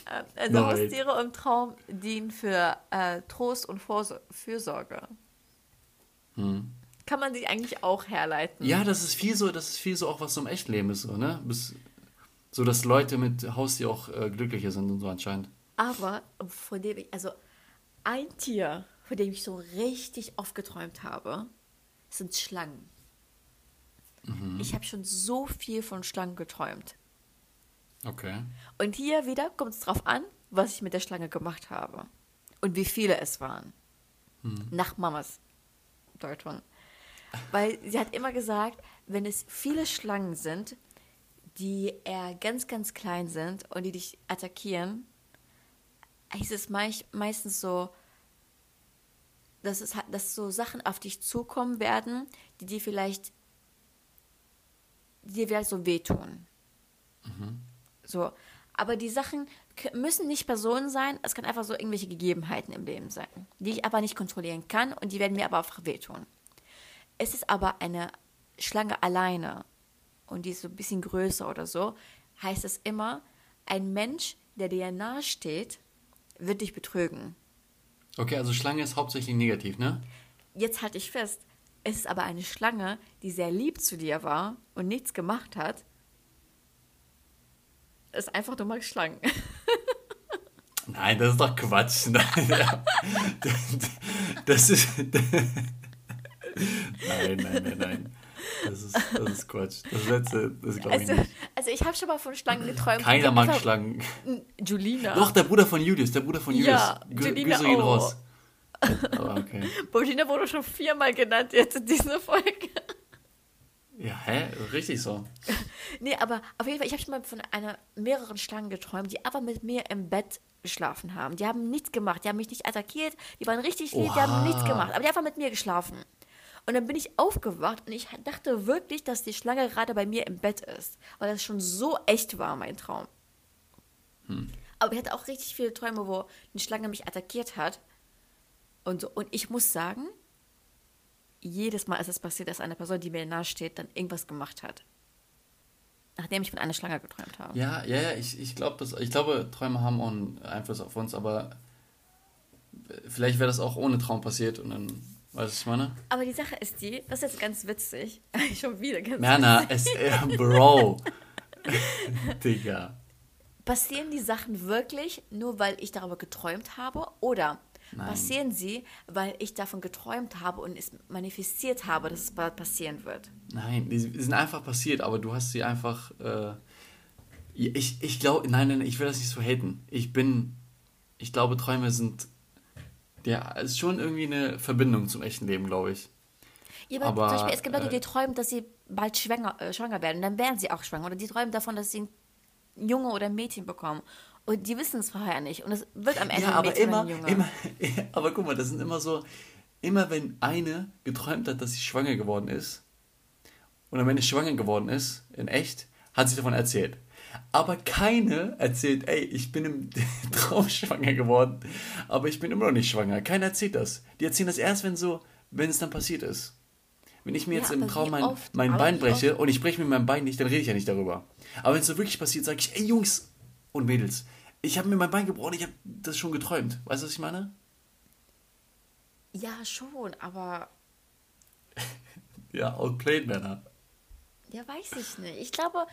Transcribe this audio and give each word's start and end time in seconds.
Äh, 0.07 0.24
Also. 0.48 0.66
Haustiere 0.66 1.20
im 1.22 1.33
Traum 1.33 1.76
dienen 1.87 2.33
für 2.33 2.76
äh, 2.90 3.22
Trost 3.29 3.68
und 3.68 3.79
Vorsor 3.79 4.20
Fürsorge. 4.33 5.07
Hm. 6.35 6.72
Kann 7.07 7.20
man 7.20 7.33
sich 7.33 7.48
eigentlich 7.48 7.85
auch 7.85 8.09
herleiten. 8.09 8.66
Ja, 8.66 8.83
das 8.83 9.05
ist 9.05 9.14
viel 9.14 9.37
so, 9.37 9.53
das 9.53 9.70
ist 9.70 9.79
viel 9.79 9.96
so 9.96 10.09
auch, 10.09 10.20
was 10.20 10.35
so 10.35 10.40
im 10.40 10.46
Echtleben 10.48 10.90
ist, 10.90 11.03
so, 11.03 11.16
ne? 11.16 11.40
Bis, 11.44 11.76
so, 12.50 12.64
dass 12.64 12.85
Leute 12.85 13.18
mit 13.18 13.55
Haustier 13.55 13.88
auch 13.88 14.09
äh, 14.09 14.31
glücklicher 14.31 14.72
sind 14.72 14.90
und 14.90 14.98
so 14.98 15.09
anscheinend. 15.09 15.48
Aber 15.76 16.22
von 16.48 16.83
dem 16.83 16.98
ich, 16.98 17.07
also 17.12 17.31
ein 18.05 18.26
Tier, 18.37 18.85
von 19.05 19.16
dem 19.16 19.31
ich 19.31 19.42
so 19.44 19.57
richtig 19.76 20.33
oft 20.37 20.55
geträumt 20.55 21.03
habe, 21.03 21.46
sind 22.09 22.35
Schlangen. 22.35 22.88
Ich 24.59 24.75
habe 24.75 24.85
schon 24.85 25.05
so 25.05 25.47
viel 25.47 25.83
von 25.83 26.03
Schlangen 26.03 26.37
geträumt. 26.37 26.97
Okay. 28.05 28.45
Und 28.79 28.95
hier 28.95 29.27
wieder 29.27 29.51
kommt 29.51 29.75
es 29.75 29.81
drauf 29.81 30.07
an, 30.07 30.25
was 30.51 30.75
ich 30.75 30.83
mit 30.83 30.93
der 30.93 31.01
Schlange 31.01 31.29
gemacht 31.29 31.71
habe. 31.71 32.07
Und 32.61 32.77
wie 32.77 32.85
viele 32.85 33.19
es 33.21 33.41
waren. 33.41 33.73
Nach 34.71 34.97
Mamas 34.97 35.41
Deutung. 36.19 36.63
Weil 37.51 37.79
sie 37.89 37.99
hat 37.99 38.15
immer 38.15 38.33
gesagt, 38.33 38.83
wenn 39.07 39.27
es 39.27 39.45
viele 39.49 39.87
Schlangen 39.87 40.35
sind, 40.35 40.77
die 41.59 41.93
eher 42.05 42.35
ganz, 42.35 42.67
ganz 42.67 42.95
klein 42.95 43.29
sind 43.29 43.71
und 43.71 43.83
die 43.83 43.93
dich 43.93 44.19
attackieren, 44.29 45.07
hieß 46.33 46.53
es 46.53 46.69
meist, 46.69 47.13
meistens 47.13 47.61
so, 47.61 47.91
dass, 49.63 49.81
es, 49.81 49.95
dass 50.11 50.35
so 50.35 50.51
Sachen 50.51 50.81
auf 50.81 51.01
dich 51.01 51.21
zukommen 51.23 51.81
werden, 51.81 52.27
die 52.61 52.67
dir 52.67 52.81
vielleicht, 52.81 53.33
dir 55.33 55.49
vielleicht 55.49 55.71
so 55.71 55.87
wehtun. 55.87 56.47
Mhm. 57.25 57.61
So. 58.05 58.33
Aber 58.75 58.97
die 58.97 59.11
Sachen 59.11 59.47
müssen 59.93 60.27
nicht 60.27 60.47
Personen 60.47 60.88
sein, 60.88 61.19
es 61.23 61.35
kann 61.35 61.45
einfach 61.45 61.64
so 61.64 61.75
irgendwelche 61.75 62.09
Gegebenheiten 62.09 62.73
im 62.73 62.87
Leben 62.87 63.11
sein, 63.11 63.29
die 63.59 63.71
ich 63.71 63.85
aber 63.85 64.01
nicht 64.01 64.16
kontrollieren 64.16 64.69
kann 64.69 64.93
und 64.93 65.12
die 65.12 65.19
werden 65.19 65.37
mir 65.37 65.45
aber 65.45 65.59
einfach 65.59 65.85
wehtun. 65.85 66.27
Es 67.19 67.35
ist 67.35 67.51
aber 67.51 67.83
eine 67.83 68.11
Schlange 68.59 69.03
alleine 69.03 69.64
und 70.27 70.47
die 70.47 70.51
ist 70.51 70.62
so 70.62 70.69
ein 70.69 70.77
bisschen 70.77 71.03
größer 71.03 71.49
oder 71.49 71.66
so, 71.66 71.95
heißt 72.43 72.64
es 72.64 72.81
immer, 72.85 73.23
ein 73.66 73.93
Mensch, 73.93 74.37
der 74.55 74.69
dir 74.69 74.90
nahe 74.93 75.23
steht, 75.23 75.79
wird 76.38 76.61
dich 76.62 76.73
betrügen. 76.73 77.37
Okay, 78.16 78.37
also 78.37 78.53
Schlange 78.53 78.83
ist 78.83 78.97
hauptsächlich 78.97 79.37
negativ, 79.37 79.79
ne? 79.79 80.03
Jetzt 80.55 80.83
halte 80.83 80.99
ich 80.99 81.11
fest, 81.11 81.43
es 81.85 81.97
ist 81.97 82.07
aber 82.07 82.25
eine 82.25 82.43
Schlange, 82.43 82.99
die 83.23 83.31
sehr 83.31 83.51
lieb 83.51 83.81
zu 83.81 83.97
dir 83.97 84.23
war 84.23 84.57
und 84.75 84.88
nichts 84.88 85.14
gemacht 85.14 85.57
hat. 85.57 85.85
Ist 88.12 88.35
einfach 88.35 88.59
nur 88.59 88.66
mal 88.66 88.83
Schlangen. 88.83 89.19
Nein, 90.87 91.19
das 91.19 91.33
ist 91.33 91.40
doch 91.40 91.55
Quatsch. 91.55 92.07
Nein, 92.09 92.25
das 94.45 94.71
ist. 94.71 94.88
Nein, 94.99 95.12
nein, 97.37 97.62
nein, 97.62 97.79
nein. 97.79 98.12
Das 98.64 98.83
ist, 98.83 98.97
das 99.14 99.31
ist 99.31 99.49
Quatsch. 99.49 99.83
Das 99.90 100.09
letzte, 100.09 100.51
das 100.51 100.79
glaube 100.79 100.97
ich 100.97 101.03
also, 101.03 101.14
nicht. 101.14 101.31
Also 101.55 101.71
ich 101.71 101.85
habe 101.85 101.97
schon 101.97 102.09
mal 102.09 102.19
von 102.19 102.35
Schlangen 102.35 102.66
geträumt. 102.66 103.03
Keiner 103.03 103.31
mag 103.31 103.55
Schlangen. 103.61 104.03
Julina. 104.59 105.14
Doch, 105.14 105.31
der 105.31 105.45
Bruder 105.45 105.64
von 105.64 105.81
Julius, 105.81 106.11
der 106.11 106.21
Bruder 106.21 106.40
von 106.40 106.55
Julius. 106.55 106.81
Ja, 106.81 107.01
Julina 107.09 107.57
Grüße 107.57 107.64
gehen 107.64 107.81
raus. 107.81 108.16
Aber 108.81 109.37
okay. 109.37 109.69
Julina 109.95 110.27
wurde 110.29 110.49
schon 110.49 110.62
viermal 110.62 111.12
genannt 111.14 111.53
jetzt 111.53 111.77
in 111.77 111.87
dieser 111.87 112.21
Folge. 112.21 112.71
Ja, 113.99 114.19
hä? 114.25 114.49
Richtig 114.73 115.03
so. 115.03 115.25
nee, 116.01 116.16
aber 116.16 116.40
auf 116.57 116.66
jeden 116.66 116.79
Fall, 116.79 116.87
ich 116.87 116.93
habe 116.93 117.03
schon 117.03 117.11
mal 117.11 117.23
von 117.23 117.43
einer 117.51 117.79
mehreren 117.97 118.38
Schlangen 118.38 118.71
geträumt, 118.71 119.12
die 119.12 119.25
aber 119.25 119.43
mit 119.43 119.62
mir 119.62 119.85
im 119.90 120.09
Bett 120.09 120.40
geschlafen 120.62 121.14
haben. 121.14 121.37
Die 121.37 121.47
haben 121.47 121.69
nichts 121.69 121.93
gemacht, 121.93 122.25
die 122.25 122.29
haben 122.29 122.37
mich 122.37 122.49
nicht 122.49 122.66
attackiert, 122.66 123.14
die 123.40 123.47
waren 123.47 123.61
richtig 123.61 123.93
lieb, 123.93 124.11
Oha. 124.11 124.14
die 124.14 124.21
haben 124.21 124.45
nichts 124.45 124.64
gemacht, 124.64 124.90
aber 124.90 125.01
die 125.01 125.09
haben 125.09 125.16
einfach 125.16 125.23
mit 125.23 125.37
mir 125.37 125.51
geschlafen. 125.51 125.99
Und 126.66 126.75
dann 126.75 126.87
bin 126.87 126.97
ich 126.97 127.19
aufgewacht 127.19 127.85
und 127.87 127.93
ich 127.93 128.09
dachte 128.25 128.66
wirklich, 128.66 129.05
dass 129.05 129.23
die 129.23 129.35
Schlange 129.35 129.69
gerade 129.69 129.95
bei 129.95 130.07
mir 130.07 130.27
im 130.27 130.38
Bett 130.38 130.61
ist, 130.61 130.99
weil 131.19 131.33
das 131.33 131.43
schon 131.43 131.61
so 131.61 131.99
echt 132.07 132.38
war, 132.38 132.57
mein 132.57 132.77
Traum. 132.77 133.07
Hm. 134.27 134.51
Aber 134.79 134.93
ich 134.93 134.99
hatte 134.99 135.14
auch 135.14 135.27
richtig 135.27 135.55
viele 135.55 135.75
Träume, 135.75 136.07
wo 136.07 136.21
eine 136.55 136.61
Schlange 136.61 136.88
mich 136.88 137.07
attackiert 137.07 137.57
hat. 137.57 137.81
Und, 138.85 139.05
und 139.05 139.29
ich 139.31 139.51
muss 139.51 139.73
sagen, 139.73 140.07
jedes 141.40 141.87
Mal 141.87 141.97
ist 141.97 142.09
es 142.09 142.19
passiert, 142.19 142.49
dass 142.49 142.61
eine 142.61 142.75
Person, 142.75 143.01
die 143.01 143.11
mir 143.11 143.25
nahe 143.27 143.45
steht, 143.45 143.79
dann 143.79 143.88
irgendwas 143.95 144.27
gemacht 144.27 144.62
hat. 144.62 144.85
Nachdem 146.16 146.43
ich 146.43 146.51
von 146.51 146.59
einer 146.59 146.75
Schlange 146.75 147.01
geträumt 147.01 147.38
habe. 147.38 147.59
Ja, 147.59 147.85
ja, 147.85 148.01
ja, 148.01 148.12
ich, 148.12 148.38
ich, 148.38 148.55
glaub, 148.55 148.79
das, 148.79 148.93
ich 148.93 149.11
glaube, 149.11 149.49
Träume 149.51 149.81
haben 149.81 150.01
auch 150.01 150.09
einen 150.09 150.43
Einfluss 150.43 150.81
auf 150.81 150.97
uns, 150.97 151.14
aber 151.14 151.51
vielleicht 153.09 153.38
wäre 153.38 153.47
das 153.47 153.61
auch 153.61 153.77
ohne 153.77 153.99
Traum 153.99 154.21
passiert 154.21 154.59
und 154.59 154.71
dann, 154.71 154.87
weißt 154.87 154.95
du, 155.33 155.40
was 155.43 155.61
ich 155.61 155.66
meine? 155.66 155.97
Aber 156.09 156.25
die 156.25 156.33
Sache 156.33 156.57
ist 156.57 156.83
die, 156.83 157.03
das 157.09 157.23
ist 157.23 157.33
jetzt 157.33 157.40
ganz 157.40 157.66
witzig. 157.66 158.21
Schon 158.55 158.81
wieder 158.81 159.01
ganz 159.01 159.21
Merna, 159.21 159.62
witzig. 159.69 159.95
es, 159.97 160.33
äh, 160.33 160.37
Bro. 160.37 160.99
Digga. 162.45 162.97
Passieren 163.64 164.11
die 164.11 164.19
Sachen 164.19 164.66
wirklich 164.66 165.23
nur, 165.31 165.59
weil 165.59 165.77
ich 165.81 165.93
darüber 165.93 166.16
geträumt 166.16 166.77
habe? 166.77 167.07
Oder 167.21 167.61
Nein. 167.92 168.09
passieren 168.09 168.53
sie, 168.53 168.85
weil 169.07 169.35
ich 169.38 169.55
davon 169.55 169.81
geträumt 169.81 170.40
habe 170.40 170.61
und 170.61 170.76
es 170.76 170.92
manifestiert 171.09 171.87
habe, 171.87 172.09
dass 172.09 172.20
es 172.20 172.31
bald 172.31 172.57
passieren 172.57 173.05
wird. 173.05 173.31
Nein, 173.53 173.88
die 173.88 173.98
sind 173.98 174.33
einfach 174.33 174.64
passiert, 174.64 175.00
aber 175.00 175.18
du 175.18 175.33
hast 175.33 175.53
sie 175.53 175.64
einfach. 175.64 176.12
Äh, 176.20 176.55
ich 177.53 178.03
ich 178.03 178.20
glaube, 178.20 178.48
nein, 178.48 178.68
nein, 178.68 178.81
ich 178.81 178.98
will 178.98 179.07
das 179.07 179.18
nicht 179.18 179.29
so 179.29 179.40
haten. 179.40 179.85
Ich 179.90 180.12
bin. 180.12 180.57
Ich 181.18 181.33
glaube, 181.33 181.57
Träume 181.57 181.90
sind. 181.90 182.29
Ja, 183.26 183.55
es 183.57 183.72
ist 183.72 183.79
schon 183.79 183.98
irgendwie 183.98 184.24
eine 184.24 184.59
Verbindung 184.59 185.09
zum 185.09 185.22
echten 185.22 185.46
Leben, 185.46 185.66
glaube 185.66 185.92
ich. 185.92 186.09
Ja, 186.88 187.03
aber, 187.03 187.24
aber 187.24 187.29
zum 187.29 187.37
Beispiel, 187.37 187.55
es 187.55 187.62
gibt 187.62 187.74
Leute, 187.74 187.88
äh, 187.88 187.90
die 187.90 188.00
träumen, 188.00 188.35
dass 188.35 188.48
sie 188.48 188.64
bald 188.88 189.16
schwanger, 189.16 189.61
äh, 189.61 189.72
schwanger 189.72 190.00
werden. 190.00 190.16
Und 190.16 190.22
dann 190.22 190.38
werden 190.38 190.59
sie 190.59 190.70
auch 190.70 190.83
schwanger. 190.83 191.07
Oder 191.07 191.16
die 191.16 191.26
träumen 191.26 191.53
davon, 191.53 191.76
dass 191.76 191.90
sie 191.92 192.00
ein 192.00 192.09
Junge 192.88 193.11
oder 193.11 193.26
ein 193.26 193.35
Mädchen 193.35 193.66
bekommen. 193.66 194.03
Und 194.51 194.67
die 194.67 194.77
wissen 194.77 194.99
es 194.99 195.11
vorher 195.11 195.41
nicht. 195.41 195.65
Und 195.65 195.71
es 195.71 195.87
wird 195.95 196.21
am 196.21 196.29
Ende 196.29 196.43
ja, 196.43 196.55
aber 196.55 196.77
immer, 196.77 197.07
immer, 197.29 197.49
aber 198.13 198.33
guck 198.33 198.45
mal, 198.45 198.57
das 198.57 198.67
sind 198.67 198.81
immer 198.81 198.99
so, 198.99 199.23
immer 199.81 200.11
wenn 200.11 200.39
eine 200.41 200.91
geträumt 201.05 201.47
hat, 201.47 201.63
dass 201.63 201.71
sie 201.71 201.79
schwanger 201.79 202.17
geworden 202.17 202.49
ist, 202.49 202.83
und 203.91 204.01
am 204.01 204.09
Ende 204.09 204.23
schwanger 204.23 204.55
geworden 204.55 204.89
ist, 204.89 205.23
in 205.37 205.47
echt, 205.47 205.87
hat 206.15 206.29
sie 206.29 206.35
davon 206.35 206.53
erzählt. 206.53 206.97
Aber 207.53 207.77
keine 207.77 208.57
erzählt, 208.59 209.07
ey, 209.07 209.21
ich 209.21 209.53
bin 209.53 209.65
im 209.67 209.91
Traum 210.33 210.69
schwanger 210.69 211.15
geworden, 211.15 211.61
aber 212.09 212.27
ich 212.27 212.41
bin 212.41 212.51
immer 212.51 212.65
noch 212.65 212.73
nicht 212.73 212.91
schwanger. 212.91 213.21
Keiner 213.21 213.47
erzählt 213.47 213.77
das. 213.77 214.03
Die 214.19 214.25
erzählen 214.25 214.49
das 214.49 214.59
erst, 214.59 214.83
wenn 214.83 214.97
so, 214.97 215.21
wenn 215.53 215.71
es 215.71 215.79
dann 215.79 215.91
passiert 215.91 216.25
ist. 216.25 216.59
Wenn 217.23 217.37
ich 217.37 217.47
mir 217.47 217.55
jetzt 217.55 217.71
ja, 217.71 217.77
im 217.77 217.87
Traum 217.87 218.11
mein, 218.11 218.25
mein 218.53 218.77
Bein 218.77 218.99
breche 218.99 219.37
und 219.37 219.47
ich 219.47 219.61
breche 219.61 219.81
mir 219.81 219.87
mein 219.87 220.07
Bein 220.07 220.25
nicht, 220.25 220.41
dann 220.41 220.49
rede 220.49 220.61
ich 220.61 220.67
ja 220.67 220.75
nicht 220.75 220.89
darüber. 220.89 221.29
Aber 221.63 221.75
wenn 221.75 221.83
es 221.83 221.87
so 221.87 221.97
wirklich 221.97 222.19
passiert, 222.19 222.45
sage 222.45 222.59
ich, 222.59 222.75
ey 222.75 222.85
Jungs 222.85 223.31
und 223.71 223.87
Mädels, 223.87 224.25
ich 224.62 224.79
habe 224.79 224.88
mir 224.88 224.96
mein 224.96 225.11
Bein 225.11 225.27
gebrochen, 225.27 225.55
ich 225.55 225.62
habe 225.62 225.73
das 225.85 226.16
schon 226.16 226.33
geträumt. 226.33 226.81
Weißt 226.85 227.03
du, 227.03 227.07
was 227.07 227.12
ich 227.12 227.18
meine? 227.18 227.53
Ja, 229.33 229.64
schon, 229.64 230.14
aber. 230.18 230.68
ja, 232.53 232.75
outplayed, 232.77 233.27
Männer. 233.27 233.62
Ja, 234.51 234.66
weiß 234.66 234.92
ich 234.99 235.18
nicht. 235.18 235.38
Ich 235.38 235.53
glaube, 235.53 235.87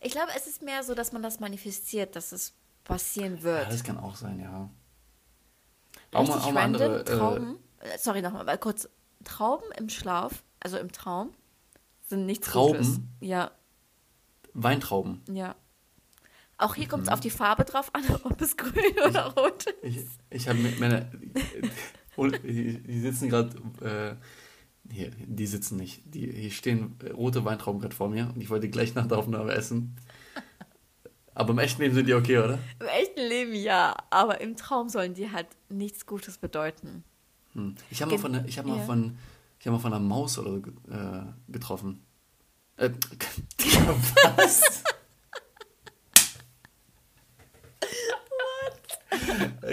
ich 0.00 0.12
glaube, 0.12 0.32
es 0.36 0.46
ist 0.46 0.62
mehr 0.62 0.82
so, 0.82 0.94
dass 0.94 1.12
man 1.12 1.22
das 1.22 1.40
manifestiert, 1.40 2.16
dass 2.16 2.32
es 2.32 2.54
passieren 2.84 3.42
wird. 3.42 3.64
Ja, 3.64 3.70
das 3.70 3.84
kann 3.84 3.98
auch 3.98 4.16
sein, 4.16 4.40
ja. 4.40 4.68
Auch 6.12 6.26
mal, 6.26 6.38
auch 6.38 6.52
mal 6.52 6.62
andere. 6.62 7.00
Äh, 7.00 7.04
Trauben, 7.04 7.58
äh, 7.80 7.98
sorry, 7.98 8.22
nochmal 8.22 8.58
kurz. 8.58 8.88
Trauben 9.22 9.66
im 9.76 9.90
Schlaf, 9.90 10.42
also 10.60 10.78
im 10.78 10.90
Traum, 10.92 11.34
sind 12.08 12.24
nichts 12.26 12.48
Trauben? 12.48 12.78
Gutes. 12.78 13.00
Ja. 13.20 13.50
Weintrauben. 14.54 15.22
Ja. 15.30 15.54
Auch 16.60 16.74
hier 16.74 16.86
kommt 16.88 17.04
es 17.04 17.08
mhm. 17.08 17.14
auf 17.14 17.20
die 17.20 17.30
Farbe 17.30 17.64
drauf 17.64 17.90
an, 17.94 18.04
ob 18.24 18.40
es 18.40 18.56
grün 18.56 18.94
oder 19.06 19.34
rot 19.34 19.64
ist. 19.64 19.76
Ich, 19.82 19.96
ich 20.30 20.48
habe 20.48 20.58
meine. 20.78 21.10
die 22.16 23.00
sitzen 23.00 23.28
gerade. 23.28 23.56
Äh, 23.80 24.16
hier, 24.92 25.10
die 25.10 25.46
sitzen 25.46 25.76
nicht. 25.76 26.02
Die, 26.04 26.30
hier 26.30 26.50
stehen 26.50 26.96
rote 27.14 27.44
Weintrauben 27.44 27.80
gerade 27.80 27.94
vor 27.94 28.08
mir 28.08 28.32
und 28.34 28.40
ich 28.40 28.50
wollte 28.50 28.68
gleich 28.68 28.94
nach 28.94 29.06
der 29.06 29.18
Aufnahme 29.18 29.52
essen. 29.52 29.96
Aber 31.32 31.52
im 31.52 31.58
echten 31.58 31.82
Leben 31.82 31.94
sind 31.94 32.08
die 32.08 32.14
okay, 32.14 32.38
oder? 32.38 32.58
Im 32.80 32.86
echten 32.86 33.20
Leben 33.20 33.54
ja, 33.54 33.96
aber 34.10 34.40
im 34.40 34.56
Traum 34.56 34.88
sollen 34.88 35.14
die 35.14 35.30
halt 35.30 35.46
nichts 35.68 36.06
Gutes 36.06 36.38
bedeuten. 36.38 37.04
Hm. 37.52 37.76
Ich 37.90 38.02
habe 38.02 38.12
mal, 38.12 38.18
von, 38.18 38.34
hab 38.34 38.66
mal, 38.66 38.80
von, 38.84 39.16
hab 39.64 39.72
mal 39.72 39.78
von 39.78 39.92
einer 39.92 40.02
Maus 40.02 40.38
oder 40.38 40.56
äh, 40.56 41.52
getroffen. 41.52 42.04
Äh, 42.76 42.90
was? 44.36 44.82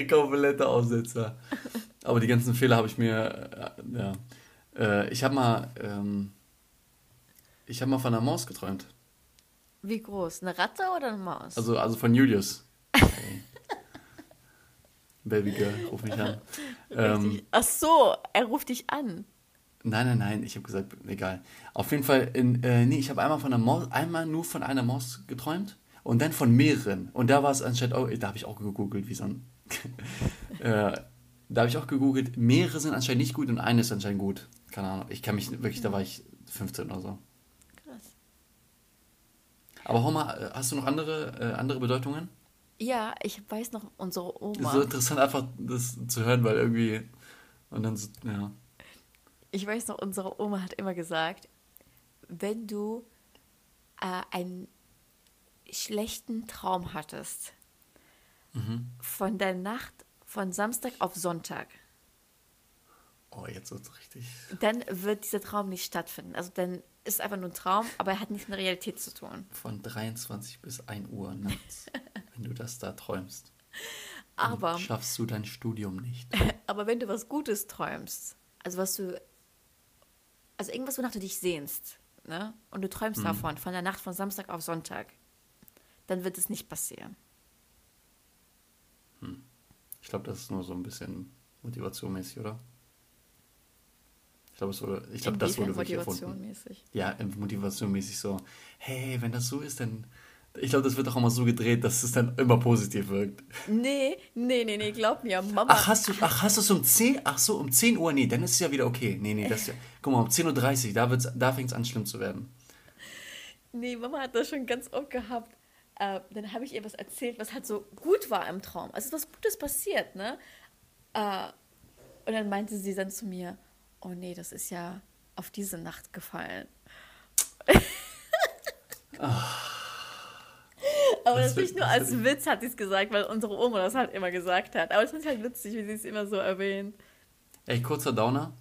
Kompletter 0.09 0.67
Aussetzer. 0.67 1.35
Aber 2.03 2.19
die 2.19 2.27
ganzen 2.27 2.53
Fehler 2.53 2.77
habe 2.77 2.87
ich 2.87 2.97
mir, 2.97 3.75
äh, 3.77 3.97
ja. 3.97 4.13
Äh, 4.77 5.09
ich 5.09 5.23
habe 5.23 5.35
mal, 5.35 5.71
ähm, 5.81 6.31
ich 7.65 7.81
habe 7.81 7.91
mal 7.91 7.99
von 7.99 8.13
einer 8.13 8.23
Maus 8.23 8.47
geträumt. 8.47 8.85
Wie 9.81 10.01
groß? 10.01 10.41
Eine 10.41 10.57
Ratte 10.57 10.83
oder 10.95 11.09
eine 11.09 11.17
Maus? 11.17 11.57
Also, 11.57 11.77
also 11.77 11.97
von 11.97 12.13
Julius. 12.13 12.63
Okay. 12.93 13.43
Baby 15.23 15.51
Girl, 15.51 15.73
ruf 15.91 16.03
mich 16.03 16.13
an. 16.13 16.39
Ähm, 16.89 17.41
Ach 17.51 17.63
so, 17.63 18.15
er 18.33 18.45
ruft 18.45 18.69
dich 18.69 18.89
an. 18.89 19.25
Nein, 19.83 20.07
nein, 20.07 20.17
nein, 20.17 20.43
ich 20.43 20.55
habe 20.55 20.65
gesagt, 20.65 20.95
egal. 21.07 21.41
Auf 21.73 21.91
jeden 21.91 22.03
Fall, 22.03 22.31
in, 22.33 22.63
äh, 22.63 22.85
nee, 22.85 22.97
ich 22.99 23.09
habe 23.09 23.21
einmal 23.21 23.39
von 23.39 23.53
einer 23.53 23.63
Maus, 23.63 23.91
einmal 23.91 24.25
nur 24.25 24.43
von 24.43 24.63
einer 24.63 24.83
Maus 24.83 25.23
geträumt 25.27 25.77
und 26.07 26.21
dann 26.21 26.31
von 26.31 26.51
mehreren. 26.51 27.09
Und 27.11 27.29
da 27.29 27.43
war 27.43 27.51
es 27.51 27.61
anstatt, 27.61 27.93
oh, 27.93 28.07
da 28.07 28.27
habe 28.27 28.37
ich 28.37 28.45
auch 28.45 28.59
gegoogelt, 28.59 29.09
wie 29.09 29.13
so 29.13 29.25
ein 29.25 29.45
äh, 30.59 30.97
da 31.49 31.61
habe 31.61 31.67
ich 31.67 31.75
auch 31.75 31.85
gegoogelt, 31.85 32.37
mehrere 32.37 32.79
sind 32.79 32.93
anscheinend 32.93 33.23
nicht 33.23 33.33
gut 33.33 33.49
und 33.49 33.59
eine 33.59 33.81
ist 33.81 33.91
anscheinend 33.91 34.19
gut. 34.19 34.47
Keine 34.71 34.87
Ahnung. 34.87 35.07
Ich 35.09 35.21
kann 35.21 35.35
mich 35.35 35.51
wirklich, 35.51 35.81
da 35.81 35.91
war 35.91 36.01
ich 36.01 36.23
15 36.45 36.89
oder 36.89 37.01
so. 37.01 37.17
Krass. 37.83 38.15
Aber 39.83 40.09
mal, 40.09 40.31
äh, 40.31 40.49
hast 40.53 40.71
du 40.71 40.77
noch 40.77 40.85
andere, 40.85 41.33
äh, 41.41 41.59
andere 41.59 41.81
Bedeutungen? 41.81 42.29
Ja, 42.79 43.13
ich 43.21 43.41
weiß 43.49 43.73
noch 43.73 43.91
unsere 43.97 44.41
Oma. 44.41 44.69
Ist 44.69 44.75
so 44.75 44.81
interessant 44.83 45.19
einfach 45.19 45.45
das 45.57 45.97
zu 46.07 46.23
hören, 46.23 46.41
weil 46.45 46.55
irgendwie 46.55 47.01
und 47.69 47.83
dann 47.83 47.97
so, 47.97 48.07
ja. 48.23 48.49
Ich 49.51 49.67
weiß 49.67 49.87
noch, 49.89 50.01
unsere 50.01 50.41
Oma 50.41 50.61
hat 50.61 50.71
immer 50.75 50.93
gesagt, 50.93 51.49
wenn 52.29 52.65
du 52.65 53.03
äh, 53.99 54.21
einen 54.31 54.69
schlechten 55.71 56.47
Traum 56.47 56.93
hattest, 56.93 57.53
mhm. 58.53 58.91
von 58.99 59.37
der 59.37 59.53
Nacht 59.53 59.93
von 60.25 60.51
Samstag 60.51 60.93
auf 60.99 61.15
Sonntag. 61.15 61.67
Oh, 63.31 63.45
jetzt 63.47 63.71
wird's 63.71 63.95
richtig. 63.97 64.25
Dann 64.59 64.83
wird 64.89 65.23
dieser 65.25 65.41
Traum 65.41 65.69
nicht 65.69 65.83
stattfinden. 65.83 66.35
Also 66.35 66.51
dann 66.53 66.75
ist 67.03 67.15
es 67.15 67.19
einfach 67.19 67.37
nur 67.37 67.49
ein 67.49 67.53
Traum, 67.53 67.85
aber 67.97 68.11
er 68.11 68.19
hat 68.19 68.31
nichts 68.31 68.47
mit 68.47 68.57
Realität 68.57 68.99
zu 68.99 69.13
tun. 69.13 69.45
Von 69.51 69.81
23 69.81 70.61
bis 70.61 70.87
1 70.87 71.09
Uhr 71.09 71.33
nachts, 71.33 71.85
wenn 72.35 72.43
du 72.43 72.53
das 72.53 72.79
da 72.79 72.93
träumst. 72.93 73.53
Aber, 74.35 74.77
schaffst 74.77 75.17
du 75.17 75.25
dein 75.25 75.45
Studium 75.45 75.97
nicht. 75.97 76.29
aber 76.67 76.87
wenn 76.87 76.99
du 76.99 77.07
was 77.07 77.29
Gutes 77.29 77.67
träumst, 77.67 78.35
also 78.63 78.77
was 78.77 78.95
du, 78.95 79.19
also 80.57 80.71
irgendwas, 80.71 80.97
wonach 80.97 81.11
du 81.11 81.19
dich 81.19 81.39
sehnst, 81.39 81.99
ne? 82.25 82.53
Und 82.69 82.81
du 82.81 82.89
träumst 82.89 83.23
davon, 83.23 83.57
von 83.57 83.71
der 83.71 83.81
Nacht 83.81 83.99
von 83.99 84.13
Samstag 84.13 84.49
auf 84.49 84.61
Sonntag, 84.61 85.07
dann 86.07 86.23
wird 86.23 86.37
es 86.37 86.49
nicht 86.49 86.67
passieren. 86.69 87.15
Ich 90.01 90.09
glaube, 90.09 90.25
das 90.25 90.39
ist 90.39 90.51
nur 90.51 90.63
so 90.63 90.73
ein 90.73 90.83
bisschen 90.83 91.31
motivationmäßig, 91.63 92.39
oder? 92.39 92.59
Ich 94.53 94.57
glaube, 94.57 94.79
wurde, 94.81 95.07
ich 95.13 95.21
glaube, 95.21 95.37
das 95.37 95.57
wurde 95.57 95.75
wirklich 95.75 95.97
erfunden. 95.97 96.25
motivationmäßig. 96.25 96.85
Ja, 96.93 97.15
motivationmäßig 97.37 98.17
so, 98.17 98.37
hey, 98.77 99.17
wenn 99.21 99.31
das 99.31 99.47
so 99.47 99.59
ist, 99.59 99.79
dann. 99.79 100.07
Ich 100.59 100.69
glaube, 100.71 100.85
das 100.85 100.95
wird 100.97 101.07
auch 101.09 101.15
immer 101.17 101.29
so 101.29 101.45
gedreht, 101.45 101.83
dass 101.83 102.01
es 102.01 102.13
dann 102.13 102.35
immer 102.37 102.57
positiv 102.59 103.09
wirkt. 103.09 103.43
Nee, 103.67 104.17
nee, 104.33 104.63
nee, 104.63 104.77
nee, 104.77 104.91
glaub 104.91 105.23
mir, 105.23 105.41
Mama. 105.43 105.71
Ach, 105.71 105.85
hast 105.87 106.07
du, 106.07 106.13
ach, 106.21 106.41
hast 106.41 106.57
du 106.57 106.61
es 106.61 106.71
um 106.71 106.83
10? 106.83 107.21
Ach 107.25 107.37
so, 107.37 107.57
um 107.57 107.71
10 107.71 107.97
Uhr? 107.97 108.11
Nee, 108.13 108.25
dann 108.25 108.41
ist 108.41 108.51
es 108.53 108.59
ja 108.59 108.71
wieder 108.71 108.87
okay. 108.87 109.19
Nee, 109.21 109.35
nee, 109.35 109.47
das 109.47 109.61
ist 109.61 109.67
ja. 109.67 109.73
Guck 110.01 110.13
mal, 110.13 110.21
um 110.21 110.29
10.30 110.29 110.87
Uhr, 110.87 110.93
da, 110.93 111.11
wird's- 111.11 111.31
da 111.35 111.53
fängt 111.53 111.69
es 111.69 111.73
an, 111.75 111.85
schlimm 111.85 112.05
zu 112.07 112.19
werden. 112.19 112.49
Nee, 113.73 113.95
Mama 113.97 114.21
hat 114.21 114.33
das 114.33 114.49
schon 114.49 114.65
ganz 114.65 114.91
oft 114.91 115.11
gehabt. 115.11 115.55
Äh, 115.99 116.19
dann 116.31 116.53
habe 116.53 116.63
ich 116.63 116.73
ihr 116.73 116.83
was 116.85 116.93
erzählt, 116.93 117.39
was 117.39 117.53
halt 117.53 117.65
so 117.65 117.81
gut 117.95 118.29
war 118.29 118.47
im 118.49 118.61
Traum. 118.61 118.91
Also 118.93 119.07
ist 119.07 119.13
was 119.13 119.31
Gutes 119.31 119.57
passiert, 119.57 120.15
ne? 120.15 120.37
Äh, 121.13 121.47
und 122.25 122.33
dann 122.33 122.49
meinte 122.49 122.77
sie 122.77 122.93
dann 122.93 123.09
zu 123.09 123.25
mir, 123.25 123.57
oh 124.01 124.09
nee, 124.09 124.33
das 124.35 124.51
ist 124.51 124.69
ja 124.69 125.01
auf 125.35 125.49
diese 125.49 125.77
Nacht 125.77 126.13
gefallen. 126.13 126.67
Aber 131.25 131.41
Das 131.41 131.55
wird- 131.55 131.75
nur 131.75 131.85
als 131.85 132.23
Witz 132.23 132.45
hat 132.45 132.61
sie 132.61 132.67
es 132.67 132.77
gesagt, 132.77 133.11
weil 133.11 133.23
unsere 133.23 133.57
Oma 133.57 133.79
das 133.79 133.95
halt 133.95 134.13
immer 134.13 134.31
gesagt 134.31 134.75
hat. 134.75 134.91
Aber 134.91 135.03
es 135.03 135.11
ist 135.13 135.25
halt 135.25 135.43
witzig, 135.43 135.73
wie 135.73 135.83
sie 135.85 135.91
es 135.93 136.05
immer 136.05 136.25
so 136.27 136.35
erwähnt. 136.37 136.95
Ey, 137.65 137.81
kurzer 137.81 138.13
Downer. 138.13 138.53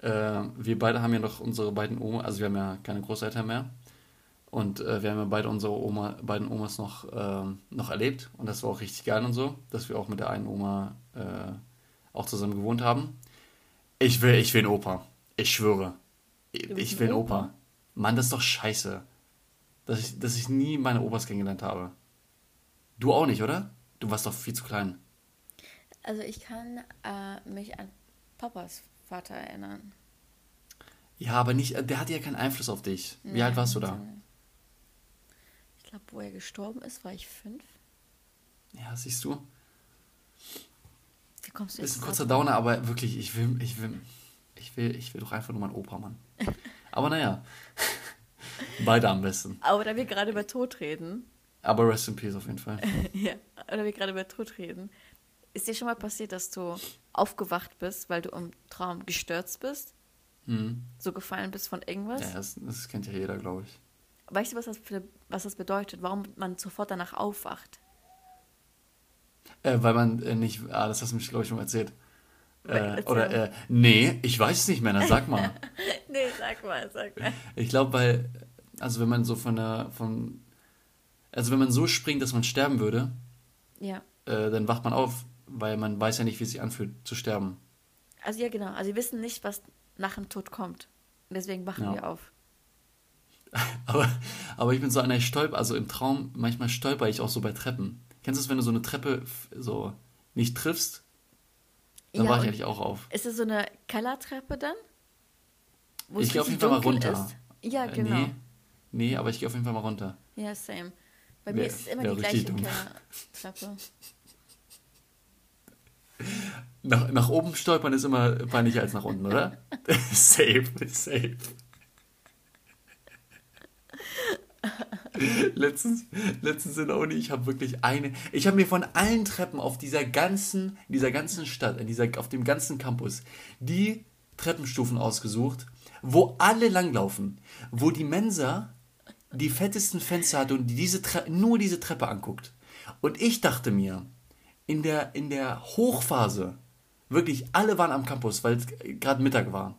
Äh, 0.00 0.08
wir 0.56 0.78
beide 0.78 1.02
haben 1.02 1.12
ja 1.12 1.18
noch 1.18 1.40
unsere 1.40 1.72
beiden 1.72 2.00
Oma, 2.00 2.20
also 2.20 2.38
wir 2.38 2.46
haben 2.46 2.56
ja 2.56 2.78
keine 2.84 3.00
Großeltern 3.00 3.46
mehr. 3.46 3.70
Und 4.50 4.80
äh, 4.80 5.02
wir 5.02 5.10
haben 5.10 5.18
ja 5.18 5.24
beide 5.24 5.48
unsere 5.48 5.72
Oma, 5.72 6.16
beiden 6.22 6.48
Omas 6.48 6.78
noch, 6.78 7.06
ähm, 7.12 7.58
noch 7.70 7.90
erlebt. 7.90 8.30
Und 8.38 8.46
das 8.46 8.62
war 8.62 8.70
auch 8.70 8.80
richtig 8.80 9.04
geil 9.04 9.24
und 9.24 9.34
so, 9.34 9.56
dass 9.70 9.88
wir 9.88 9.98
auch 9.98 10.08
mit 10.08 10.20
der 10.20 10.30
einen 10.30 10.46
Oma 10.46 10.96
äh, 11.14 11.52
auch 12.12 12.26
zusammen 12.26 12.54
gewohnt 12.54 12.80
haben. 12.80 13.18
Ich 13.98 14.22
will, 14.22 14.34
ich 14.34 14.54
will 14.54 14.60
einen 14.60 14.72
Opa. 14.72 15.04
Ich 15.36 15.50
schwöre. 15.50 15.94
Ich, 16.52 16.70
ich 16.70 16.98
will 16.98 17.08
einen 17.08 17.16
Opa. 17.16 17.52
Mann, 17.94 18.16
das 18.16 18.26
ist 18.26 18.32
doch 18.32 18.40
scheiße. 18.40 19.02
Dass 19.84 19.98
ich, 19.98 20.18
dass 20.18 20.36
ich 20.36 20.48
nie 20.48 20.78
meine 20.78 21.02
Opas 21.02 21.26
kennengelernt 21.26 21.62
habe. 21.62 21.90
Du 22.98 23.12
auch 23.12 23.26
nicht, 23.26 23.42
oder? 23.42 23.70
Du 24.00 24.10
warst 24.10 24.26
doch 24.26 24.32
viel 24.32 24.54
zu 24.54 24.64
klein. 24.64 24.98
Also 26.02 26.22
ich 26.22 26.40
kann 26.40 26.78
äh, 27.02 27.48
mich 27.48 27.78
an 27.78 27.90
Papas 28.38 28.82
Vater 29.08 29.34
erinnern. 29.34 29.92
Ja, 31.18 31.34
aber 31.34 31.52
nicht, 31.52 31.74
der 31.90 32.00
hatte 32.00 32.12
ja 32.12 32.18
keinen 32.18 32.36
Einfluss 32.36 32.68
auf 32.68 32.82
dich. 32.82 33.18
Wie 33.24 33.42
alt 33.42 33.56
warst 33.56 33.74
du 33.74 33.80
da? 33.80 34.00
Ich 35.88 35.90
glaube, 35.90 36.04
wo 36.10 36.20
er 36.20 36.30
gestorben 36.30 36.82
ist, 36.82 37.02
war 37.02 37.14
ich 37.14 37.26
fünf. 37.26 37.64
Ja, 38.74 38.94
siehst 38.94 39.24
du? 39.24 39.40
Wie 41.44 41.50
kommst 41.50 41.78
du 41.78 41.82
Ist 41.82 41.94
jetzt 41.94 42.02
ein 42.02 42.04
kurzer? 42.04 42.26
Downer, 42.26 42.52
aber 42.56 42.86
wirklich, 42.86 43.16
ich 43.16 43.34
will, 43.36 43.56
ich 43.62 43.80
will, 43.80 43.98
ich 44.56 44.76
will, 44.76 44.94
ich 44.94 45.14
will 45.14 45.22
doch 45.22 45.32
einfach 45.32 45.50
nur 45.54 45.62
mein 45.62 45.70
Opa, 45.74 45.96
Mann. 45.96 46.18
Aber 46.92 47.08
naja, 47.08 47.42
beide 48.84 49.08
am 49.08 49.22
besten. 49.22 49.56
Aber 49.62 49.82
da 49.82 49.96
wir 49.96 50.04
gerade 50.04 50.30
über 50.32 50.46
Tod 50.46 50.78
reden, 50.80 51.24
Aber 51.62 51.88
rest 51.88 52.06
in 52.08 52.16
peace 52.16 52.34
auf 52.34 52.44
jeden 52.44 52.58
Fall. 52.58 52.78
ja, 53.14 53.32
oder 53.72 53.82
wir 53.84 53.92
gerade 53.92 54.12
über 54.12 54.28
Tod 54.28 54.58
reden, 54.58 54.90
ist 55.54 55.68
dir 55.68 55.74
schon 55.74 55.86
mal 55.86 55.96
passiert, 55.96 56.32
dass 56.32 56.50
du 56.50 56.76
aufgewacht 57.14 57.78
bist, 57.78 58.10
weil 58.10 58.20
du 58.20 58.28
im 58.28 58.50
Traum 58.68 59.06
gestürzt 59.06 59.60
bist, 59.60 59.94
Mhm. 60.44 60.82
so 60.98 61.14
gefallen 61.14 61.50
bist 61.50 61.66
von 61.70 61.80
irgendwas? 61.80 62.20
Ja, 62.20 62.32
das, 62.34 62.56
das 62.60 62.88
kennt 62.88 63.06
ja 63.06 63.12
jeder, 63.14 63.38
glaube 63.38 63.62
ich. 63.62 63.80
Weißt 64.26 64.52
du, 64.52 64.56
was 64.58 64.66
das, 64.66 64.76
für, 64.76 65.02
was 65.28 65.42
das 65.44 65.56
bedeutet? 65.56 66.02
Warum 66.02 66.24
man 66.36 66.56
sofort 66.58 66.90
danach 66.90 67.12
aufwacht? 67.14 67.80
Äh, 69.62 69.78
weil 69.82 69.94
man 69.94 70.22
äh, 70.22 70.34
nicht, 70.34 70.62
ah, 70.70 70.88
das 70.88 71.02
hast 71.02 71.12
du 71.12 71.16
mich, 71.16 71.28
glaube 71.28 71.42
ich, 71.42 71.48
schon 71.48 71.58
erzählt. 71.58 71.92
Äh, 72.66 73.02
oder, 73.04 73.30
äh, 73.30 73.50
nee, 73.68 74.18
ich 74.22 74.38
weiß 74.38 74.58
es 74.58 74.68
nicht, 74.68 74.82
Männer, 74.82 75.06
sag 75.06 75.28
mal. 75.28 75.50
Nee, 76.10 76.26
sag 76.38 76.64
mal, 76.64 76.90
sag 76.92 77.18
mal. 77.18 77.32
Ich 77.54 77.68
glaube, 77.68 77.92
weil, 77.92 78.30
also 78.80 79.00
wenn 79.00 79.08
man 79.08 79.24
so 79.24 79.36
von 79.36 79.56
der, 79.56 79.90
von, 79.92 80.42
also 81.32 81.50
wenn 81.52 81.58
man 81.58 81.70
so 81.70 81.86
springt, 81.86 82.22
dass 82.22 82.32
man 82.32 82.44
sterben 82.44 82.78
würde, 82.80 83.10
Ja, 83.78 84.02
äh, 84.26 84.50
dann 84.50 84.68
wacht 84.68 84.84
man 84.84 84.92
auf, 84.92 85.24
weil 85.46 85.76
man 85.76 86.00
weiß 86.00 86.18
ja 86.18 86.24
nicht, 86.24 86.40
wie 86.40 86.44
es 86.44 86.50
sich 86.50 86.60
anfühlt, 86.60 86.94
zu 87.06 87.14
sterben. 87.14 87.58
also 88.22 88.40
ja, 88.40 88.48
genau. 88.48 88.72
Also 88.72 88.88
wir 88.88 88.96
wissen 88.96 89.20
nicht, 89.20 89.44
was 89.44 89.62
nach 89.96 90.14
dem 90.16 90.28
Tod 90.28 90.50
kommt. 90.50 90.88
Und 91.30 91.34
deswegen 91.36 91.66
wachen 91.66 91.84
Ja. 91.84 91.92
wir 91.94 92.06
auf. 92.08 92.32
Aber, 93.86 94.08
aber 94.58 94.74
ich 94.74 94.80
bin 94.80 94.90
so 94.90 95.00
einer, 95.00 95.16
ich 95.16 95.26
stolper, 95.26 95.56
also 95.56 95.74
im 95.74 95.88
Traum, 95.88 96.30
manchmal 96.36 96.68
stolper 96.68 97.08
ich 97.08 97.20
auch 97.22 97.30
so 97.30 97.40
bei 97.40 97.52
Treppen. 97.52 98.02
Kennst 98.22 98.38
du 98.38 98.42
es, 98.44 98.48
wenn 98.50 98.58
du 98.58 98.62
so 98.62 98.68
eine 98.70 98.82
Treppe 98.82 99.22
so 99.56 99.94
nicht 100.34 100.56
triffst? 100.56 101.02
Dann 102.12 102.24
Ja, 102.26 102.30
wache 102.30 102.42
ich 102.42 102.48
eigentlich 102.48 102.64
auch 102.64 102.78
auf. 102.80 103.06
Ist 103.10 103.24
es 103.26 103.36
so 103.38 103.42
eine 103.44 103.66
Kellertreppe 103.86 104.58
dann? 104.58 104.74
Wo 106.08 106.20
Ich 106.20 106.32
gehe 106.32 106.40
auf 106.42 106.48
jeden 106.48 106.60
Fall 106.60 106.68
mal 106.70 106.80
runter. 106.80 107.12
Ist? 107.12 107.72
Ja, 107.72 107.86
Äh, 107.86 107.92
genau. 107.92 108.10
Nee, 108.16 108.34
nee, 108.92 109.16
aber 109.16 109.30
ich 109.30 109.38
gehe 109.38 109.46
auf 109.48 109.54
jeden 109.54 109.64
Fall 109.64 109.72
mal 109.74 109.80
runter. 109.80 110.18
Ja, 110.36 110.54
same. 110.54 110.92
Bei 111.44 111.52
Wär- 111.54 111.62
mir 111.62 111.66
ist 111.66 111.80
es 111.80 111.86
immer 111.86 112.02
die 112.06 112.16
gleiche 112.16 112.44
dumm. 112.44 112.56
Kellertreppe. 112.56 113.76
Nach, 116.82 117.10
nach 117.10 117.28
oben 117.28 117.54
stolpern 117.54 117.92
ist 117.92 118.04
immer 118.04 118.30
peinlicher 118.46 118.80
als 118.80 118.92
nach 118.92 119.04
unten, 119.04 119.26
oder? 119.26 119.58
safe, 120.12 120.64
safe. 120.86 121.36
letztens, 125.54 126.04
letztens 126.42 126.78
in 126.78 126.88
der 126.88 126.96
Uni, 126.96 127.14
ich 127.14 127.30
habe 127.30 127.46
wirklich 127.46 127.84
eine. 127.84 128.12
Ich 128.32 128.46
habe 128.46 128.56
mir 128.56 128.66
von 128.66 128.84
allen 128.94 129.24
Treppen 129.24 129.60
auf 129.60 129.78
dieser 129.78 130.04
ganzen, 130.04 130.78
in 130.88 130.94
dieser 130.94 131.10
ganzen 131.10 131.46
Stadt, 131.46 131.80
in 131.80 131.86
dieser, 131.86 132.08
auf 132.16 132.28
dem 132.28 132.44
ganzen 132.44 132.78
Campus, 132.78 133.22
die 133.60 134.04
Treppenstufen 134.36 134.98
ausgesucht, 134.98 135.66
wo 136.02 136.36
alle 136.38 136.68
langlaufen, 136.68 137.40
wo 137.70 137.90
die 137.90 138.04
Mensa 138.04 138.74
die 139.32 139.50
fettesten 139.50 140.00
Fenster 140.00 140.38
hat 140.38 140.52
und 140.52 140.68
die 140.68 140.74
diese 140.74 141.02
nur 141.28 141.58
diese 141.58 141.80
Treppe 141.80 142.08
anguckt. 142.08 142.52
Und 143.00 143.20
ich 143.20 143.40
dachte 143.40 143.70
mir, 143.70 144.06
in 144.66 144.82
der, 144.82 145.14
in 145.14 145.30
der 145.30 145.62
Hochphase, 145.62 146.58
wirklich 147.08 147.46
alle 147.52 147.78
waren 147.78 147.92
am 147.92 148.06
Campus, 148.06 148.44
weil 148.44 148.56
es 148.56 148.66
gerade 149.00 149.22
Mittag 149.22 149.52
war. 149.52 149.78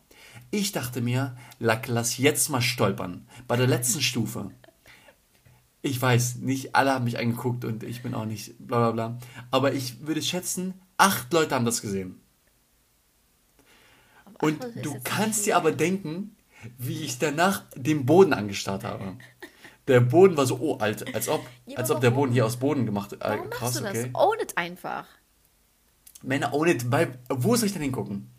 Ich 0.52 0.72
dachte 0.72 1.02
mir, 1.02 1.36
lass 1.60 2.18
jetzt 2.18 2.50
mal 2.50 2.62
stolpern. 2.62 3.28
Bei 3.48 3.56
der 3.56 3.68
letzten 3.68 4.02
Stufe. 4.02 4.52
Ich 5.82 6.02
weiß, 6.02 6.38
nicht 6.38 6.76
alle 6.76 6.94
haben 6.94 7.06
mich 7.06 7.18
angeguckt 7.18 7.64
und 7.64 7.84
ich 7.84 8.04
bin 8.04 8.14
auch 8.14 8.26
nicht 8.26 8.56
bla 8.60 8.92
bla 8.92 8.92
bla. 8.92 9.18
Aber 9.52 9.74
ich 9.74 10.06
würde 10.06 10.22
schätzen, 10.22 10.74
acht 10.98 11.32
Leute 11.32 11.56
haben 11.56 11.66
das 11.66 11.82
gesehen. 11.82 12.20
Und 14.42 14.60
du 14.84 15.00
kannst 15.04 15.46
dir 15.46 15.58
aber 15.58 15.72
denken, 15.72 16.36
wie 16.78 17.04
ich 17.04 17.20
danach 17.20 17.64
den 17.76 18.06
Boden 18.06 18.34
angestarrt 18.34 18.84
habe. 18.84 19.18
Der 19.88 20.02
Boden 20.02 20.38
war 20.38 20.46
so, 20.46 20.60
oh, 20.60 20.78
alt, 20.78 21.14
als 21.16 21.28
ob, 21.30 21.46
Ja, 21.66 21.78
als 21.78 21.90
ob 21.90 22.00
der? 22.02 22.12
Boden 22.12 22.32
hier 22.32 22.46
aus 22.46 22.58
Boden 22.58 22.86
gemacht 22.86 23.14
äh, 23.14 23.18
Warum 23.22 23.50
Krass, 23.50 23.62
machst 23.62 23.80
du 23.80 23.84
das? 23.84 23.92
okay. 23.92 24.10
Own 24.14 24.40
it 24.40 24.58
einfach. 24.58 25.08
Männer, 26.22 26.54
ohne, 26.54 26.76
bei, 26.76 27.08
wo 27.30 27.56
soll 27.56 27.68
ich 27.68 27.74
denn 27.74 27.82
hingucken? 27.82 28.30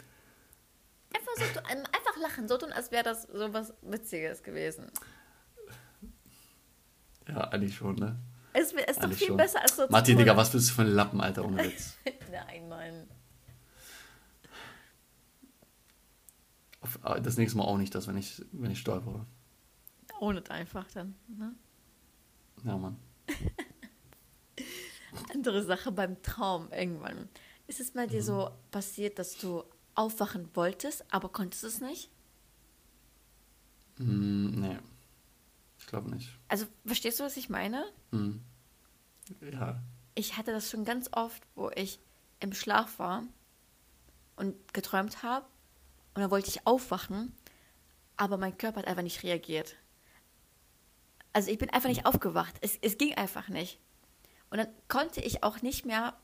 Einfach, 1.14 1.32
so, 1.36 1.60
einfach 1.60 2.16
lachen, 2.20 2.46
so 2.46 2.56
tun, 2.56 2.72
als 2.72 2.92
wäre 2.92 3.02
das 3.02 3.22
so 3.24 3.52
was 3.52 3.74
Witziges 3.82 4.42
gewesen. 4.42 4.86
Ja, 7.30 7.48
eigentlich 7.48 7.76
schon, 7.76 7.96
ne? 7.96 8.18
Es 8.52 8.72
ist 8.72 8.98
doch 8.98 9.04
Eigentlich 9.04 9.18
viel 9.18 9.28
schon. 9.28 9.36
besser 9.36 9.62
als 9.62 9.76
so 9.76 9.86
tun. 9.86 10.04
Digga, 10.04 10.36
was 10.36 10.50
bist 10.50 10.70
du 10.70 10.74
für 10.74 10.82
ein 10.82 10.88
Lappen, 10.88 11.20
Alter, 11.20 11.44
ohne 11.44 11.62
Witz. 11.62 11.96
Nein, 12.30 12.68
Mann. 12.68 13.06
Äh, 17.04 17.20
das 17.20 17.36
nächste 17.36 17.58
Mal 17.58 17.64
auch 17.64 17.78
nicht 17.78 17.94
das, 17.94 18.08
wenn 18.08 18.16
ich, 18.16 18.42
wenn 18.52 18.70
ich 18.70 18.80
stolpere. 18.80 19.26
It 20.22 20.50
einfach 20.50 20.86
dann. 20.92 21.14
Ne? 21.28 21.54
Ja, 22.64 22.76
Mann. 22.76 22.96
Andere 25.32 25.64
Sache 25.64 25.92
beim 25.92 26.20
Traum 26.22 26.70
irgendwann. 26.72 27.28
Ist 27.66 27.80
es 27.80 27.94
mal 27.94 28.06
dir 28.06 28.22
so 28.22 28.50
passiert, 28.70 29.18
dass 29.18 29.38
du 29.38 29.64
aufwachen 29.94 30.48
wolltest, 30.54 31.04
aber 31.12 31.30
konntest 31.30 31.64
es 31.64 31.80
nicht? 31.80 32.10
Hm, 33.96 34.60
nee. 34.60 34.78
Ich 35.90 35.92
glaube 35.92 36.08
nicht. 36.08 36.38
Also, 36.46 36.66
verstehst 36.86 37.18
du, 37.18 37.24
was 37.24 37.36
ich 37.36 37.48
meine? 37.48 37.84
Hm. 38.12 38.44
Ja. 39.40 39.82
Ich 40.14 40.36
hatte 40.36 40.52
das 40.52 40.70
schon 40.70 40.84
ganz 40.84 41.08
oft, 41.10 41.42
wo 41.56 41.68
ich 41.74 41.98
im 42.38 42.52
Schlaf 42.52 43.00
war 43.00 43.24
und 44.36 44.54
geträumt 44.72 45.24
habe 45.24 45.46
Und 46.14 46.22
dann 46.22 46.30
wollte 46.30 46.48
ich 46.48 46.64
aufwachen, 46.64 47.34
aber 48.16 48.36
mein 48.36 48.56
Körper 48.56 48.78
hat 48.78 48.86
einfach 48.86 49.02
nicht 49.02 49.24
reagiert. 49.24 49.74
Also 51.32 51.50
ich 51.50 51.58
bin 51.58 51.70
einfach 51.70 51.88
nicht 51.88 52.06
aufgewacht. 52.06 52.54
Es, 52.60 52.78
es 52.80 52.96
ging 52.96 53.14
einfach 53.16 53.48
nicht. 53.48 53.80
Und 54.48 54.58
dann 54.58 54.68
konnte 54.86 55.20
ich 55.20 55.42
auch 55.42 55.60
nicht 55.60 55.86
mehr 55.86 56.16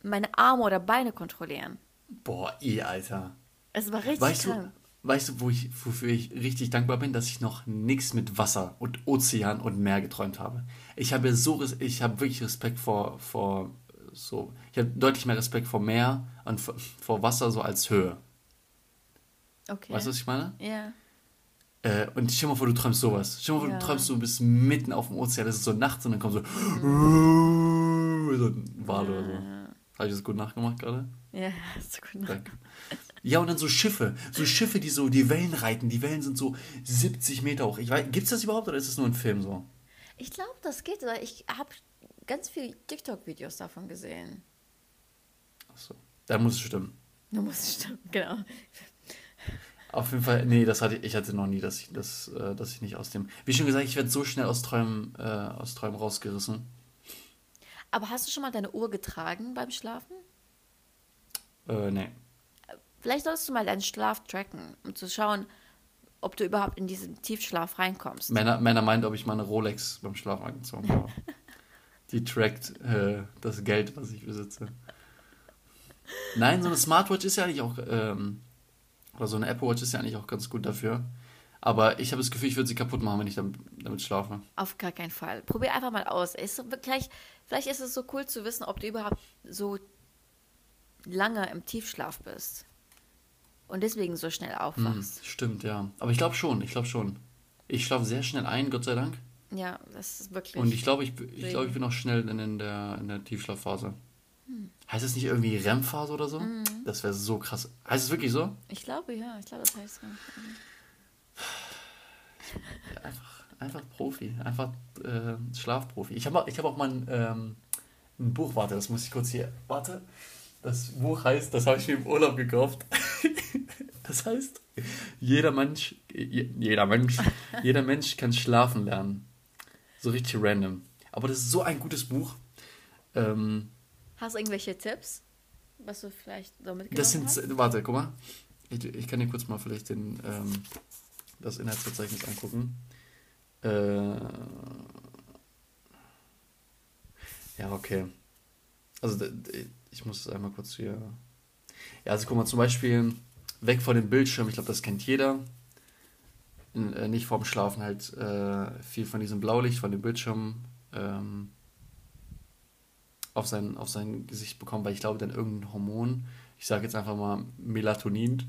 meine 0.00 0.32
Arme 0.38 0.62
oder 0.62 0.78
Beine 0.78 1.10
kontrollieren. 1.10 1.78
Boah, 2.06 2.56
eh, 2.60 2.82
Alter. 2.82 3.34
Es 3.72 3.90
war 3.90 3.98
richtig 3.98 4.20
Weißt 4.20 4.44
krank. 4.44 4.72
Weißt 5.02 5.28
du 5.28 5.40
wo 5.40 5.50
ich, 5.50 5.70
wofür 5.84 6.08
ich 6.08 6.30
richtig 6.32 6.70
dankbar 6.70 6.98
bin, 6.98 7.12
dass 7.12 7.26
ich 7.28 7.40
noch 7.40 7.66
nichts 7.66 8.14
mit 8.14 8.38
Wasser 8.38 8.76
und 8.78 9.00
Ozean 9.06 9.60
und 9.60 9.78
Meer 9.78 10.00
geträumt 10.00 10.38
habe. 10.38 10.64
Ich 10.96 11.12
habe 11.12 11.34
so, 11.34 11.62
ich 11.78 12.02
habe 12.02 12.20
wirklich 12.20 12.42
Respekt 12.42 12.78
vor, 12.78 13.18
vor 13.18 13.70
so, 14.12 14.52
ich 14.72 14.78
habe 14.78 14.90
deutlich 14.90 15.26
mehr 15.26 15.36
Respekt 15.36 15.66
vor 15.66 15.80
Meer 15.80 16.26
und 16.44 16.60
vor, 16.60 16.74
vor 17.00 17.22
Wasser 17.22 17.50
so 17.50 17.60
als 17.62 17.90
Höhe. 17.90 18.16
Okay. 19.70 19.92
Weißt 19.92 20.06
du, 20.06 20.10
was 20.10 20.16
ich 20.16 20.26
meine? 20.26 20.54
Ja. 20.58 20.92
Äh, 21.82 22.08
und 22.14 22.32
stell 22.32 22.48
mal 22.48 22.54
vor, 22.56 22.66
du 22.66 22.72
träumst 22.72 23.00
sowas. 23.00 23.38
Stell 23.40 23.54
mal 23.54 23.60
vor, 23.60 23.68
Ja. 23.70 23.78
du 23.78 23.84
träumst, 23.84 24.08
du 24.08 24.18
bist 24.18 24.40
mitten 24.40 24.92
auf 24.92 25.08
dem 25.08 25.16
Ozean, 25.16 25.46
es 25.46 25.56
ist 25.56 25.64
so 25.64 25.72
nachts 25.74 26.04
und 26.06 26.12
dann 26.12 26.20
kommt 26.20 26.34
so, 26.34 26.40
so 26.40 28.46
ein 28.46 28.64
Wal 28.86 29.08
oder 29.08 29.24
so. 29.24 29.32
Habe 29.98 30.08
ich 30.08 30.14
das 30.14 30.24
gut 30.24 30.36
nachgemacht 30.36 30.78
gerade? 30.80 31.06
Ja, 31.32 31.52
hast 31.74 31.96
du 31.96 32.18
gut 32.18 32.28
Danke. 32.28 32.52
Ja, 33.22 33.40
und 33.40 33.48
dann 33.48 33.58
so 33.58 33.68
Schiffe. 33.68 34.14
So 34.32 34.46
Schiffe, 34.46 34.80
die 34.80 34.90
so 34.90 35.08
die 35.08 35.28
Wellen 35.28 35.54
reiten. 35.54 35.88
Die 35.88 36.02
Wellen 36.02 36.22
sind 36.22 36.38
so 36.38 36.56
70 36.84 37.42
Meter 37.42 37.66
hoch. 37.66 37.78
Ich 37.78 37.90
weiß, 37.90 38.06
gibt's 38.10 38.30
das 38.30 38.44
überhaupt 38.44 38.68
oder 38.68 38.76
ist 38.76 38.88
es 38.88 38.96
nur 38.96 39.06
ein 39.06 39.14
Film 39.14 39.42
so? 39.42 39.66
Ich 40.16 40.30
glaube, 40.30 40.54
das 40.62 40.84
geht, 40.84 41.02
weil 41.02 41.22
ich 41.22 41.44
habe 41.48 41.70
ganz 42.26 42.48
viele 42.48 42.74
TikTok-Videos 42.86 43.56
davon 43.56 43.88
gesehen. 43.88 44.42
Achso. 45.68 45.94
Da 46.26 46.38
muss 46.38 46.54
es 46.54 46.60
stimmen. 46.60 46.96
Du 47.30 47.42
musst 47.42 47.80
stimmen, 47.80 47.98
genau. 48.10 48.38
Auf 49.92 50.12
jeden 50.12 50.24
Fall, 50.24 50.44
nee, 50.44 50.64
das 50.64 50.82
hatte 50.82 50.96
ich, 50.96 51.04
ich 51.04 51.16
hatte 51.16 51.34
noch 51.34 51.46
nie, 51.46 51.60
dass 51.60 51.80
ich, 51.80 51.92
das, 51.92 52.28
äh, 52.28 52.54
dass 52.54 52.72
ich 52.72 52.82
nicht 52.82 52.96
aus 52.96 53.10
dem. 53.10 53.28
Wie 53.46 53.54
schon 53.54 53.66
gesagt, 53.66 53.84
ich 53.84 53.96
werde 53.96 54.10
so 54.10 54.24
schnell 54.24 54.46
aus 54.46 54.62
Träumen, 54.62 55.14
äh, 55.18 55.22
aus 55.22 55.74
Träumen 55.74 55.96
rausgerissen. 55.96 56.66
Aber 57.90 58.10
hast 58.10 58.26
du 58.26 58.30
schon 58.30 58.42
mal 58.42 58.52
deine 58.52 58.70
Uhr 58.72 58.90
getragen 58.90 59.54
beim 59.54 59.70
Schlafen? 59.70 60.17
Äh, 61.68 61.90
nee. 61.90 62.08
Vielleicht 63.00 63.24
solltest 63.24 63.48
du 63.48 63.52
mal 63.52 63.64
deinen 63.64 63.80
Schlaf 63.80 64.24
tracken, 64.24 64.76
um 64.84 64.94
zu 64.94 65.08
schauen, 65.08 65.46
ob 66.20 66.36
du 66.36 66.44
überhaupt 66.44 66.78
in 66.78 66.86
diesen 66.86 67.20
Tiefschlaf 67.22 67.78
reinkommst. 67.78 68.30
Männer, 68.32 68.60
Männer 68.60 68.82
meint, 68.82 69.04
ob 69.04 69.14
ich 69.14 69.26
meine 69.26 69.42
Rolex 69.42 70.00
beim 70.02 70.14
Schlafen 70.14 70.44
angezogen 70.44 70.88
habe. 70.88 71.08
Die 72.10 72.24
trackt 72.24 72.80
äh, 72.80 73.22
das 73.40 73.62
Geld, 73.64 73.96
was 73.96 74.10
ich 74.10 74.24
besitze. 74.24 74.68
Nein, 76.36 76.62
so 76.62 76.68
eine 76.68 76.76
Smartwatch 76.76 77.24
ist 77.26 77.36
ja 77.36 77.44
eigentlich 77.44 77.60
auch, 77.60 77.76
ähm, 77.86 78.40
oder 79.16 79.26
so 79.26 79.36
eine 79.36 79.46
Apple 79.46 79.68
Watch 79.68 79.82
ist 79.82 79.92
ja 79.92 80.00
eigentlich 80.00 80.16
auch 80.16 80.26
ganz 80.26 80.48
gut 80.48 80.64
dafür. 80.64 81.04
Aber 81.60 81.98
ich 82.00 82.12
habe 82.12 82.22
das 82.22 82.30
Gefühl, 82.30 82.48
ich 82.48 82.56
würde 82.56 82.68
sie 82.68 82.74
kaputt 82.74 83.02
machen, 83.02 83.20
wenn 83.20 83.26
ich 83.26 83.34
damit, 83.34 83.56
damit 83.82 84.00
schlafe. 84.00 84.40
Auf 84.56 84.78
gar 84.78 84.92
keinen 84.92 85.10
Fall. 85.10 85.42
Probier 85.42 85.74
einfach 85.74 85.90
mal 85.90 86.04
aus. 86.04 86.34
Ist 86.34 86.56
so 86.56 86.70
wirklich, 86.70 87.10
vielleicht 87.46 87.66
ist 87.66 87.80
es 87.80 87.92
so 87.92 88.04
cool 88.12 88.26
zu 88.26 88.44
wissen, 88.44 88.64
ob 88.64 88.80
du 88.80 88.86
überhaupt 88.86 89.18
so 89.44 89.78
lange 91.08 91.50
im 91.50 91.64
Tiefschlaf 91.64 92.18
bist. 92.20 92.64
Und 93.66 93.82
deswegen 93.82 94.16
so 94.16 94.30
schnell 94.30 94.52
Hm, 94.54 94.58
aufwachst. 94.58 95.26
stimmt, 95.26 95.62
ja. 95.62 95.90
Aber 95.98 96.10
ich 96.10 96.18
glaube 96.18 96.34
schon, 96.34 96.62
ich 96.62 96.70
glaube 96.70 96.86
schon. 96.86 97.16
Ich 97.66 97.84
schlafe 97.84 98.04
sehr 98.04 98.22
schnell 98.22 98.46
ein, 98.46 98.70
Gott 98.70 98.84
sei 98.84 98.94
Dank. 98.94 99.18
Ja, 99.50 99.78
das 99.92 100.20
ist 100.20 100.34
wirklich. 100.34 100.56
Und 100.56 100.72
ich 100.72 100.82
glaube, 100.82 101.04
ich, 101.04 101.12
ich, 101.34 101.48
glaube, 101.50 101.66
ich 101.66 101.72
bin 101.72 101.82
auch 101.84 101.92
schnell 101.92 102.26
in, 102.28 102.38
in, 102.38 102.58
der, 102.58 102.96
in 103.00 103.08
der 103.08 103.24
Tiefschlafphase. 103.24 103.94
Heißt 104.90 105.04
es 105.04 105.14
nicht 105.14 105.24
irgendwie 105.24 105.56
REM-Phase 105.58 106.12
oder 106.12 106.28
so? 106.28 106.40
Das 106.86 107.02
wäre 107.02 107.12
so 107.12 107.38
krass. 107.38 107.70
Heißt 107.88 108.04
es 108.04 108.10
wirklich 108.10 108.32
so? 108.32 108.56
Ich 108.68 108.82
glaube, 108.82 109.14
ja, 109.14 109.36
ich 109.38 109.44
glaube, 109.44 109.64
das 109.64 109.76
heißt 109.76 110.00
so. 110.00 110.06
Ja, 112.94 113.02
einfach, 113.02 113.44
einfach 113.58 113.82
Profi, 113.96 114.34
einfach 114.42 114.72
äh, 115.04 115.34
Schlafprofi. 115.54 116.14
Ich 116.14 116.26
habe 116.26 116.44
ich 116.48 116.58
hab 116.58 116.64
auch 116.64 116.76
mal 116.78 116.88
ein, 116.88 117.06
ähm, 117.10 117.56
ein 118.18 118.32
Buch, 118.32 118.54
warte, 118.54 118.74
das 118.74 118.88
muss 118.88 119.04
ich 119.04 119.10
kurz 119.10 119.28
hier, 119.28 119.52
warte. 119.66 120.00
Das 120.62 120.88
Buch 120.92 121.24
heißt, 121.24 121.54
das 121.54 121.66
habe 121.66 121.78
ich 121.78 121.86
mir 121.88 121.94
im 121.94 122.06
Urlaub 122.06 122.36
gekauft. 122.36 122.84
Das 124.02 124.24
heißt, 124.24 124.62
jeder 125.20 125.50
Mensch, 125.50 125.94
je- 126.10 126.48
jeder 126.58 126.86
Mensch, 126.86 127.18
jeder 127.62 127.82
Mensch 127.82 128.16
kann 128.16 128.32
schlafen 128.32 128.86
lernen. 128.86 129.28
So 129.98 130.08
richtig 130.08 130.36
random. 130.42 130.80
Aber 131.12 131.28
das 131.28 131.36
ist 131.40 131.50
so 131.50 131.60
ein 131.60 131.78
gutes 131.78 132.06
Buch. 132.08 132.34
Ähm, 133.14 133.68
Hast 134.16 134.34
du 134.34 134.38
irgendwelche 134.38 134.78
Tipps, 134.78 135.22
was 135.76 136.00
du 136.00 136.10
vielleicht 136.10 136.54
so 136.64 136.74
mitgenommen 136.74 136.96
das 136.96 137.10
sind, 137.12 137.24
hast? 137.26 137.58
warte, 137.58 137.82
guck 137.82 137.96
mal. 137.96 138.12
Ich, 138.70 138.82
ich 138.82 139.06
kann 139.06 139.20
dir 139.20 139.28
kurz 139.28 139.46
mal 139.46 139.58
vielleicht 139.58 139.90
den, 139.90 140.18
ähm, 140.24 140.62
das 141.40 141.58
Inhaltsverzeichnis 141.58 142.24
angucken. 142.24 142.74
Äh, 143.62 143.68
ja, 147.58 147.72
okay. 147.72 148.06
Also, 149.00 149.24
ich 149.90 150.04
muss 150.04 150.26
es 150.26 150.32
einmal 150.32 150.50
kurz 150.50 150.74
hier. 150.74 151.00
Ja, 152.04 152.12
also 152.12 152.26
guck 152.26 152.36
mal, 152.36 152.44
zum 152.44 152.58
Beispiel 152.58 153.14
weg 153.60 153.82
von 153.82 153.96
dem 153.96 154.10
Bildschirm, 154.10 154.48
ich 154.48 154.54
glaube, 154.54 154.66
das 154.66 154.82
kennt 154.82 155.06
jeder. 155.06 155.38
In, 156.74 156.92
äh, 156.92 157.08
nicht 157.08 157.26
vorm 157.26 157.44
Schlafen 157.44 157.82
halt 157.82 158.12
äh, 158.14 158.70
viel 158.82 159.06
von 159.06 159.20
diesem 159.20 159.40
Blaulicht, 159.40 159.78
von 159.78 159.90
dem 159.90 160.02
Bildschirm 160.02 160.56
ähm, 160.92 161.50
auf, 163.34 163.46
sein, 163.46 163.76
auf 163.76 163.88
sein 163.88 164.26
Gesicht 164.26 164.58
bekommen, 164.58 164.84
weil 164.84 164.92
ich 164.92 165.00
glaube, 165.00 165.18
dann 165.18 165.30
irgendein 165.30 165.72
Hormon, 165.72 166.26
ich 166.58 166.66
sage 166.66 166.82
jetzt 166.84 166.94
einfach 166.94 167.16
mal 167.16 167.44
Melatonin, 167.56 168.46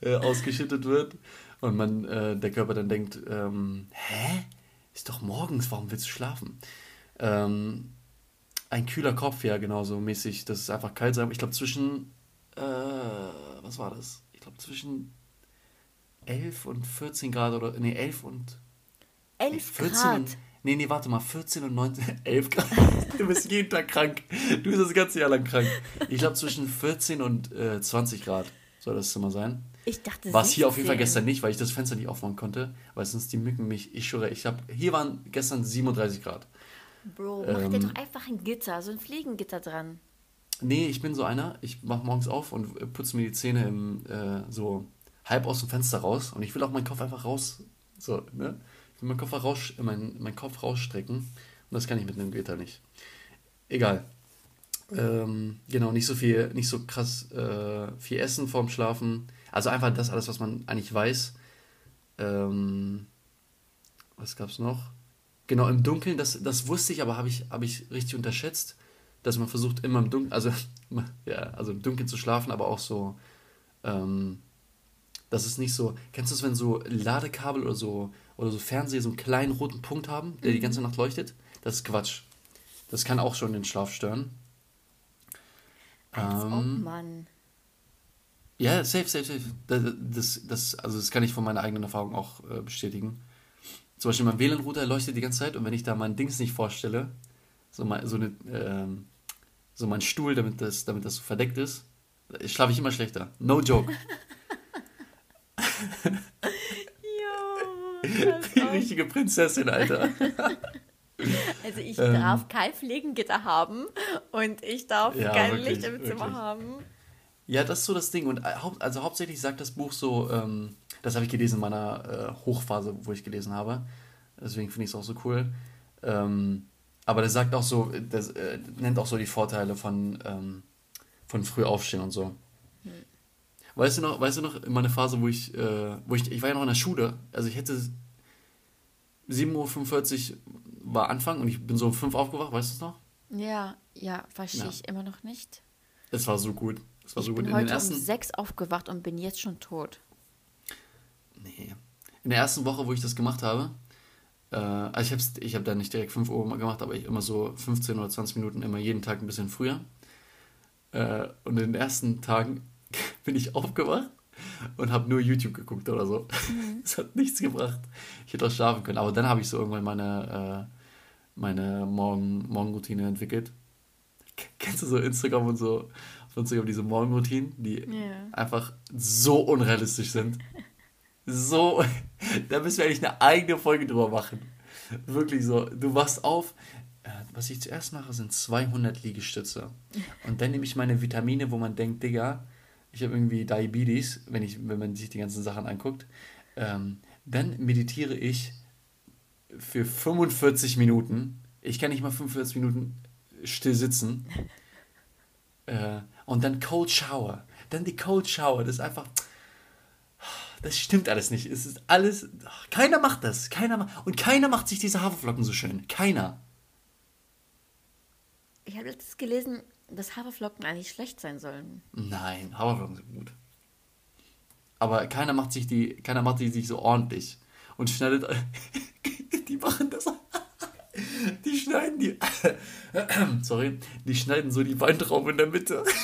äh, 0.00 0.16
ausgeschüttet 0.16 0.84
wird 0.84 1.16
und 1.60 1.76
man, 1.76 2.04
äh, 2.04 2.36
der 2.36 2.50
Körper 2.50 2.74
dann 2.74 2.88
denkt, 2.88 3.20
ähm, 3.28 3.86
hä? 3.92 4.44
Ist 4.94 5.08
doch 5.08 5.20
morgens, 5.20 5.70
warum 5.70 5.90
willst 5.90 6.06
du 6.06 6.10
schlafen? 6.10 6.58
Ähm, 7.18 7.92
ein 8.70 8.86
kühler 8.86 9.12
Kopf, 9.14 9.44
ja, 9.44 9.58
genau 9.58 9.84
so 9.84 10.00
mäßig, 10.00 10.44
das 10.44 10.60
ist 10.60 10.70
einfach 10.70 10.94
kalt 10.94 11.14
sein. 11.14 11.30
Ich 11.30 11.38
glaube 11.38 11.52
zwischen, 11.52 12.12
äh, 12.56 12.60
was 12.60 13.78
war 13.78 13.90
das? 13.90 14.22
Ich 14.32 14.40
glaube 14.40 14.58
zwischen 14.58 15.12
11 16.26 16.66
und 16.66 16.86
14 16.86 17.32
Grad 17.32 17.52
oder, 17.52 17.72
nee, 17.78 17.94
11 17.94 18.24
und 18.24 18.58
11 19.38 19.64
14 19.64 19.92
Grad. 19.94 20.16
Und, 20.16 20.38
nee, 20.62 20.76
nee, 20.76 20.88
warte 20.88 21.08
mal, 21.08 21.20
14 21.20 21.64
und 21.64 21.74
19, 21.74 22.20
11 22.24 22.50
Grad. 22.50 22.66
Du 23.18 23.26
bist 23.26 23.50
jeden 23.50 23.68
Tag 23.68 23.88
krank. 23.88 24.22
Du 24.48 24.62
bist 24.62 24.80
das 24.80 24.94
ganze 24.94 25.20
Jahr 25.20 25.28
lang 25.28 25.44
krank. 25.44 25.68
Ich 26.08 26.18
glaube, 26.18 26.36
zwischen 26.36 26.66
14 26.66 27.20
und 27.20 27.52
äh, 27.52 27.78
20 27.78 28.24
Grad 28.24 28.46
soll 28.78 28.94
das 28.94 29.12
Zimmer 29.12 29.30
sein. 29.30 29.62
Ich 29.84 30.02
dachte, 30.02 30.32
War 30.32 30.42
es 30.42 30.50
hier 30.50 30.68
auf 30.68 30.76
jeden 30.76 30.86
Fall 30.86 30.96
16. 30.96 30.98
gestern 30.98 31.24
nicht, 31.24 31.42
weil 31.42 31.50
ich 31.50 31.56
das 31.56 31.70
Fenster 31.72 31.96
nicht 31.96 32.08
aufmachen 32.08 32.36
konnte, 32.36 32.74
weil 32.94 33.06
sonst 33.06 33.32
die 33.32 33.38
Mücken 33.38 33.66
mich, 33.66 33.94
ich 33.94 34.08
schwöre, 34.08 34.28
ich 34.28 34.44
habe, 34.46 34.58
hier 34.72 34.92
waren 34.92 35.24
gestern 35.30 35.64
37 35.64 36.22
Grad. 36.22 36.46
Bro, 37.16 37.46
mach 37.46 37.58
dir 37.68 37.76
Ähm, 37.76 37.82
doch 37.82 37.94
einfach 37.94 38.28
ein 38.28 38.44
Gitter, 38.44 38.82
so 38.82 38.90
ein 38.90 39.00
Fliegengitter 39.00 39.60
dran. 39.60 39.98
Nee, 40.60 40.86
ich 40.88 41.00
bin 41.00 41.14
so 41.14 41.24
einer, 41.24 41.56
ich 41.62 41.82
mach 41.82 42.02
morgens 42.02 42.28
auf 42.28 42.52
und 42.52 42.92
putze 42.92 43.16
mir 43.16 43.22
die 43.22 43.32
Zähne 43.32 43.66
im, 43.66 44.04
äh, 44.06 44.42
so 44.50 44.86
halb 45.24 45.46
aus 45.46 45.60
dem 45.60 45.70
Fenster 45.70 45.98
raus 45.98 46.32
und 46.34 46.42
ich 46.42 46.54
will 46.54 46.62
auch 46.62 46.70
meinen 46.70 46.84
Kopf 46.84 47.00
einfach 47.00 47.24
raus, 47.24 47.62
so, 47.98 48.22
ne? 48.32 48.60
Ich 48.96 49.02
will 49.02 49.08
meinen 49.08 49.18
Kopf, 49.18 49.32
raus, 49.32 49.72
meinen, 49.78 50.22
meinen 50.22 50.36
Kopf 50.36 50.62
rausstrecken 50.62 51.16
und 51.16 51.26
das 51.70 51.86
kann 51.86 51.98
ich 51.98 52.04
mit 52.04 52.18
einem 52.18 52.30
Gitter 52.30 52.56
nicht. 52.56 52.82
Egal. 53.70 54.04
Ähm, 54.94 55.60
genau, 55.68 55.92
nicht 55.92 56.06
so 56.06 56.14
viel, 56.14 56.48
nicht 56.52 56.68
so 56.68 56.80
krass 56.84 57.30
äh, 57.32 57.88
viel 57.98 58.18
Essen 58.18 58.48
vorm 58.48 58.68
Schlafen. 58.68 59.28
Also 59.52 59.70
einfach 59.70 59.92
das 59.92 60.10
alles, 60.10 60.28
was 60.28 60.40
man 60.40 60.64
eigentlich 60.66 60.92
weiß. 60.92 61.34
Ähm, 62.18 63.06
was 64.16 64.36
gab's 64.36 64.58
noch? 64.58 64.90
Genau, 65.46 65.68
im 65.68 65.82
Dunkeln, 65.82 66.16
das, 66.16 66.40
das 66.42 66.68
wusste 66.68 66.92
ich, 66.92 67.02
aber 67.02 67.16
habe 67.16 67.28
ich, 67.28 67.46
hab 67.50 67.62
ich 67.62 67.90
richtig 67.90 68.14
unterschätzt, 68.14 68.76
dass 69.22 69.38
man 69.38 69.48
versucht, 69.48 69.84
immer 69.84 69.98
im 69.98 70.10
Dunkeln, 70.10 70.32
also, 70.32 70.52
ja, 71.24 71.38
also 71.54 71.72
im 71.72 71.82
Dunkeln 71.82 72.08
zu 72.08 72.16
schlafen, 72.16 72.52
aber 72.52 72.68
auch 72.68 72.78
so, 72.78 73.18
ähm, 73.82 74.42
das 75.30 75.46
ist 75.46 75.58
nicht 75.58 75.74
so, 75.74 75.96
kennst 76.12 76.30
du 76.30 76.36
es, 76.36 76.42
wenn 76.42 76.54
so 76.54 76.82
Ladekabel 76.86 77.62
oder 77.62 77.74
so, 77.74 78.12
oder 78.36 78.50
so 78.50 78.58
Fernseher 78.58 79.02
so 79.02 79.08
einen 79.08 79.16
kleinen 79.16 79.52
roten 79.52 79.82
Punkt 79.82 80.08
haben, 80.08 80.40
der 80.42 80.52
die 80.52 80.60
ganze 80.60 80.80
Nacht 80.82 80.96
leuchtet? 80.96 81.34
Das 81.62 81.74
ist 81.74 81.84
Quatsch. 81.84 82.22
Das 82.88 83.04
kann 83.04 83.20
auch 83.20 83.34
schon 83.34 83.52
den 83.52 83.64
Schlaf 83.64 83.92
stören. 83.92 84.30
Als 86.12 86.44
ob, 86.44 86.52
Ähm, 86.52 86.82
Mann. 86.82 87.26
Ja, 88.60 88.84
safe, 88.84 89.08
safe, 89.08 89.24
safe. 89.24 89.40
Das, 89.66 90.40
das, 90.46 90.74
also 90.76 90.98
das 90.98 91.10
kann 91.10 91.22
ich 91.22 91.32
von 91.32 91.44
meiner 91.44 91.62
eigenen 91.62 91.82
Erfahrung 91.84 92.14
auch 92.14 92.40
äh, 92.50 92.60
bestätigen. 92.60 93.20
Zum 93.98 94.10
Beispiel 94.10 94.26
mein 94.26 94.38
WLAN-Router 94.38 94.86
leuchtet 94.86 95.16
die 95.16 95.20
ganze 95.20 95.38
Zeit 95.40 95.56
und 95.56 95.64
wenn 95.64 95.72
ich 95.72 95.82
da 95.82 95.94
mein 95.94 96.16
Dings 96.16 96.38
nicht 96.38 96.52
vorstelle, 96.52 97.10
so, 97.70 97.84
mein, 97.84 98.06
so, 98.06 98.16
eine, 98.16 98.32
ähm, 98.52 99.06
so 99.74 99.86
mein 99.86 100.00
Stuhl, 100.00 100.34
damit 100.34 100.60
das, 100.60 100.84
damit 100.84 101.04
das 101.04 101.16
so 101.16 101.22
verdeckt 101.22 101.58
ist, 101.58 101.84
schlafe 102.46 102.72
ich 102.72 102.78
immer 102.78 102.92
schlechter. 102.92 103.30
No 103.38 103.60
joke. 103.60 103.92
Die 108.54 108.60
richtige 108.60 109.04
Prinzessin, 109.04 109.68
Alter. 109.68 110.10
Also 111.62 111.80
ich 111.80 111.98
Ähm. 111.98 112.14
darf 112.14 112.48
kein 112.48 112.72
Fliegengitter 112.72 113.44
haben 113.44 113.84
und 114.32 114.64
ich 114.64 114.86
darf 114.86 115.14
Ja, 115.14 115.34
kein 115.34 115.52
wirklich, 115.52 115.82
Licht 115.82 115.84
im 115.84 116.02
Zimmer 116.02 116.20
wirklich. 116.20 116.34
haben. 116.34 116.64
Ja, 117.50 117.64
das 117.64 117.80
ist 117.80 117.86
so 117.86 117.94
das 117.94 118.12
Ding. 118.12 118.28
Und 118.28 118.38
äh, 118.38 118.54
haupt, 118.62 118.80
also 118.80 119.02
hauptsächlich 119.02 119.40
sagt 119.40 119.60
das 119.60 119.72
Buch 119.72 119.90
so, 119.90 120.30
ähm, 120.30 120.76
das 121.02 121.16
habe 121.16 121.24
ich 121.24 121.30
gelesen 121.32 121.56
in 121.56 121.60
meiner 121.60 122.04
äh, 122.38 122.46
Hochphase, 122.46 122.94
wo 123.02 123.10
ich 123.10 123.24
gelesen 123.24 123.52
habe. 123.52 123.84
Deswegen 124.40 124.70
finde 124.70 124.84
ich 124.84 124.90
es 124.90 124.94
auch 124.94 125.02
so 125.02 125.16
cool. 125.24 125.52
Ähm, 126.04 126.66
aber 127.06 127.22
das 127.22 127.32
sagt 127.32 127.52
auch 127.52 127.64
so, 127.64 127.90
das 128.08 128.28
äh, 128.30 128.60
nennt 128.78 129.00
auch 129.00 129.06
so 129.06 129.18
die 129.18 129.26
Vorteile 129.26 129.74
von, 129.74 130.20
ähm, 130.24 130.62
von 131.26 131.42
früh 131.42 131.64
aufstehen 131.64 132.02
und 132.02 132.12
so. 132.12 132.36
Hm. 132.84 132.92
Weißt 133.74 133.98
du 133.98 134.02
noch, 134.02 134.20
weißt 134.20 134.38
du 134.38 134.42
noch, 134.42 134.62
in 134.62 134.72
meiner 134.72 134.88
Phase, 134.88 135.20
wo 135.20 135.26
ich, 135.26 135.52
äh, 135.52 135.96
wo 136.06 136.14
ich, 136.14 136.30
ich 136.30 136.40
war 136.42 136.50
ja 136.50 136.54
noch 136.54 136.62
in 136.62 136.68
der 136.68 136.76
Schule, 136.76 137.14
also 137.32 137.48
ich 137.48 137.56
hätte 137.56 137.72
7.45 139.28 140.30
Uhr 140.30 140.38
war 140.84 141.10
Anfang 141.10 141.40
und 141.40 141.48
ich 141.48 141.66
bin 141.66 141.76
so 141.76 141.86
um 141.86 141.94
5 141.94 142.14
aufgewacht, 142.14 142.52
weißt 142.52 142.70
du 142.70 142.74
es 142.74 142.80
noch? 142.80 143.00
Ja, 143.30 143.76
ja, 143.94 144.24
verstehe 144.32 144.62
ja. 144.62 144.70
ich 144.70 144.86
immer 144.86 145.02
noch 145.02 145.24
nicht. 145.24 145.64
Es 146.12 146.28
war 146.28 146.38
so 146.38 146.52
gut. 146.52 146.80
Es 147.10 147.16
war 147.16 147.22
ich 147.22 147.26
so 147.26 147.34
bin 147.34 147.46
gut. 147.46 147.54
heute 147.54 147.72
ersten... 147.72 147.94
um 147.94 148.00
6 148.00 148.34
aufgewacht 148.34 148.88
und 148.88 149.02
bin 149.02 149.18
jetzt 149.18 149.40
schon 149.40 149.58
tot. 149.58 149.98
Nee. 151.42 151.74
In 152.22 152.30
der 152.30 152.38
ersten 152.38 152.64
Woche, 152.64 152.86
wo 152.86 152.92
ich 152.92 153.00
das 153.00 153.16
gemacht 153.16 153.42
habe, 153.42 153.70
äh, 154.52 154.56
also 154.56 155.00
ich 155.00 155.10
habe 155.10 155.44
ich 155.44 155.56
hab 155.56 155.64
da 155.64 155.74
nicht 155.74 155.92
direkt 155.92 156.12
5 156.12 156.28
Uhr 156.30 156.56
gemacht, 156.56 156.82
aber 156.82 156.94
ich 156.94 157.06
immer 157.06 157.20
so 157.20 157.52
15 157.56 157.98
oder 157.98 158.08
20 158.08 158.36
Minuten 158.36 158.62
immer 158.62 158.78
jeden 158.78 159.02
Tag 159.02 159.20
ein 159.20 159.26
bisschen 159.26 159.48
früher. 159.48 159.80
Äh, 160.92 161.26
und 161.42 161.58
in 161.58 161.72
den 161.72 161.74
ersten 161.74 162.20
Tagen 162.20 162.62
bin 163.24 163.34
ich 163.34 163.56
aufgewacht 163.56 164.10
und 164.76 164.92
habe 164.92 165.08
nur 165.08 165.18
YouTube 165.18 165.54
geguckt 165.54 165.88
oder 165.88 166.06
so. 166.06 166.28
Mhm. 166.48 166.80
Das 166.84 166.96
hat 166.96 167.16
nichts 167.16 167.40
gebracht. 167.40 167.80
Ich 168.24 168.34
hätte 168.34 168.46
auch 168.46 168.52
schlafen 168.52 168.84
können. 168.84 168.98
Aber 168.98 169.10
dann 169.10 169.26
habe 169.26 169.40
ich 169.40 169.48
so 169.48 169.58
irgendwann 169.58 169.82
meine, 169.82 170.68
äh, 170.70 170.74
meine 171.34 171.86
Morgen, 171.86 172.48
Morgenroutine 172.48 173.08
entwickelt. 173.08 173.50
Kennst 174.58 174.82
du 174.82 174.86
so 174.86 174.96
Instagram 174.96 175.46
und 175.46 175.56
so, 175.56 175.90
auf 176.30 176.36
Instagram 176.36 176.66
diese 176.66 176.82
Morgenroutinen, 176.82 177.52
die 177.56 177.80
yeah. 177.80 178.28
einfach 178.32 178.72
so 178.94 179.40
unrealistisch 179.40 180.10
sind? 180.10 180.38
so, 181.26 181.84
da 182.48 182.60
müssen 182.60 182.78
wir 182.78 182.86
eigentlich 182.86 183.04
eine 183.04 183.20
eigene 183.20 183.58
Folge 183.58 183.86
drüber 183.86 184.08
machen. 184.08 184.40
Wirklich 185.06 185.44
so, 185.44 185.66
du 185.66 185.94
wachst 185.94 186.24
auf, 186.24 186.54
äh, 187.02 187.10
was 187.34 187.50
ich 187.50 187.60
zuerst 187.60 187.92
mache, 187.92 188.12
sind 188.12 188.32
200 188.32 189.02
Liegestütze. 189.02 189.70
Und 190.26 190.40
dann 190.40 190.50
nehme 190.52 190.64
ich 190.64 190.76
meine 190.76 191.02
Vitamine, 191.02 191.50
wo 191.50 191.58
man 191.58 191.74
denkt, 191.76 192.02
Digga, 192.02 192.44
ich 192.92 193.02
habe 193.02 193.14
irgendwie 193.14 193.44
Diabetes, 193.44 194.20
wenn, 194.28 194.42
ich, 194.42 194.66
wenn 194.68 194.78
man 194.78 194.96
sich 194.96 195.10
die 195.10 195.18
ganzen 195.18 195.42
Sachen 195.42 195.66
anguckt. 195.66 196.06
Ähm, 196.56 196.98
dann 197.24 197.56
meditiere 197.58 198.14
ich 198.14 198.52
für 199.58 199.84
45 199.84 200.76
Minuten. 200.76 201.40
Ich 201.60 201.78
kann 201.78 201.90
nicht 201.90 202.02
mal 202.02 202.10
45 202.10 202.56
Minuten 202.56 202.96
still 203.44 203.74
sitzen. 203.74 204.26
Äh, 205.66 206.00
und 206.30 206.44
dann 206.44 206.60
Cold 206.60 206.92
Shower. 206.92 207.44
Dann 207.70 207.82
die 207.84 207.96
Cold 207.96 208.28
Shower. 208.28 208.62
Das 208.62 208.76
ist 208.76 208.80
einfach. 208.80 209.04
Das 210.62 210.78
stimmt 210.78 211.08
alles 211.08 211.32
nicht. 211.32 211.46
Es 211.46 211.66
ist 211.66 211.82
alles. 211.88 212.28
Keiner 212.70 213.00
macht 213.00 213.24
das. 213.24 213.50
Keiner 213.50 213.76
macht, 213.76 214.06
und 214.06 214.16
keiner 214.16 214.48
macht 214.48 214.68
sich 214.68 214.78
diese 214.78 215.02
Haferflocken 215.02 215.42
so 215.42 215.52
schön. 215.52 215.88
Keiner. 215.88 216.38
Ich 218.64 218.76
habe 218.76 218.86
letztens 218.86 219.16
gelesen, 219.16 219.64
dass 219.88 220.14
Haferflocken 220.14 220.64
eigentlich 220.64 220.90
schlecht 220.90 221.18
sein 221.18 221.40
sollen. 221.40 221.82
Nein, 221.92 222.56
Haferflocken 222.56 222.94
sind 222.94 223.12
gut. 223.12 223.32
Aber 224.78 225.08
keiner 225.08 225.32
macht 225.32 225.50
sich 225.50 225.66
die, 225.66 225.96
keiner 225.96 226.22
macht 226.22 226.38
die 226.38 226.48
sich 226.48 226.68
so 226.68 226.78
ordentlich 226.78 227.38
und 227.76 227.90
schneidet. 227.90 228.24
die 229.48 229.56
machen 229.56 229.90
das. 229.90 230.04
Die 231.44 231.58
schneiden 231.58 231.98
die. 231.98 232.18
Sorry, 233.42 233.78
die 234.04 234.14
schneiden 234.14 234.50
so 234.50 234.62
die 234.62 234.80
Weintraube 234.80 235.30
in 235.30 235.38
der 235.38 235.46
Mitte. 235.46 235.84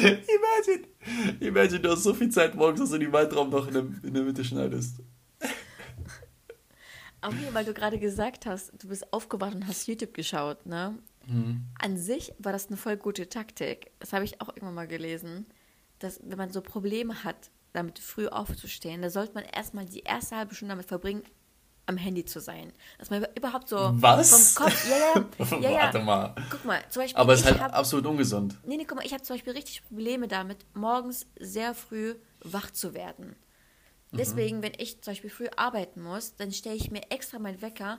imagine, 0.00 0.86
imagine, 1.40 1.80
du 1.80 1.90
hast 1.90 2.02
so 2.02 2.14
viel 2.14 2.30
Zeit 2.30 2.54
morgens, 2.54 2.80
dass 2.80 2.90
du 2.90 2.98
die 2.98 3.12
Weintrauben 3.12 3.50
noch 3.50 3.66
in 3.66 3.74
der, 3.74 3.86
in 4.02 4.14
der 4.14 4.22
Mitte 4.22 4.44
schneidest. 4.44 4.96
Auch 7.22 7.34
hier, 7.34 7.52
weil 7.52 7.66
du 7.66 7.74
gerade 7.74 7.98
gesagt 7.98 8.46
hast, 8.46 8.72
du 8.82 8.88
bist 8.88 9.12
aufgewacht 9.12 9.54
und 9.54 9.66
hast 9.66 9.86
YouTube 9.86 10.14
geschaut, 10.14 10.64
ne? 10.64 10.98
Mhm. 11.26 11.66
An 11.78 11.98
sich 11.98 12.32
war 12.38 12.52
das 12.52 12.68
eine 12.68 12.78
voll 12.78 12.96
gute 12.96 13.28
Taktik. 13.28 13.90
Das 13.98 14.12
habe 14.12 14.24
ich 14.24 14.40
auch 14.40 14.48
irgendwann 14.48 14.74
mal 14.74 14.88
gelesen, 14.88 15.46
dass 15.98 16.20
wenn 16.24 16.38
man 16.38 16.50
so 16.50 16.62
Probleme 16.62 17.24
hat, 17.24 17.50
damit 17.72 17.98
früh 17.98 18.28
aufzustehen, 18.28 19.02
da 19.02 19.10
sollte 19.10 19.34
man 19.34 19.44
erstmal 19.44 19.86
die 19.86 20.00
erste 20.00 20.36
halbe 20.36 20.54
Stunde 20.54 20.72
damit 20.74 20.86
verbringen, 20.86 21.22
am 21.86 21.96
Handy 21.96 22.24
zu 22.24 22.40
sein. 22.40 22.72
Dass 22.98 23.10
man 23.10 23.26
überhaupt 23.34 23.68
so 23.68 23.90
Was? 23.94 24.54
vom 24.54 24.64
Kopf. 24.64 24.88
Ja, 24.88 24.96
ja, 24.96 25.58
ja, 25.60 25.70
ja. 25.70 25.82
Warte 25.82 25.98
mal. 26.00 26.34
Guck 26.50 26.64
mal, 26.64 26.82
zum 26.88 27.02
Beispiel. 27.02 27.20
Aber 27.20 27.32
es 27.32 27.40
ist 27.40 27.46
halt 27.46 27.60
hab, 27.60 27.74
absolut 27.74 28.06
ungesund. 28.06 28.58
Nee, 28.64 28.76
nee, 28.76 28.84
guck 28.84 28.98
mal, 28.98 29.06
ich 29.06 29.12
habe 29.12 29.22
zum 29.22 29.36
Beispiel 29.36 29.52
richtig 29.52 29.82
Probleme 29.86 30.28
damit, 30.28 30.64
morgens 30.74 31.26
sehr 31.38 31.74
früh 31.74 32.14
wach 32.42 32.70
zu 32.70 32.94
werden. 32.94 33.36
Mhm. 34.10 34.16
Deswegen, 34.16 34.58
mhm. 34.58 34.62
wenn 34.62 34.72
ich 34.78 35.02
zum 35.02 35.12
Beispiel 35.12 35.30
früh 35.30 35.48
arbeiten 35.56 36.00
muss, 36.00 36.36
dann 36.36 36.52
stelle 36.52 36.76
ich 36.76 36.90
mir 36.90 37.02
extra 37.10 37.38
meinen 37.38 37.60
Wecker 37.60 37.98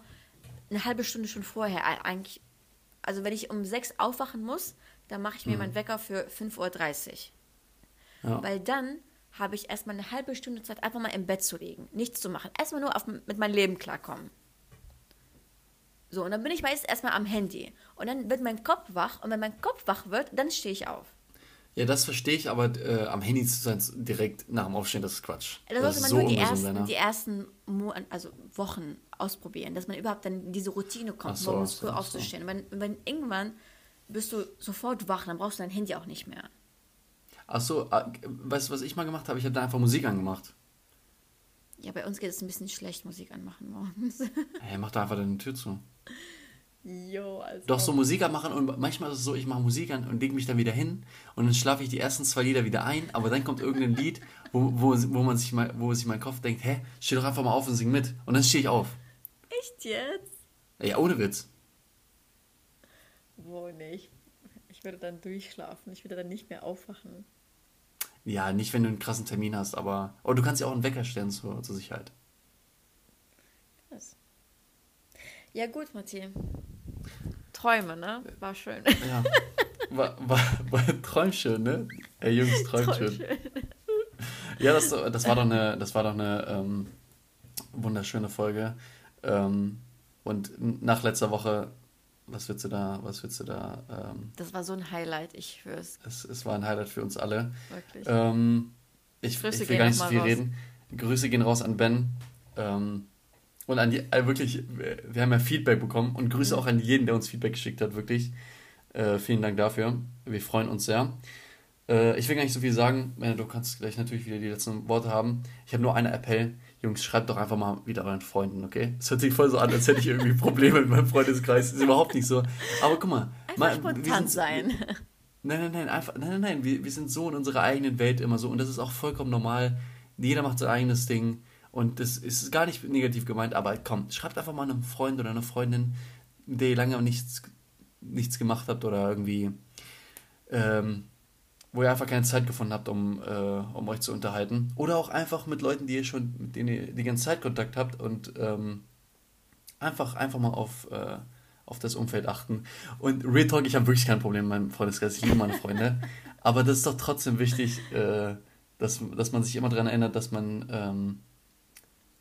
eine 0.69 0.85
halbe 0.85 1.03
Stunde 1.03 1.27
schon 1.27 1.43
vorher. 1.43 2.05
Eigentlich, 2.05 2.41
also 3.01 3.23
wenn 3.23 3.33
ich 3.33 3.49
um 3.49 3.65
sechs 3.65 3.93
aufwachen 3.97 4.43
muss, 4.43 4.75
dann 5.09 5.21
mache 5.21 5.37
ich 5.37 5.45
mir 5.45 5.53
mhm. 5.53 5.59
meinen 5.59 5.75
Wecker 5.75 5.99
für 5.99 6.27
5.30 6.27 7.09
Uhr. 7.09 8.29
Ja. 8.29 8.43
Weil 8.43 8.59
dann 8.59 8.99
habe 9.33 9.55
ich 9.55 9.69
erstmal 9.69 9.95
eine 9.97 10.11
halbe 10.11 10.35
Stunde 10.35 10.61
Zeit, 10.63 10.83
einfach 10.83 10.99
mal 10.99 11.09
im 11.09 11.25
Bett 11.25 11.43
zu 11.43 11.57
liegen, 11.57 11.87
nichts 11.91 12.19
zu 12.21 12.29
machen. 12.29 12.51
Erstmal 12.57 12.81
nur 12.81 12.95
auf, 12.95 13.07
mit 13.07 13.37
meinem 13.37 13.53
Leben 13.53 13.77
klarkommen. 13.77 14.29
So, 16.09 16.25
und 16.25 16.31
dann 16.31 16.43
bin 16.43 16.51
ich 16.51 16.61
meistens 16.61 16.89
erstmal 16.89 17.13
am 17.13 17.25
Handy. 17.25 17.73
Und 17.95 18.07
dann 18.07 18.29
wird 18.29 18.41
mein 18.41 18.63
Kopf 18.63 18.83
wach. 18.89 19.23
Und 19.23 19.29
wenn 19.31 19.39
mein 19.39 19.59
Kopf 19.61 19.87
wach 19.87 20.09
wird, 20.09 20.29
dann 20.33 20.51
stehe 20.51 20.73
ich 20.73 20.87
auf. 20.87 21.05
Ja, 21.73 21.85
das 21.85 22.03
verstehe 22.03 22.33
ich, 22.33 22.49
aber 22.49 22.65
äh, 22.77 23.05
am 23.05 23.21
Handy 23.21 23.45
zu 23.45 23.61
sein 23.61 23.81
direkt 23.95 24.51
nach 24.51 24.65
dem 24.65 24.75
Aufstehen, 24.75 25.01
das 25.01 25.13
ist 25.13 25.23
Quatsch. 25.23 25.59
Da 25.69 25.79
sollte 25.79 26.01
man 26.01 26.09
so 26.09 26.19
nur 26.19 26.27
die 26.27 26.35
ersten, 26.35 26.85
die 26.85 26.93
ersten 26.93 27.47
Mo 27.65 27.93
also 28.09 28.29
Wochen 28.55 28.97
ausprobieren, 29.17 29.73
dass 29.73 29.87
man 29.87 29.97
überhaupt 29.97 30.25
dann 30.25 30.47
in 30.47 30.51
diese 30.51 30.71
Routine 30.71 31.13
kommt, 31.13 31.37
so, 31.37 31.51
morgens 31.51 31.75
früh 31.75 31.87
so, 31.87 31.93
aufzustehen. 31.93 32.43
Und 32.43 32.47
wenn, 32.49 32.65
wenn 32.71 32.97
irgendwann 33.05 33.53
bist 34.09 34.33
du 34.33 34.45
sofort 34.59 35.07
wach, 35.07 35.27
dann 35.27 35.37
brauchst 35.37 35.59
du 35.59 35.63
dein 35.63 35.69
Handy 35.69 35.95
auch 35.95 36.07
nicht 36.07 36.27
mehr. 36.27 36.49
Achso, 37.51 37.89
äh, 37.91 38.05
weißt 38.23 38.69
du, 38.69 38.73
was 38.73 38.81
ich 38.81 38.95
mal 38.95 39.03
gemacht 39.03 39.27
habe? 39.29 39.39
Ich 39.39 39.45
habe 39.45 39.53
da 39.53 39.63
einfach 39.63 39.79
Musik 39.79 40.05
angemacht. 40.05 40.53
Ja, 41.79 41.91
bei 41.91 42.05
uns 42.05 42.19
geht 42.19 42.29
es 42.29 42.41
ein 42.41 42.47
bisschen 42.47 42.69
schlecht, 42.69 43.05
Musik 43.05 43.31
anmachen 43.31 43.71
morgens. 43.71 44.21
Hey, 44.61 44.77
mach 44.77 44.91
da 44.91 45.03
einfach 45.03 45.15
deine 45.15 45.37
Tür 45.37 45.55
zu. 45.55 45.79
Jo, 46.83 47.39
also. 47.39 47.65
Doch 47.67 47.79
so 47.79 47.93
Musik 47.93 48.23
anmachen 48.23 48.53
und 48.53 48.79
manchmal 48.79 49.11
ist 49.11 49.19
es 49.19 49.23
so, 49.23 49.35
ich 49.35 49.45
mache 49.45 49.61
Musik 49.61 49.91
an 49.91 50.07
und 50.07 50.19
lege 50.19 50.33
mich 50.33 50.47
dann 50.47 50.57
wieder 50.57 50.71
hin 50.71 51.03
und 51.35 51.45
dann 51.45 51.53
schlafe 51.53 51.83
ich 51.83 51.89
die 51.89 51.99
ersten 51.99 52.25
zwei 52.25 52.41
Lieder 52.43 52.65
wieder 52.65 52.85
ein, 52.85 53.13
aber 53.13 53.29
dann 53.29 53.43
kommt 53.43 53.59
irgendein 53.59 53.95
Lied, 53.95 54.19
wo, 54.51 54.71
wo, 54.75 54.95
wo 54.95 55.23
man 55.23 55.37
sich 55.37 55.53
mal, 55.53 55.73
wo 55.77 55.93
sich 55.93 56.07
mein 56.07 56.19
Kopf 56.19 56.39
denkt, 56.41 56.63
hä, 56.63 56.81
steh 56.99 57.15
doch 57.15 57.23
einfach 57.23 57.43
mal 57.43 57.53
auf 57.53 57.67
und 57.67 57.75
sing 57.75 57.91
mit. 57.91 58.15
Und 58.25 58.33
dann 58.33 58.43
stehe 58.43 58.61
ich 58.61 58.67
auf. 58.67 58.87
Echt 59.49 59.85
jetzt? 59.85 60.39
Ja, 60.81 60.97
ohne 60.97 61.19
Witz. 61.19 61.49
Wo 63.37 63.69
nicht? 63.69 64.09
Ich 64.69 64.83
würde 64.83 64.97
dann 64.97 65.21
durchschlafen, 65.21 65.93
ich 65.93 66.03
würde 66.03 66.15
dann 66.15 66.29
nicht 66.29 66.49
mehr 66.49 66.63
aufwachen. 66.63 67.25
Ja, 68.23 68.53
nicht 68.53 68.73
wenn 68.73 68.83
du 68.83 68.89
einen 68.89 68.99
krassen 68.99 69.25
Termin 69.25 69.55
hast, 69.55 69.75
aber. 69.75 70.13
Oh, 70.23 70.33
du 70.33 70.41
kannst 70.41 70.61
ja 70.61 70.67
auch 70.67 70.71
einen 70.71 70.83
Wecker 70.83 71.03
stellen 71.03 71.31
zur, 71.31 71.63
zur 71.63 71.75
Sicherheit. 71.75 72.11
Was? 73.89 74.15
Ja, 75.53 75.67
gut, 75.67 75.93
Matthias. 75.93 76.31
Träume, 77.53 77.97
ne? 77.97 78.23
War 78.39 78.55
schön. 78.55 78.83
Ja. 79.07 79.23
War, 79.89 80.15
war, 80.27 80.39
war 80.69 81.01
träumschön, 81.01 81.63
ne? 81.63 81.87
Ey, 82.19 82.31
Jungs, 82.33 82.63
träumschön. 82.63 83.17
träumschön. 83.17 83.37
Ja, 84.59 84.73
das, 84.73 84.89
das 84.89 85.27
war 85.27 85.35
doch 85.35 85.41
eine, 85.41 85.77
das 85.77 85.95
war 85.95 86.03
doch 86.03 86.13
eine 86.13 86.45
ähm, 86.47 86.87
wunderschöne 87.73 88.29
Folge. 88.29 88.75
Ähm, 89.23 89.79
und 90.23 90.51
nach 90.81 91.03
letzter 91.03 91.31
Woche, 91.31 91.71
was 92.27 92.47
willst 92.49 92.63
du 92.65 92.69
da, 92.69 92.99
was 93.03 93.23
willst 93.23 93.39
du 93.39 93.43
da? 93.43 93.83
Ähm, 93.89 94.31
das 94.35 94.53
war 94.53 94.63
so 94.63 94.73
ein 94.73 94.91
Highlight, 94.91 95.33
ich 95.33 95.61
schwör's. 95.61 95.99
Es, 96.05 96.23
es 96.25 96.45
war 96.45 96.55
ein 96.55 96.65
Highlight 96.65 96.89
für 96.89 97.01
uns 97.01 97.17
alle. 97.17 97.51
Wirklich. 97.69 98.05
Ähm, 98.07 98.71
ich, 99.21 99.43
ich 99.43 99.69
will 99.69 99.77
gar 99.77 99.87
nicht 99.87 99.97
so 99.97 100.05
viel 100.05 100.19
raus. 100.19 100.27
reden. 100.27 100.55
Grüße 100.95 101.29
gehen 101.29 101.41
raus 101.41 101.61
an 101.61 101.77
Ben. 101.77 102.09
Ähm, 102.57 103.07
und 103.67 103.79
an 103.79 103.91
die, 103.91 103.99
äh, 104.11 104.25
wirklich, 104.25 104.63
wir 104.67 105.21
haben 105.21 105.31
ja 105.31 105.39
Feedback 105.39 105.79
bekommen 105.79 106.15
und 106.15 106.29
Grüße 106.29 106.55
mhm. 106.55 106.61
auch 106.61 106.67
an 106.67 106.79
jeden, 106.79 107.05
der 107.05 107.15
uns 107.15 107.29
Feedback 107.29 107.53
geschickt 107.53 107.81
hat, 107.81 107.95
wirklich. 107.95 108.31
Äh, 108.93 109.19
vielen 109.19 109.41
Dank 109.41 109.57
dafür. 109.57 110.01
Wir 110.25 110.41
freuen 110.41 110.67
uns 110.67 110.85
sehr. 110.85 111.13
Äh, 111.87 112.17
ich 112.19 112.27
will 112.27 112.35
gar 112.35 112.43
nicht 112.43 112.53
so 112.53 112.59
viel 112.59 112.73
sagen. 112.73 113.13
Du 113.37 113.45
kannst 113.45 113.79
gleich 113.79 113.97
natürlich 113.97 114.25
wieder 114.25 114.39
die 114.39 114.49
letzten 114.49 114.89
Worte 114.89 115.09
haben. 115.09 115.43
Ich 115.65 115.73
habe 115.73 115.83
nur 115.83 115.95
einen 115.95 116.11
Appell. 116.11 116.55
Jungs, 116.81 117.03
schreibt 117.03 117.29
doch 117.29 117.37
einfach 117.37 117.57
mal 117.57 117.81
wieder 117.85 118.03
euren 118.05 118.21
Freunden, 118.21 118.63
okay? 118.63 118.95
Es 118.99 119.11
hört 119.11 119.21
sich 119.21 119.33
voll 119.33 119.49
so 119.49 119.59
an, 119.59 119.71
als 119.71 119.87
hätte 119.87 119.99
ich 119.99 120.07
irgendwie 120.07 120.33
Probleme 120.33 120.81
mit 120.81 120.89
meinem 120.89 121.05
Freundeskreis. 121.05 121.67
Das 121.67 121.77
ist 121.77 121.83
überhaupt 121.83 122.15
nicht 122.15 122.25
so. 122.25 122.39
Aber 122.81 122.97
guck 122.99 123.09
mal. 123.09 123.31
Einfach 123.47 123.57
mal, 123.57 123.75
spontan 123.75 124.27
sind, 124.27 124.29
sein. 124.29 124.73
Nein, 125.43 125.59
nein, 125.59 125.71
nein, 125.71 125.89
einfach, 125.89 126.15
nein, 126.17 126.29
nein, 126.29 126.41
nein. 126.41 126.63
Wir, 126.63 126.83
wir 126.83 126.91
sind 126.91 127.09
so 127.09 127.29
in 127.29 127.35
unserer 127.35 127.61
eigenen 127.61 127.99
Welt 127.99 128.21
immer 128.21 128.37
so 128.37 128.49
und 128.49 128.57
das 128.57 128.69
ist 128.69 128.79
auch 128.79 128.91
vollkommen 128.91 129.29
normal. 129.29 129.77
Jeder 130.17 130.43
macht 130.43 130.59
sein 130.59 130.69
eigenes 130.69 131.05
Ding. 131.05 131.43
Und 131.71 131.99
das 131.99 132.17
ist 132.17 132.51
gar 132.51 132.65
nicht 132.65 132.83
negativ 132.83 133.25
gemeint, 133.25 133.53
aber 133.53 133.77
komm, 133.77 134.11
schreibt 134.11 134.37
einfach 134.37 134.53
mal 134.53 134.63
einem 134.63 134.83
Freund 134.83 135.19
oder 135.19 135.29
einer 135.29 135.41
Freundin, 135.41 135.95
mit 136.45 136.61
der 136.61 136.69
ihr 136.69 136.75
lange 136.75 137.01
nichts 137.01 137.41
nichts 138.01 138.39
gemacht 138.39 138.67
habt 138.67 138.83
oder 138.83 139.09
irgendwie, 139.09 139.51
ähm, 140.49 141.05
wo 141.73 141.83
ihr 141.83 141.91
einfach 141.91 142.07
keine 142.07 142.23
Zeit 142.23 142.47
gefunden 142.47 142.73
habt, 142.73 142.89
um, 142.89 143.21
äh, 143.23 143.31
um 143.31 143.87
euch 143.87 144.01
zu 144.01 144.11
unterhalten. 144.11 144.73
Oder 144.75 144.97
auch 144.97 145.09
einfach 145.09 145.47
mit 145.47 145.61
Leuten, 145.61 145.87
die 145.87 145.95
ihr 145.95 146.03
schon, 146.03 146.33
mit 146.37 146.55
denen 146.55 146.69
ihr 146.69 146.93
die 146.93 147.03
ganze 147.03 147.25
Zeit 147.25 147.41
Kontakt 147.41 147.77
habt 147.77 147.99
und 147.99 148.33
ähm, 148.37 148.83
einfach, 149.79 150.15
einfach 150.15 150.39
mal 150.39 150.49
auf, 150.49 150.89
äh, 150.91 151.17
auf 151.65 151.79
das 151.79 151.95
Umfeld 151.95 152.27
achten. 152.27 152.63
Und 152.99 153.23
Real 153.23 153.47
Talk, 153.47 153.65
ich 153.65 153.75
habe 153.75 153.87
wirklich 153.87 154.05
kein 154.05 154.19
Problem 154.19 154.43
in 154.43 154.49
meinem 154.49 154.71
Freundeskreis, 154.71 155.17
ich 155.17 155.23
liebe 155.23 155.35
meine 155.35 155.53
Freunde. 155.53 156.01
Aber 156.41 156.63
das 156.63 156.77
ist 156.77 156.85
doch 156.85 156.97
trotzdem 156.97 157.39
wichtig, 157.39 157.79
äh, 157.93 158.35
dass, 158.77 158.99
dass 159.15 159.31
man 159.31 159.43
sich 159.43 159.55
immer 159.55 159.69
daran 159.69 159.87
erinnert, 159.87 160.15
dass 160.15 160.31
man, 160.31 160.67
ähm, 160.71 161.19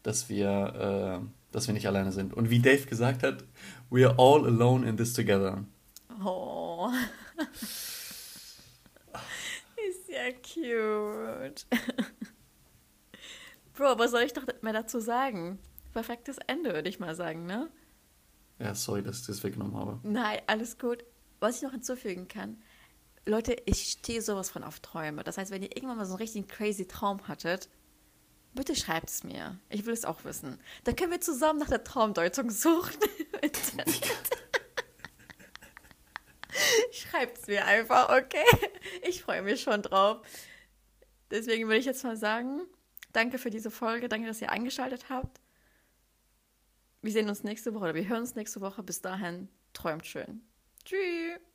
dass 0.02 0.28
wir, 0.28 1.20
äh, 1.20 1.26
dass 1.50 1.66
wir 1.66 1.74
nicht 1.74 1.88
alleine 1.88 2.12
sind. 2.12 2.34
Und 2.34 2.50
wie 2.50 2.60
Dave 2.60 2.86
gesagt 2.86 3.24
hat, 3.24 3.44
we 3.88 4.06
are 4.06 4.16
all 4.16 4.46
alone 4.46 4.88
in 4.88 4.96
this 4.96 5.12
together. 5.12 5.64
Oh. 6.24 6.88
ja 10.20 10.32
cute. 10.32 11.66
Bro, 13.74 13.98
was 13.98 14.10
soll 14.10 14.22
ich 14.22 14.32
doch 14.32 14.44
mehr 14.62 14.72
dazu 14.72 15.00
sagen? 15.00 15.58
Perfektes 15.92 16.36
Ende, 16.46 16.72
würde 16.74 16.88
ich 16.88 17.00
mal 17.00 17.14
sagen, 17.14 17.46
ne? 17.46 17.70
Ja, 18.58 18.74
sorry, 18.74 19.02
dass 19.02 19.20
ich 19.20 19.26
das 19.26 19.42
weggenommen 19.42 19.74
habe. 19.74 20.00
Nein, 20.02 20.40
alles 20.46 20.78
gut. 20.78 21.04
Was 21.40 21.56
ich 21.56 21.62
noch 21.62 21.72
hinzufügen 21.72 22.28
kann, 22.28 22.62
Leute, 23.26 23.56
ich 23.64 23.92
stehe 23.92 24.20
sowas 24.22 24.50
von 24.50 24.64
auf 24.64 24.80
Träume. 24.80 25.24
Das 25.24 25.38
heißt, 25.38 25.50
wenn 25.50 25.62
ihr 25.62 25.74
irgendwann 25.74 25.96
mal 25.96 26.04
so 26.04 26.12
einen 26.12 26.18
richtig 26.18 26.48
crazy 26.48 26.86
Traum 26.86 27.26
hattet, 27.28 27.68
bitte 28.54 28.76
schreibt 28.76 29.08
es 29.08 29.24
mir. 29.24 29.58
Ich 29.68 29.86
will 29.86 29.94
es 29.94 30.04
auch 30.04 30.24
wissen. 30.24 30.58
Dann 30.84 30.96
können 30.96 31.12
wir 31.12 31.20
zusammen 31.20 31.58
nach 31.58 31.68
der 31.68 31.84
Traumdeutung 31.84 32.50
suchen. 32.50 32.98
schreibt 36.92 37.38
es 37.38 37.46
mir 37.46 37.64
einfach, 37.64 38.08
okay? 38.10 38.44
Ich 39.02 39.22
freue 39.22 39.42
mich 39.42 39.62
schon 39.62 39.82
drauf. 39.82 40.20
Deswegen 41.30 41.68
würde 41.68 41.78
ich 41.78 41.86
jetzt 41.86 42.04
mal 42.04 42.16
sagen, 42.16 42.62
danke 43.12 43.38
für 43.38 43.50
diese 43.50 43.70
Folge, 43.70 44.08
danke, 44.08 44.26
dass 44.26 44.40
ihr 44.40 44.50
eingeschaltet 44.50 45.08
habt. 45.08 45.40
Wir 47.02 47.12
sehen 47.12 47.28
uns 47.28 47.44
nächste 47.44 47.72
Woche 47.74 47.84
oder 47.84 47.94
wir 47.94 48.08
hören 48.08 48.20
uns 48.20 48.34
nächste 48.34 48.60
Woche. 48.60 48.82
Bis 48.82 49.00
dahin, 49.00 49.48
träumt 49.72 50.06
schön. 50.06 50.42
Tschüss. 50.84 51.49